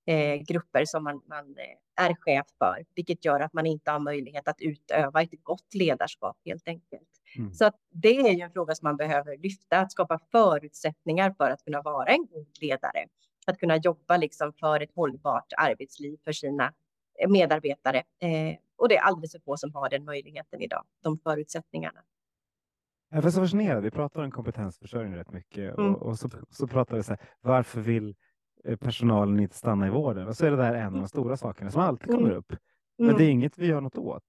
eh, 0.05 0.35
grupper 0.35 0.85
som 0.85 1.03
man, 1.03 1.21
man 1.25 1.55
eh, 1.57 2.05
är 2.05 2.15
chef 2.15 2.47
för, 2.57 2.85
vilket 2.95 3.25
gör 3.25 3.39
att 3.39 3.53
man 3.53 3.65
inte 3.65 3.91
har 3.91 3.99
möjlighet 3.99 4.47
att 4.47 4.61
utöva 4.61 5.21
ett 5.21 5.43
gott 5.43 5.73
ledarskap 5.73 6.37
helt 6.45 6.67
enkelt. 6.67 7.09
Mm. 7.37 7.53
Så 7.53 7.71
det 7.91 8.17
är 8.17 8.33
ju 8.33 8.41
en 8.41 8.51
fråga 8.51 8.75
som 8.75 8.85
man 8.85 8.97
behöver 8.97 9.37
lyfta, 9.37 9.79
att 9.79 9.91
skapa 9.91 10.19
förutsättningar 10.31 11.33
för 11.37 11.51
att 11.51 11.63
kunna 11.63 11.81
vara 11.81 12.05
en 12.05 12.27
god 12.27 12.47
ledare, 12.61 13.07
att 13.47 13.59
kunna 13.59 13.77
jobba 13.77 14.17
liksom 14.17 14.53
för 14.53 14.79
ett 14.79 14.91
hållbart 14.95 15.53
arbetsliv 15.57 16.17
för 16.23 16.31
sina 16.31 16.73
eh, 17.19 17.29
medarbetare. 17.29 17.97
Eh, 17.97 18.57
och 18.77 18.89
det 18.89 18.97
är 18.97 19.01
alldeles 19.01 19.31
för 19.31 19.39
få 19.39 19.57
som 19.57 19.73
har 19.73 19.89
den 19.89 20.05
möjligheten 20.05 20.61
idag, 20.61 20.83
de 21.03 21.19
förutsättningarna. 21.19 21.99
Jag 23.09 23.25
är 23.25 23.29
så 23.29 23.41
fascinerad. 23.41 23.83
Vi 23.83 23.91
pratar 23.91 24.23
om 24.23 24.31
kompetensförsörjning 24.31 25.15
rätt 25.15 25.31
mycket 25.31 25.77
mm. 25.77 25.95
och, 25.95 26.01
och, 26.01 26.19
så, 26.19 26.29
så 26.49 26.67
pratar 26.67 26.97
vi 26.97 27.03
så 27.03 27.11
här, 27.11 27.19
varför 27.41 27.81
vill 27.81 28.15
Eh, 28.67 28.75
personalen 28.75 29.39
inte 29.39 29.55
stanna 29.55 29.87
i 29.87 29.89
vården. 29.89 30.27
Och 30.27 30.37
så 30.37 30.45
är 30.45 30.51
det 30.51 30.57
där 30.57 30.73
en 30.73 30.85
av 30.85 30.91
de 30.91 30.97
mm. 30.97 31.07
stora 31.07 31.37
sakerna 31.37 31.71
som 31.71 31.81
alltid 31.81 32.07
kommer 32.07 32.29
mm. 32.29 32.37
upp. 32.37 32.55
Men 32.97 33.07
det 33.07 33.23
är 33.23 33.29
mm. 33.29 33.29
inget 33.29 33.57
vi 33.57 33.67
gör 33.67 33.81
något 33.81 33.97
åt. 33.97 34.23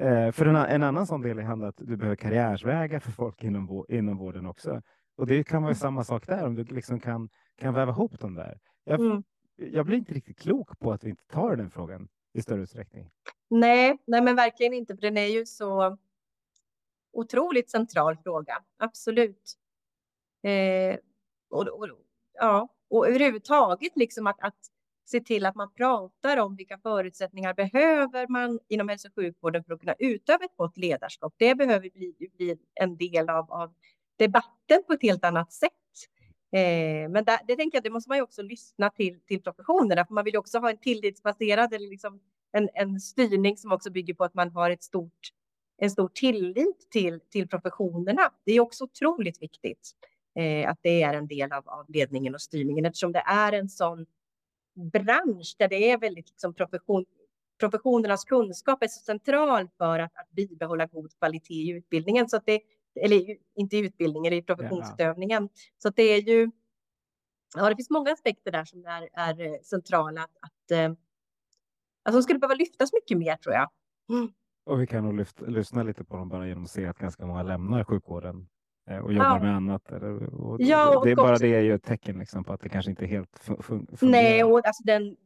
Eh, 0.00 0.32
för 0.32 0.46
en, 0.46 0.56
en, 0.56 0.82
annan 0.82 1.06
sån 1.06 1.22
del 1.22 1.38
handlar 1.38 1.68
att 1.68 1.76
du 1.76 1.96
behöver 1.96 2.16
karriärsvägar 2.16 3.00
för 3.00 3.12
folk 3.12 3.44
inom, 3.44 3.84
inom 3.88 4.16
vården 4.16 4.46
också. 4.46 4.82
Och 5.16 5.26
det 5.26 5.44
kan 5.44 5.62
vara 5.62 5.74
samma 5.74 6.04
sak 6.04 6.26
där, 6.26 6.46
om 6.46 6.54
du 6.54 6.64
liksom 6.64 7.00
kan, 7.00 7.28
kan 7.56 7.74
väva 7.74 7.92
ihop 7.92 8.20
dem 8.20 8.34
där. 8.34 8.58
Jag, 8.84 9.00
mm. 9.00 9.22
jag 9.56 9.86
blir 9.86 9.98
inte 9.98 10.14
riktigt 10.14 10.38
klok 10.38 10.78
på 10.78 10.92
att 10.92 11.04
vi 11.04 11.10
inte 11.10 11.26
tar 11.26 11.56
den 11.56 11.70
frågan 11.70 12.08
i 12.34 12.42
större 12.42 12.62
utsträckning. 12.62 13.10
Nej, 13.50 13.98
nej 14.06 14.22
men 14.22 14.36
verkligen 14.36 14.72
inte, 14.72 14.94
för 14.94 15.02
den 15.02 15.16
är 15.16 15.26
ju 15.26 15.46
så 15.46 15.98
otroligt 17.12 17.70
central 17.70 18.16
fråga. 18.16 18.62
Absolut. 18.78 19.54
Eh, 20.42 20.98
och, 21.50 21.68
och, 21.68 21.88
ja, 22.32 22.68
och 22.90 23.08
överhuvudtaget 23.08 23.96
liksom 23.96 24.26
att, 24.26 24.40
att 24.40 24.58
se 25.04 25.20
till 25.20 25.46
att 25.46 25.54
man 25.54 25.72
pratar 25.74 26.36
om 26.36 26.56
vilka 26.56 26.78
förutsättningar 26.78 27.54
behöver 27.54 28.28
man 28.28 28.58
inom 28.68 28.88
hälso 28.88 29.08
och 29.08 29.14
sjukvården 29.14 29.64
för 29.64 29.74
att 29.74 29.80
kunna 29.80 29.94
utöva 29.98 30.44
ett 30.44 30.56
gott 30.56 30.76
ledarskap. 30.76 31.34
Det 31.36 31.54
behöver 31.54 31.90
bli, 31.90 32.14
bli 32.36 32.56
en 32.74 32.96
del 32.96 33.30
av, 33.30 33.52
av 33.52 33.74
debatten 34.16 34.82
på 34.86 34.92
ett 34.92 35.02
helt 35.02 35.24
annat 35.24 35.52
sätt. 35.52 35.70
Eh, 36.52 37.10
men 37.10 37.24
där, 37.24 37.38
det 37.46 37.56
tänker 37.56 37.76
jag, 37.76 37.82
det 37.82 37.90
måste 37.90 38.10
man 38.10 38.18
ju 38.18 38.22
också 38.22 38.42
lyssna 38.42 38.90
till, 38.90 39.20
till 39.20 39.42
professionerna, 39.42 40.06
för 40.06 40.14
man 40.14 40.24
vill 40.24 40.34
ju 40.34 40.38
också 40.38 40.58
ha 40.58 40.70
en 40.70 40.78
tillitsbaserad 40.78 41.74
eller 41.74 41.88
liksom 41.88 42.20
en, 42.52 42.68
en 42.74 43.00
styrning 43.00 43.56
som 43.56 43.72
också 43.72 43.90
bygger 43.90 44.14
på 44.14 44.24
att 44.24 44.34
man 44.34 44.50
har 44.50 44.70
ett 44.70 44.82
stort, 44.82 45.28
en 45.78 45.90
stor 45.90 46.10
tillit 46.14 46.90
till, 46.90 47.20
till 47.20 47.48
professionerna. 47.48 48.32
Det 48.44 48.52
är 48.52 48.60
också 48.60 48.84
otroligt 48.84 49.42
viktigt 49.42 49.90
eh, 50.38 50.70
att 50.70 50.78
det 50.82 51.02
är 51.02 51.14
en 51.14 51.26
del 51.26 51.52
av, 51.52 51.68
av 51.68 51.84
ledningen 51.88 52.34
och 52.34 52.40
styrningen 52.40 52.84
eftersom 52.84 53.12
det 53.12 53.24
är 53.26 53.52
en 53.52 53.68
sån 53.68 54.06
bransch 54.74 55.56
där 55.58 55.68
det 55.68 55.90
är 55.90 55.98
väldigt 55.98 56.28
liksom 56.28 56.54
profession, 56.54 57.04
professionernas 57.60 58.24
kunskap 58.24 58.82
är 58.82 58.88
så 58.88 59.00
central 59.00 59.68
för 59.78 59.98
att, 59.98 60.16
att 60.16 60.30
bibehålla 60.30 60.86
god 60.86 61.18
kvalitet 61.18 61.54
i 61.54 61.70
utbildningen. 61.70 62.28
Så 62.28 62.36
att 62.36 62.46
det, 62.46 62.60
eller 63.00 63.36
inte 63.54 63.76
i 63.76 63.80
utbildningen, 63.80 64.32
i 64.32 64.42
professionsutövningen. 64.42 65.42
Ja. 65.42 65.60
Så 65.78 65.88
att 65.88 65.96
det 65.96 66.02
är 66.02 66.22
ju, 66.22 66.50
ja 67.56 67.68
det 67.68 67.76
finns 67.76 67.90
många 67.90 68.12
aspekter 68.12 68.52
där 68.52 68.64
som 68.64 68.86
är, 68.86 69.08
är 69.12 69.40
eh, 69.40 69.60
centrala 69.62 70.22
att, 70.22 70.36
att, 70.40 70.70
eh, 70.70 70.92
att 72.02 72.12
de 72.12 72.22
skulle 72.22 72.38
behöva 72.38 72.54
lyftas 72.54 72.92
mycket 72.92 73.18
mer 73.18 73.36
tror 73.36 73.54
jag. 73.54 73.70
Mm. 74.08 74.32
Och 74.64 74.82
vi 74.82 74.86
kan 74.86 75.04
nog 75.04 75.14
lyfta, 75.14 75.44
lyssna 75.44 75.82
lite 75.82 76.04
på 76.04 76.16
dem 76.16 76.28
bara 76.28 76.48
genom 76.48 76.64
att 76.64 76.70
se 76.70 76.86
att 76.86 76.98
ganska 76.98 77.26
många 77.26 77.42
lämnar 77.42 77.84
sjukvården 77.84 78.48
och 78.98 79.12
jobbar 79.12 79.26
ja. 79.26 79.42
med 79.42 79.56
annat. 79.56 79.92
Eller, 79.92 80.34
och 80.34 80.60
ja, 80.60 81.00
det, 81.04 81.10
är 81.10 81.16
bara 81.16 81.36
det 81.36 81.54
är 81.54 81.60
ju 81.60 81.74
ett 81.74 81.84
tecken 81.84 82.18
liksom 82.18 82.44
på 82.44 82.52
att 82.52 82.60
det 82.60 82.68
kanske 82.68 82.90
inte 82.90 83.06
helt 83.06 83.38
fun 83.38 83.86
fungerar. 83.96 84.22
Nej, 84.22 84.44
och 84.44 84.66
alltså 84.66 84.82
den, 84.84 85.16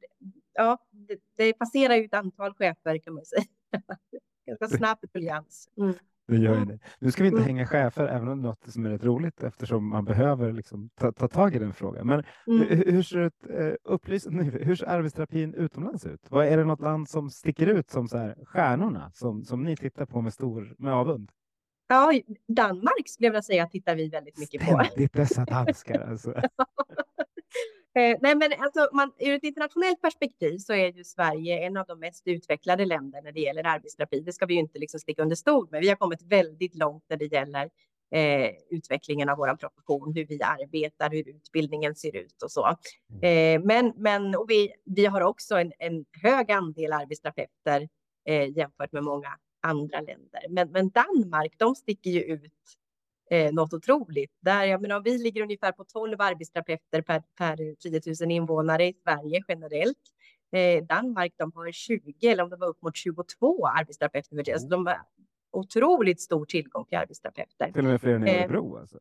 ja, 0.55 0.79
det, 0.91 1.19
det 1.37 1.53
passerar 1.53 1.95
ju 1.95 2.05
ett 2.05 2.15
antal 2.15 2.55
chefer 2.55 2.99
kan 2.99 3.15
man 3.15 3.25
säga. 3.25 3.45
Ganska 4.47 4.77
snabb 4.77 4.99
ruljans. 5.13 5.69
Mm. 5.79 5.95
Det 6.27 6.37
gör 6.37 6.65
det. 6.65 6.79
Nu 6.99 7.11
ska 7.11 7.23
vi 7.23 7.29
inte 7.29 7.43
mm. 7.43 7.47
hänga 7.47 7.67
chefer, 7.67 8.07
även 8.07 8.29
om 8.29 8.43
det 8.43 8.47
är 8.47 8.49
något 8.49 8.73
som 8.73 8.87
är 8.87 8.91
rätt 8.91 9.05
roligt 9.05 9.43
eftersom 9.43 9.89
man 9.89 10.05
behöver 10.05 10.53
liksom 10.53 10.91
ta, 10.95 11.13
ta 11.13 11.29
tag 11.29 11.55
i 11.55 11.59
den 11.59 11.73
frågan. 11.73 12.07
Men 12.07 12.25
mm. 12.47 12.69
hur, 12.69 12.93
hur, 12.93 13.03
ser 13.03 13.21
ett, 13.21 13.51
eh, 13.51 13.73
upplys, 13.85 14.27
hur 14.61 14.75
ser 14.75 14.87
arbetsterapin 14.87 15.55
utomlands 15.55 16.07
ut? 16.07 16.21
Vad, 16.31 16.47
är 16.47 16.57
det 16.57 16.65
något 16.65 16.81
land 16.81 17.09
som 17.09 17.31
sticker 17.31 17.67
ut 17.67 17.91
som 17.91 18.09
så 18.09 18.19
här, 18.19 18.37
stjärnorna 18.45 19.11
som, 19.15 19.45
som 19.45 19.63
ni 19.63 19.77
tittar 19.77 20.07
på 20.07 20.21
med 20.21 20.33
stor 20.33 20.75
med 20.79 20.93
avund? 20.93 21.31
Ja, 21.87 22.13
Danmark 22.49 23.09
skulle 23.09 23.27
jag 23.27 23.33
vilja 23.33 23.43
säga 23.43 23.67
tittar 23.67 23.97
vi 23.97 24.09
väldigt 24.09 24.39
mycket 24.39 24.67
på. 24.67 24.85
Ständigt 24.85 25.13
dessa 25.13 25.45
danskar 25.49 26.01
alltså. 26.01 26.35
Eh, 27.97 28.17
nej, 28.21 28.35
men 28.35 28.53
alltså, 28.59 28.89
man, 28.93 29.13
ur 29.19 29.35
ett 29.35 29.45
internationellt 29.45 30.01
perspektiv 30.01 30.59
så 30.59 30.73
är 30.73 30.93
ju 30.93 31.05
Sverige 31.05 31.67
en 31.67 31.77
av 31.77 31.87
de 31.87 32.01
mest 32.01 32.23
utvecklade 32.27 32.85
länderna 32.85 33.23
när 33.25 33.33
det 33.33 33.41
gäller 33.41 33.67
arbetsterapi. 33.67 34.21
Det 34.21 34.33
ska 34.33 34.47
vi 34.47 34.55
ju 34.55 34.61
inte 34.61 34.79
liksom 34.79 35.01
sticka 35.01 35.23
under 35.23 35.37
stol 35.37 35.69
med. 35.71 35.81
Vi 35.81 35.89
har 35.89 35.97
kommit 35.97 36.23
väldigt 36.23 36.75
långt 36.75 37.05
när 37.09 37.17
det 37.17 37.33
gäller 37.33 37.71
eh, 38.15 38.51
utvecklingen 38.71 39.29
av 39.29 39.37
vår 39.39 39.57
profession, 39.57 40.13
hur 40.15 40.27
vi 40.27 40.43
arbetar, 40.43 41.11
hur 41.11 41.29
utbildningen 41.29 41.95
ser 41.95 42.17
ut 42.17 42.43
och 42.43 42.51
så. 42.51 42.77
Mm. 43.23 43.63
Eh, 43.63 43.67
men 43.67 43.93
men 43.97 44.35
och 44.35 44.51
vi, 44.51 44.73
vi 44.85 45.07
har 45.07 45.21
också 45.21 45.55
en, 45.55 45.73
en 45.79 46.05
hög 46.23 46.53
andel 46.53 46.93
arbetsterapeuter 46.93 47.89
eh, 48.29 48.57
jämfört 48.57 48.93
med 48.93 49.05
många 49.05 49.29
andra 49.65 50.01
länder. 50.01 50.43
Men, 50.51 50.71
men 50.71 50.91
Danmark, 50.91 51.55
de 51.59 51.75
sticker 51.75 52.11
ju 52.11 52.21
ut 52.21 52.53
eh, 53.31 53.53
något 53.53 53.73
otroligt. 53.73 54.33
Där, 54.41 54.65
jag 54.65 54.83
menar, 54.83 55.01
vi 55.01 55.19
ligger 55.19 55.43
ungefär 55.43 55.73
på 55.73 55.85
12 55.85 56.21
arbetsterapeuter 56.21 57.03
per, 57.03 57.23
per 57.39 57.75
10 57.75 58.01
000 58.21 58.31
invånare 58.31 58.85
i 58.87 58.95
Sverige 59.03 59.43
generellt. 59.49 59.99
Eh, 60.53 60.85
Danmark, 60.85 61.35
de 61.37 61.53
har 61.55 61.73
20 61.73 62.29
eller 62.29 62.43
om 62.43 62.51
det 62.51 62.57
var 62.57 62.67
upp 62.67 62.83
mot 62.83 62.97
22 62.97 63.67
arbetsterapeuter. 63.67 64.33
Mm. 64.33 64.45
Alltså, 64.53 64.69
de 64.69 64.87
har 64.87 64.99
otroligt 65.53 66.21
stor 66.21 66.45
tillgång 66.45 66.85
till 66.85 66.99
arbetsterapeuter. 66.99 67.73
Till 67.73 67.85
och 67.85 67.91
med 67.91 68.01
fler 68.01 68.15
än 68.15 68.29
i 68.29 68.31
eh, 68.31 68.43
Örebro 68.43 68.77
alltså? 68.77 68.99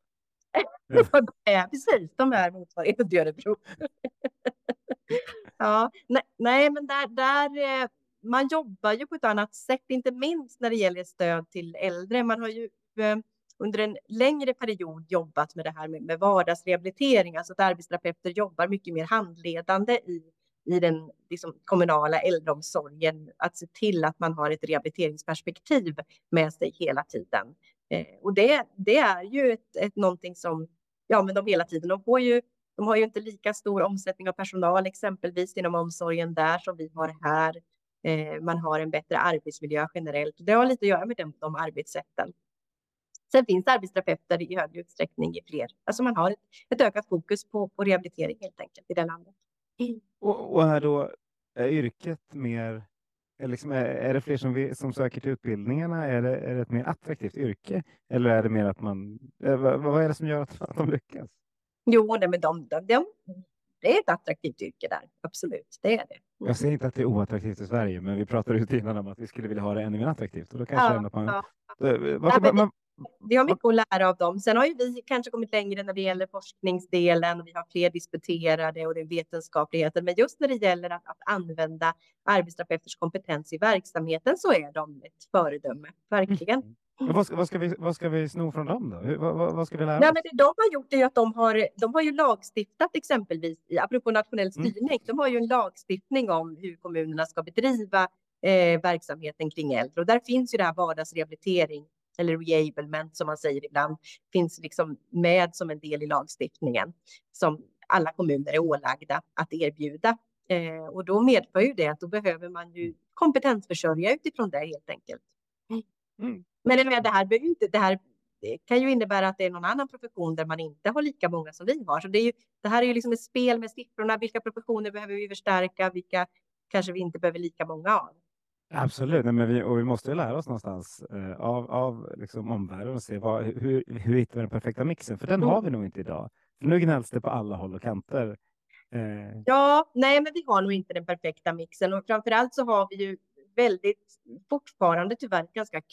ja, 1.43 1.67
precis. 1.71 2.11
De 2.15 2.33
är 2.33 2.51
motsvarigheten 2.51 3.09
till 3.09 3.19
Örebro. 3.19 3.55
ja, 5.57 5.91
nej, 6.07 6.21
nej, 6.37 6.69
men 6.69 6.87
där, 6.87 7.07
där 7.07 7.81
eh, 7.81 7.87
man 8.23 8.47
jobbar 8.47 8.93
ju 8.93 9.07
på 9.07 9.15
ett 9.15 9.23
annat 9.23 9.55
sätt, 9.55 9.83
inte 9.87 10.11
minst 10.11 10.59
när 10.59 10.69
det 10.69 10.75
gäller 10.75 11.03
stöd 11.03 11.49
till 11.49 11.75
äldre. 11.75 12.23
Man 12.23 12.41
har 12.41 12.47
ju 12.47 12.69
eh, 12.99 13.17
under 13.57 13.79
en 13.79 13.97
längre 14.07 14.53
period 14.53 15.05
jobbat 15.09 15.55
med 15.55 15.65
det 15.65 15.71
här 15.71 15.87
med, 15.87 16.01
med 16.01 16.19
vardagsrehabilitering, 16.19 17.37
alltså 17.37 17.53
att 17.53 17.59
arbetsterapeuter 17.59 18.29
jobbar 18.29 18.67
mycket 18.67 18.93
mer 18.93 19.05
handledande 19.05 19.93
i, 19.93 20.23
i 20.65 20.79
den 20.79 21.11
liksom, 21.29 21.55
kommunala 21.65 22.19
äldreomsorgen, 22.19 23.31
att 23.37 23.57
se 23.57 23.67
till 23.67 24.05
att 24.05 24.19
man 24.19 24.33
har 24.33 24.51
ett 24.51 24.63
rehabiliteringsperspektiv 24.63 25.95
med 26.31 26.53
sig 26.53 26.71
hela 26.79 27.03
tiden. 27.03 27.47
Eh, 27.89 28.05
och 28.21 28.33
det, 28.33 28.63
det 28.75 28.97
är 28.97 29.23
ju 29.23 29.51
ett, 29.51 29.75
ett 29.79 29.95
någonting 29.95 30.35
som, 30.35 30.67
ja 31.07 31.23
men 31.23 31.35
de 31.35 31.45
hela 31.45 31.65
tiden, 31.65 31.89
de 31.89 32.03
får 32.03 32.19
ju 32.19 32.41
de 32.75 32.87
har 32.87 32.95
ju 32.95 33.03
inte 33.03 33.19
lika 33.19 33.53
stor 33.53 33.81
omsättning 33.81 34.29
av 34.29 34.33
personal 34.33 34.85
exempelvis 34.85 35.53
inom 35.57 35.75
omsorgen 35.75 36.33
där 36.33 36.59
som 36.59 36.77
vi 36.77 36.91
har 36.93 37.15
här. 37.21 37.55
Eh, 38.03 38.41
man 38.41 38.57
har 38.57 38.79
en 38.79 38.89
bättre 38.89 39.17
arbetsmiljö 39.17 39.87
generellt. 39.93 40.35
Det 40.37 40.51
har 40.51 40.65
lite 40.65 40.85
att 40.85 40.89
göra 40.89 41.05
med 41.05 41.17
de, 41.17 41.33
de 41.39 41.55
arbetssätten. 41.55 42.33
Sen 43.31 43.45
finns 43.45 43.67
arbetsterapeuter 43.67 44.41
i 44.41 44.55
högre 44.55 44.79
utsträckning 44.79 45.35
i 45.35 45.41
fler. 45.47 45.67
Alltså 45.83 46.03
man 46.03 46.15
har 46.15 46.31
ett, 46.31 46.39
ett 46.69 46.81
ökat 46.81 47.07
fokus 47.07 47.45
på, 47.45 47.67
på 47.67 47.83
rehabilitering 47.83 48.37
helt 48.41 48.59
enkelt 48.59 48.85
i 48.89 48.93
det 48.93 49.05
landet. 49.05 49.33
Och, 50.19 50.55
och 50.55 50.63
här 50.63 50.81
då, 50.81 51.11
är 51.55 51.67
yrket 51.67 52.33
mer 52.33 52.83
är, 53.37 53.47
liksom, 53.47 53.71
är, 53.71 53.85
är 53.85 54.13
det 54.13 54.21
fler 54.21 54.37
som, 54.37 54.53
vi, 54.53 54.75
som 54.75 54.93
söker 54.93 55.21
till 55.21 55.31
utbildningarna? 55.31 56.05
Är 56.05 56.21
det, 56.21 56.37
är 56.37 56.55
det 56.55 56.61
ett 56.61 56.71
mer 56.71 56.83
attraktivt 56.83 57.37
yrke? 57.37 57.83
Eller 58.09 58.29
är 58.29 58.43
det 58.43 58.49
mer 58.49 58.65
att 58.65 58.81
man... 58.81 59.19
Vad, 59.37 59.81
vad 59.83 60.03
är 60.03 60.07
det 60.07 60.13
som 60.13 60.27
gör 60.27 60.41
att, 60.41 60.61
att 60.61 60.77
de 60.77 60.89
lyckas? 60.89 61.29
Jo, 61.85 62.17
nej, 62.19 62.29
men 62.29 62.41
de, 62.41 62.67
de, 62.67 62.85
de, 62.85 63.05
det 63.81 63.95
är 63.95 63.99
ett 63.99 64.09
attraktivt 64.09 64.61
yrke 64.61 64.87
där. 64.87 65.09
Absolut, 65.21 65.79
det 65.81 65.99
är 65.99 66.05
det. 66.07 66.17
Jag 66.45 66.57
säger 66.57 66.73
inte 66.73 66.87
att 66.87 66.95
det 66.95 67.01
är 67.01 67.05
oattraktivt 67.05 67.61
i 67.61 67.67
Sverige, 67.67 68.01
men 68.01 68.17
vi 68.17 68.25
pratade 68.25 68.59
ut 68.59 68.73
innan 68.73 68.97
om 68.97 69.07
att 69.07 69.19
vi 69.19 69.27
skulle 69.27 69.47
vilja 69.47 69.63
ha 69.63 69.73
det 69.73 69.81
ännu 69.81 69.97
mer 69.97 70.07
attraktivt. 70.07 70.53
Och 70.53 70.59
då 70.59 70.65
kanske 70.65 70.93
ja, 70.93 71.09
man, 71.13 71.25
ja. 71.25 71.43
Vad, 72.19 72.33
ja, 72.45 72.53
man, 72.53 72.71
vi 73.29 73.35
har 73.35 73.45
mycket 73.45 73.65
att 73.65 73.75
lära 73.75 74.09
av 74.09 74.17
dem. 74.17 74.39
Sen 74.39 74.57
har 74.57 74.65
ju 74.65 74.73
vi 74.77 75.01
kanske 75.05 75.31
kommit 75.31 75.51
längre 75.51 75.83
när 75.83 75.93
det 75.93 76.01
gäller 76.01 76.27
forskningsdelen. 76.27 77.43
Vi 77.45 77.51
har 77.51 77.65
fler 77.71 77.89
disputerade 77.89 78.87
och 78.87 78.93
det 78.93 79.01
är 79.01 79.05
vetenskapligheten. 79.05 80.05
Men 80.05 80.13
just 80.17 80.39
när 80.39 80.47
det 80.47 80.55
gäller 80.55 80.89
att, 80.89 81.07
att 81.07 81.17
använda 81.25 81.93
arbetsterapeuters 82.25 82.95
kompetens 82.95 83.53
i 83.53 83.57
verksamheten 83.57 84.37
så 84.37 84.51
är 84.53 84.71
de 84.73 85.01
ett 85.03 85.23
föredöme, 85.31 85.87
verkligen. 86.09 86.61
Mm. 86.61 86.75
Men 86.99 87.13
vad, 87.13 87.25
ska, 87.25 87.35
vad, 87.35 87.47
ska 87.47 87.59
vi, 87.59 87.75
vad 87.77 87.95
ska 87.95 88.09
vi 88.09 88.29
sno 88.29 88.51
från 88.51 88.65
dem 88.65 88.89
då? 88.89 88.97
Hur, 88.97 89.17
vad, 89.17 89.55
vad, 89.55 89.67
ska 89.67 89.77
vi 89.77 89.85
lära 89.85 89.99
Nej, 89.99 90.09
oss? 90.09 90.13
Men 90.13 90.23
det 90.23 90.43
de 90.43 90.53
har 90.57 90.73
gjort 90.73 90.93
är 90.93 91.05
att 91.05 91.15
de 91.15 91.33
har, 91.33 91.67
de 91.75 91.93
har 91.93 92.01
ju 92.01 92.11
lagstiftat 92.11 92.89
exempelvis, 92.93 93.59
i, 93.67 93.77
apropå 93.77 94.11
nationell 94.11 94.51
mm. 94.55 94.71
styrning, 94.71 94.89
mm. 94.89 94.99
de 95.05 95.19
har 95.19 95.27
ju 95.27 95.37
en 95.37 95.47
lagstiftning 95.47 96.29
om 96.29 96.55
hur 96.55 96.75
kommunerna 96.75 97.25
ska 97.25 97.43
bedriva 97.43 98.07
eh, 98.41 98.81
verksamheten 98.81 99.51
kring 99.51 99.73
äldre. 99.73 100.01
Och 100.01 100.05
där 100.05 100.19
finns 100.19 100.53
ju 100.53 100.57
det 100.57 100.63
här 100.63 100.73
vardagsrehabilitering 100.73 101.85
eller 102.17 102.37
reablement 102.37 103.17
som 103.17 103.27
man 103.27 103.37
säger 103.37 103.65
ibland, 103.65 103.97
finns 104.33 104.59
liksom 104.59 104.97
med 105.09 105.55
som 105.55 105.69
en 105.69 105.79
del 105.79 106.03
i 106.03 106.07
lagstiftningen 106.07 106.93
som 107.31 107.61
alla 107.87 108.11
kommuner 108.11 108.53
är 108.53 108.59
ålagda 108.59 109.21
att 109.33 109.53
erbjuda. 109.53 110.17
Eh, 110.49 110.85
och 110.85 111.05
då 111.05 111.21
medför 111.21 111.59
ju 111.59 111.73
det 111.73 111.87
att 111.87 111.99
då 111.99 112.07
behöver 112.07 112.49
man 112.49 112.71
ju 112.71 112.93
kompetensförsörja 113.13 114.13
utifrån 114.13 114.49
det 114.49 114.59
helt 114.59 114.89
enkelt. 114.89 115.21
Mm. 116.19 116.43
Men 116.63 116.77
det 116.77 117.09
här, 117.09 117.25
det 117.71 117.77
här 117.77 117.99
kan 118.65 118.81
ju 118.81 118.91
innebära 118.91 119.27
att 119.27 119.37
det 119.37 119.45
är 119.45 119.51
någon 119.51 119.65
annan 119.65 119.87
profession 119.87 120.35
där 120.35 120.45
man 120.45 120.59
inte 120.59 120.89
har 120.89 121.01
lika 121.01 121.29
många 121.29 121.53
som 121.53 121.65
vi 121.65 121.83
har. 121.87 121.99
Så 121.99 122.07
det, 122.07 122.19
är 122.19 122.23
ju, 122.23 122.31
det 122.63 122.69
här 122.69 122.81
är 122.81 122.87
ju 122.87 122.93
liksom 122.93 123.11
ett 123.11 123.21
spel 123.21 123.59
med 123.59 123.71
siffrorna. 123.71 124.17
Vilka 124.17 124.41
professioner 124.41 124.91
behöver 124.91 125.13
vi 125.13 125.29
förstärka? 125.29 125.89
Vilka 125.89 126.27
kanske 126.67 126.91
vi 126.91 126.99
inte 126.99 127.19
behöver 127.19 127.39
lika 127.39 127.65
många 127.65 127.99
av? 127.99 128.09
Absolut, 128.75 129.25
Nej, 129.25 129.33
men 129.33 129.47
vi, 129.47 129.63
och 129.63 129.79
vi 129.79 129.83
måste 129.83 130.13
lära 130.13 130.37
oss 130.37 130.47
någonstans 130.47 131.03
eh, 131.09 131.41
av, 131.41 131.71
av 131.71 132.13
liksom 132.17 132.51
omvärlden 132.51 132.93
och 132.93 133.03
se 133.03 133.17
vad, 133.17 133.43
hur, 133.43 133.83
hur 133.87 134.17
hittar 134.17 134.35
vi 134.35 134.41
den 134.41 134.49
perfekta 134.49 134.83
mixen? 134.83 135.19
För 135.19 135.27
den 135.27 135.35
mm. 135.43 135.49
har 135.49 135.61
vi 135.61 135.69
nog 135.69 135.85
inte 135.85 135.99
idag. 135.99 136.29
För 136.59 136.67
nu 136.67 136.79
gnälls 136.79 137.09
det 137.09 137.21
på 137.21 137.29
alla 137.29 137.55
håll 137.55 137.75
och 137.75 137.81
kanter. 137.81 138.37
Eh. 138.91 139.41
Ja, 139.45 139.91
nej, 139.95 140.21
men 140.21 140.31
vi 140.33 140.43
har 140.47 140.61
nog 140.61 140.71
inte 140.71 140.93
den 140.93 141.05
perfekta 141.05 141.53
mixen 141.53 141.93
och 141.93 142.05
framför 142.07 142.31
allt 142.31 142.53
så 142.53 142.65
har 142.65 142.87
vi 142.89 142.95
ju 142.95 143.17
väldigt 143.55 144.19
fortfarande 144.49 145.15
tyvärr 145.15 145.47
ganska 145.53 145.77
eh, 145.77 145.83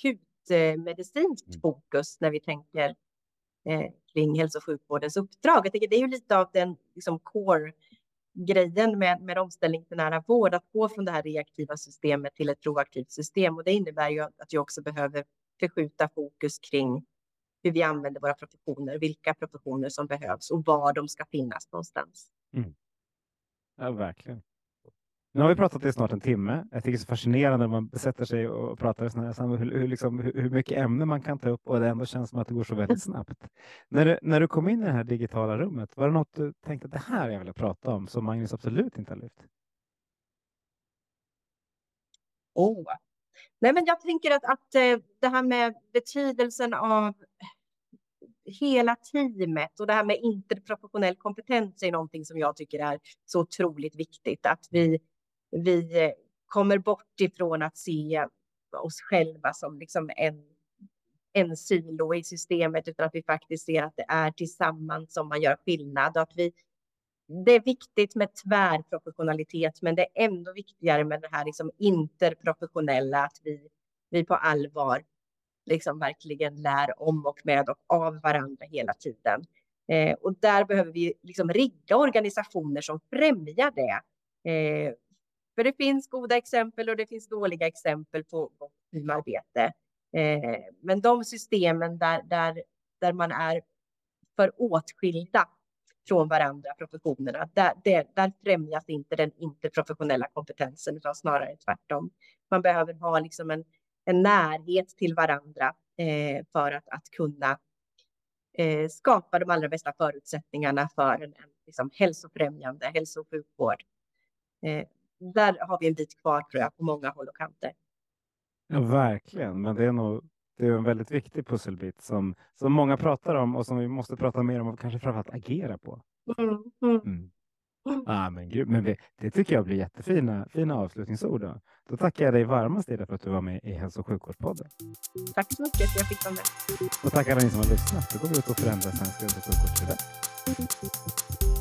medicinskt 0.78 1.48
mm. 1.48 1.60
fokus 1.60 2.20
när 2.20 2.30
vi 2.30 2.40
tänker 2.40 2.94
eh, 3.64 3.92
kring 4.12 4.38
hälso 4.38 4.58
och 4.58 4.64
sjukvårdens 4.64 5.16
uppdrag. 5.16 5.66
Jag 5.66 5.72
tänker 5.72 5.88
det 5.88 5.96
är 5.96 6.00
ju 6.00 6.08
lite 6.08 6.38
av 6.38 6.50
den 6.52 6.76
liksom, 6.94 7.18
core 7.18 7.72
grejen 8.32 8.98
med, 8.98 9.22
med 9.22 9.38
omställning 9.38 9.84
till 9.84 9.96
nära 9.96 10.24
vård, 10.26 10.54
att 10.54 10.64
gå 10.72 10.88
från 10.88 11.04
det 11.04 11.12
här 11.12 11.22
reaktiva 11.22 11.76
systemet 11.76 12.34
till 12.34 12.48
ett 12.48 12.60
proaktivt 12.60 13.10
system. 13.10 13.56
Och 13.56 13.64
det 13.64 13.72
innebär 13.72 14.10
ju 14.10 14.20
att 14.20 14.52
jag 14.52 14.62
också 14.62 14.82
behöver 14.82 15.24
förskjuta 15.60 16.08
fokus 16.08 16.58
kring 16.58 17.06
hur 17.62 17.72
vi 17.72 17.82
använder 17.82 18.20
våra 18.20 18.34
professioner, 18.34 18.98
vilka 18.98 19.34
professioner 19.34 19.88
som 19.88 20.06
behövs 20.06 20.50
och 20.50 20.64
var 20.66 20.92
de 20.92 21.08
ska 21.08 21.26
finnas 21.26 21.72
någonstans. 21.72 22.30
Mm. 22.54 22.74
Ja, 23.76 23.90
verkligen. 23.90 24.42
Nu 25.32 25.40
har 25.42 25.48
vi 25.48 25.56
pratat 25.56 25.84
i 25.84 25.92
snart 25.92 26.12
en 26.12 26.20
timme. 26.20 26.64
Jag 26.70 26.82
tycker 26.82 26.90
det 26.90 26.96
är 26.96 26.98
så 26.98 27.06
fascinerande 27.06 27.66
när 27.66 27.80
man 27.80 27.90
sätter 27.90 28.24
sig 28.24 28.48
och 28.48 28.78
pratar 28.78 29.06
i 29.06 29.10
sådana 29.10 29.32
här 29.32 29.56
hur, 29.56 29.70
hur, 29.70 29.88
liksom, 29.88 30.18
hur, 30.18 30.50
mycket 30.50 30.78
ämne 30.78 31.04
man 31.04 31.22
kan 31.22 31.38
ta 31.38 31.48
upp 31.48 31.60
och 31.64 31.80
det 31.80 31.88
ändå 31.88 32.06
känns 32.06 32.30
som 32.30 32.38
att 32.38 32.48
det 32.48 32.54
går 32.54 32.64
så 32.64 32.74
väldigt 32.74 33.02
snabbt. 33.02 33.46
när, 33.88 34.04
du, 34.04 34.18
när 34.22 34.40
du 34.40 34.48
kom 34.48 34.68
in 34.68 34.82
i 34.82 34.84
det 34.84 34.92
här 34.92 35.04
digitala 35.04 35.58
rummet, 35.58 35.96
var 35.96 36.06
det 36.06 36.12
något 36.12 36.32
du 36.32 36.52
tänkte 36.52 36.86
att 36.86 36.92
det 36.92 36.98
här 36.98 37.30
jag 37.30 37.44
vill 37.44 37.52
prata 37.52 37.90
om 37.90 38.08
som 38.08 38.24
Magnus 38.24 38.54
absolut 38.54 38.98
inte 38.98 39.12
har 39.12 39.20
lyft? 39.20 39.44
Oh. 42.54 42.84
Nej, 43.60 43.72
men 43.72 43.84
jag 43.86 44.00
tänker 44.00 44.30
att, 44.30 44.44
att 44.44 44.74
eh, 44.74 44.98
det 45.20 45.28
här 45.28 45.42
med 45.42 45.74
betydelsen 45.92 46.74
av 46.74 47.14
hela 48.44 48.96
teamet 48.96 49.80
och 49.80 49.86
det 49.86 49.92
här 49.92 50.04
med 50.04 50.18
interprofessionell 50.22 51.16
kompetens 51.16 51.82
är 51.82 51.92
någonting 51.92 52.24
som 52.24 52.38
jag 52.38 52.56
tycker 52.56 52.78
är 52.78 52.98
så 53.26 53.40
otroligt 53.40 53.96
viktigt. 53.96 54.46
Att 54.46 54.66
vi 54.70 54.98
vi 55.50 56.04
eh, 56.04 56.12
kommer 56.46 56.78
bort 56.78 57.20
ifrån 57.20 57.62
att 57.62 57.78
se 57.78 58.26
oss 58.82 59.00
själva 59.00 59.52
som 59.52 59.78
liksom 59.78 60.10
en, 60.16 60.44
en 61.32 61.56
silo 61.56 62.14
i 62.14 62.24
systemet, 62.24 62.88
utan 62.88 63.06
att 63.06 63.14
vi 63.14 63.22
faktiskt 63.22 63.66
ser 63.66 63.82
att 63.82 63.96
det 63.96 64.06
är 64.08 64.30
tillsammans 64.30 65.12
som 65.12 65.28
man 65.28 65.40
gör 65.40 65.56
skillnad 65.64 66.16
och 66.16 66.22
att 66.22 66.32
vi 66.36 66.52
det 67.44 67.52
är 67.52 67.60
viktigt 67.60 68.14
med 68.14 68.28
tvärprofessionalitet, 68.34 69.82
men 69.82 69.94
det 69.94 70.02
är 70.02 70.24
ändå 70.24 70.52
viktigare 70.52 71.04
med 71.04 71.20
det 71.20 71.28
här 71.32 71.44
liksom 71.44 71.70
interprofessionella, 71.78 73.24
att 73.24 73.40
vi, 73.42 73.68
vi 74.10 74.24
på 74.24 74.34
allvar 74.34 75.04
liksom 75.66 75.98
verkligen 75.98 76.62
lär 76.62 77.02
om 77.02 77.26
och 77.26 77.40
med 77.44 77.68
och 77.68 77.78
av 77.86 78.20
varandra 78.20 78.66
hela 78.66 78.94
tiden. 78.94 79.44
Eh, 79.88 80.12
och 80.12 80.34
där 80.40 80.64
behöver 80.64 80.92
vi 80.92 81.14
liksom 81.22 81.50
rigga 81.50 81.96
organisationer 81.96 82.80
som 82.80 83.00
främjar 83.10 83.72
det. 83.74 84.00
Eh, 84.50 84.92
för 85.60 85.64
det 85.64 85.76
finns 85.76 86.08
goda 86.08 86.36
exempel 86.36 86.88
och 86.88 86.96
det 86.96 87.06
finns 87.06 87.28
dåliga 87.28 87.66
exempel 87.66 88.24
på, 88.24 88.52
på 88.58 88.70
teamarbete. 88.92 89.72
Eh, 90.12 90.60
men 90.82 91.00
de 91.00 91.24
systemen 91.24 91.98
där, 91.98 92.22
där, 92.22 92.62
där 93.00 93.12
man 93.12 93.32
är 93.32 93.62
för 94.36 94.52
åtskilda 94.56 95.48
från 96.08 96.28
varandra, 96.28 96.70
professionerna, 96.78 97.48
där, 97.54 97.72
där, 97.84 98.06
där 98.14 98.32
främjas 98.44 98.84
inte 98.88 99.16
den 99.16 99.30
interprofessionella 99.36 100.26
kompetensen, 100.32 100.96
utan 100.96 101.14
snarare 101.14 101.56
tvärtom. 101.56 102.10
Man 102.50 102.62
behöver 102.62 102.94
ha 102.94 103.18
liksom 103.18 103.50
en, 103.50 103.64
en 104.04 104.22
närhet 104.22 104.88
till 104.88 105.14
varandra 105.14 105.74
eh, 105.96 106.44
för 106.52 106.72
att, 106.72 106.88
att 106.88 107.10
kunna 107.10 107.58
eh, 108.58 108.88
skapa 108.88 109.38
de 109.38 109.50
allra 109.50 109.68
bästa 109.68 109.92
förutsättningarna 109.98 110.88
för 110.94 111.14
en, 111.14 111.22
en 111.22 111.50
liksom, 111.66 111.90
hälsofrämjande 111.94 112.90
hälso 112.94 113.20
och 113.20 113.28
sjukvård. 113.30 113.82
Eh, 114.62 114.86
där 115.20 115.66
har 115.68 115.78
vi 115.80 115.88
en 115.88 115.94
bit 115.94 116.20
kvar 116.20 116.42
tror 116.42 116.62
jag 116.62 116.76
på 116.76 116.84
många 116.84 117.10
håll 117.10 117.28
och 117.28 117.36
kanter. 117.36 117.72
Ja, 118.66 118.80
verkligen, 118.80 119.62
men 119.62 119.76
det 119.76 119.84
är 119.84 119.92
nog 119.92 120.24
det 120.60 120.66
är 120.66 120.72
en 120.72 120.84
väldigt 120.84 121.10
viktig 121.10 121.46
pusselbit 121.46 122.00
som, 122.00 122.34
som 122.54 122.72
många 122.72 122.96
pratar 122.96 123.34
om 123.34 123.56
och 123.56 123.66
som 123.66 123.76
vi 123.76 123.88
måste 123.88 124.16
prata 124.16 124.42
mer 124.42 124.60
om 124.60 124.68
och 124.68 124.78
kanske 124.78 124.98
framförallt 124.98 125.30
agera 125.30 125.78
på. 125.78 126.02
Mm. 126.82 127.30
Ah, 128.06 128.30
men 128.30 128.48
gud, 128.48 128.68
men 128.68 128.84
det, 128.84 128.96
det, 129.20 129.30
tycker 129.30 129.54
jag 129.54 129.64
blir 129.64 129.76
jättefina 129.76 130.46
fina 130.50 130.76
avslutningsord. 130.76 131.40
Då. 131.40 131.60
då 131.88 131.96
tackar 131.96 132.24
jag 132.24 132.34
dig 132.34 132.44
varmast 132.44 132.88
Ida 132.88 133.06
för 133.06 133.14
att 133.14 133.22
du 133.22 133.30
var 133.30 133.40
med 133.40 133.60
i 133.62 133.72
Hälso 133.72 134.00
och 134.00 134.06
sjukvårdspodden. 134.06 134.66
Tack 135.34 135.52
så 135.52 135.62
mycket 135.62 135.76
för 135.76 135.84
att 135.84 135.96
jag 135.96 136.08
fick 136.08 136.24
vara 136.24 136.34
med. 136.34 136.44
Och 137.04 137.10
tack 137.10 137.28
alla 137.28 137.40
ni 137.40 137.50
som 137.50 137.58
har 137.58 137.70
lyssnat. 137.70 138.10
Då 138.12 138.18
går 138.18 138.28
vi 138.28 138.38
ut 138.38 138.48
och 138.48 138.56
förändrar 138.56 138.90
svensk 138.90 139.20
hälso 139.20 139.50
och 139.50 139.56
sjukvård 139.60 141.59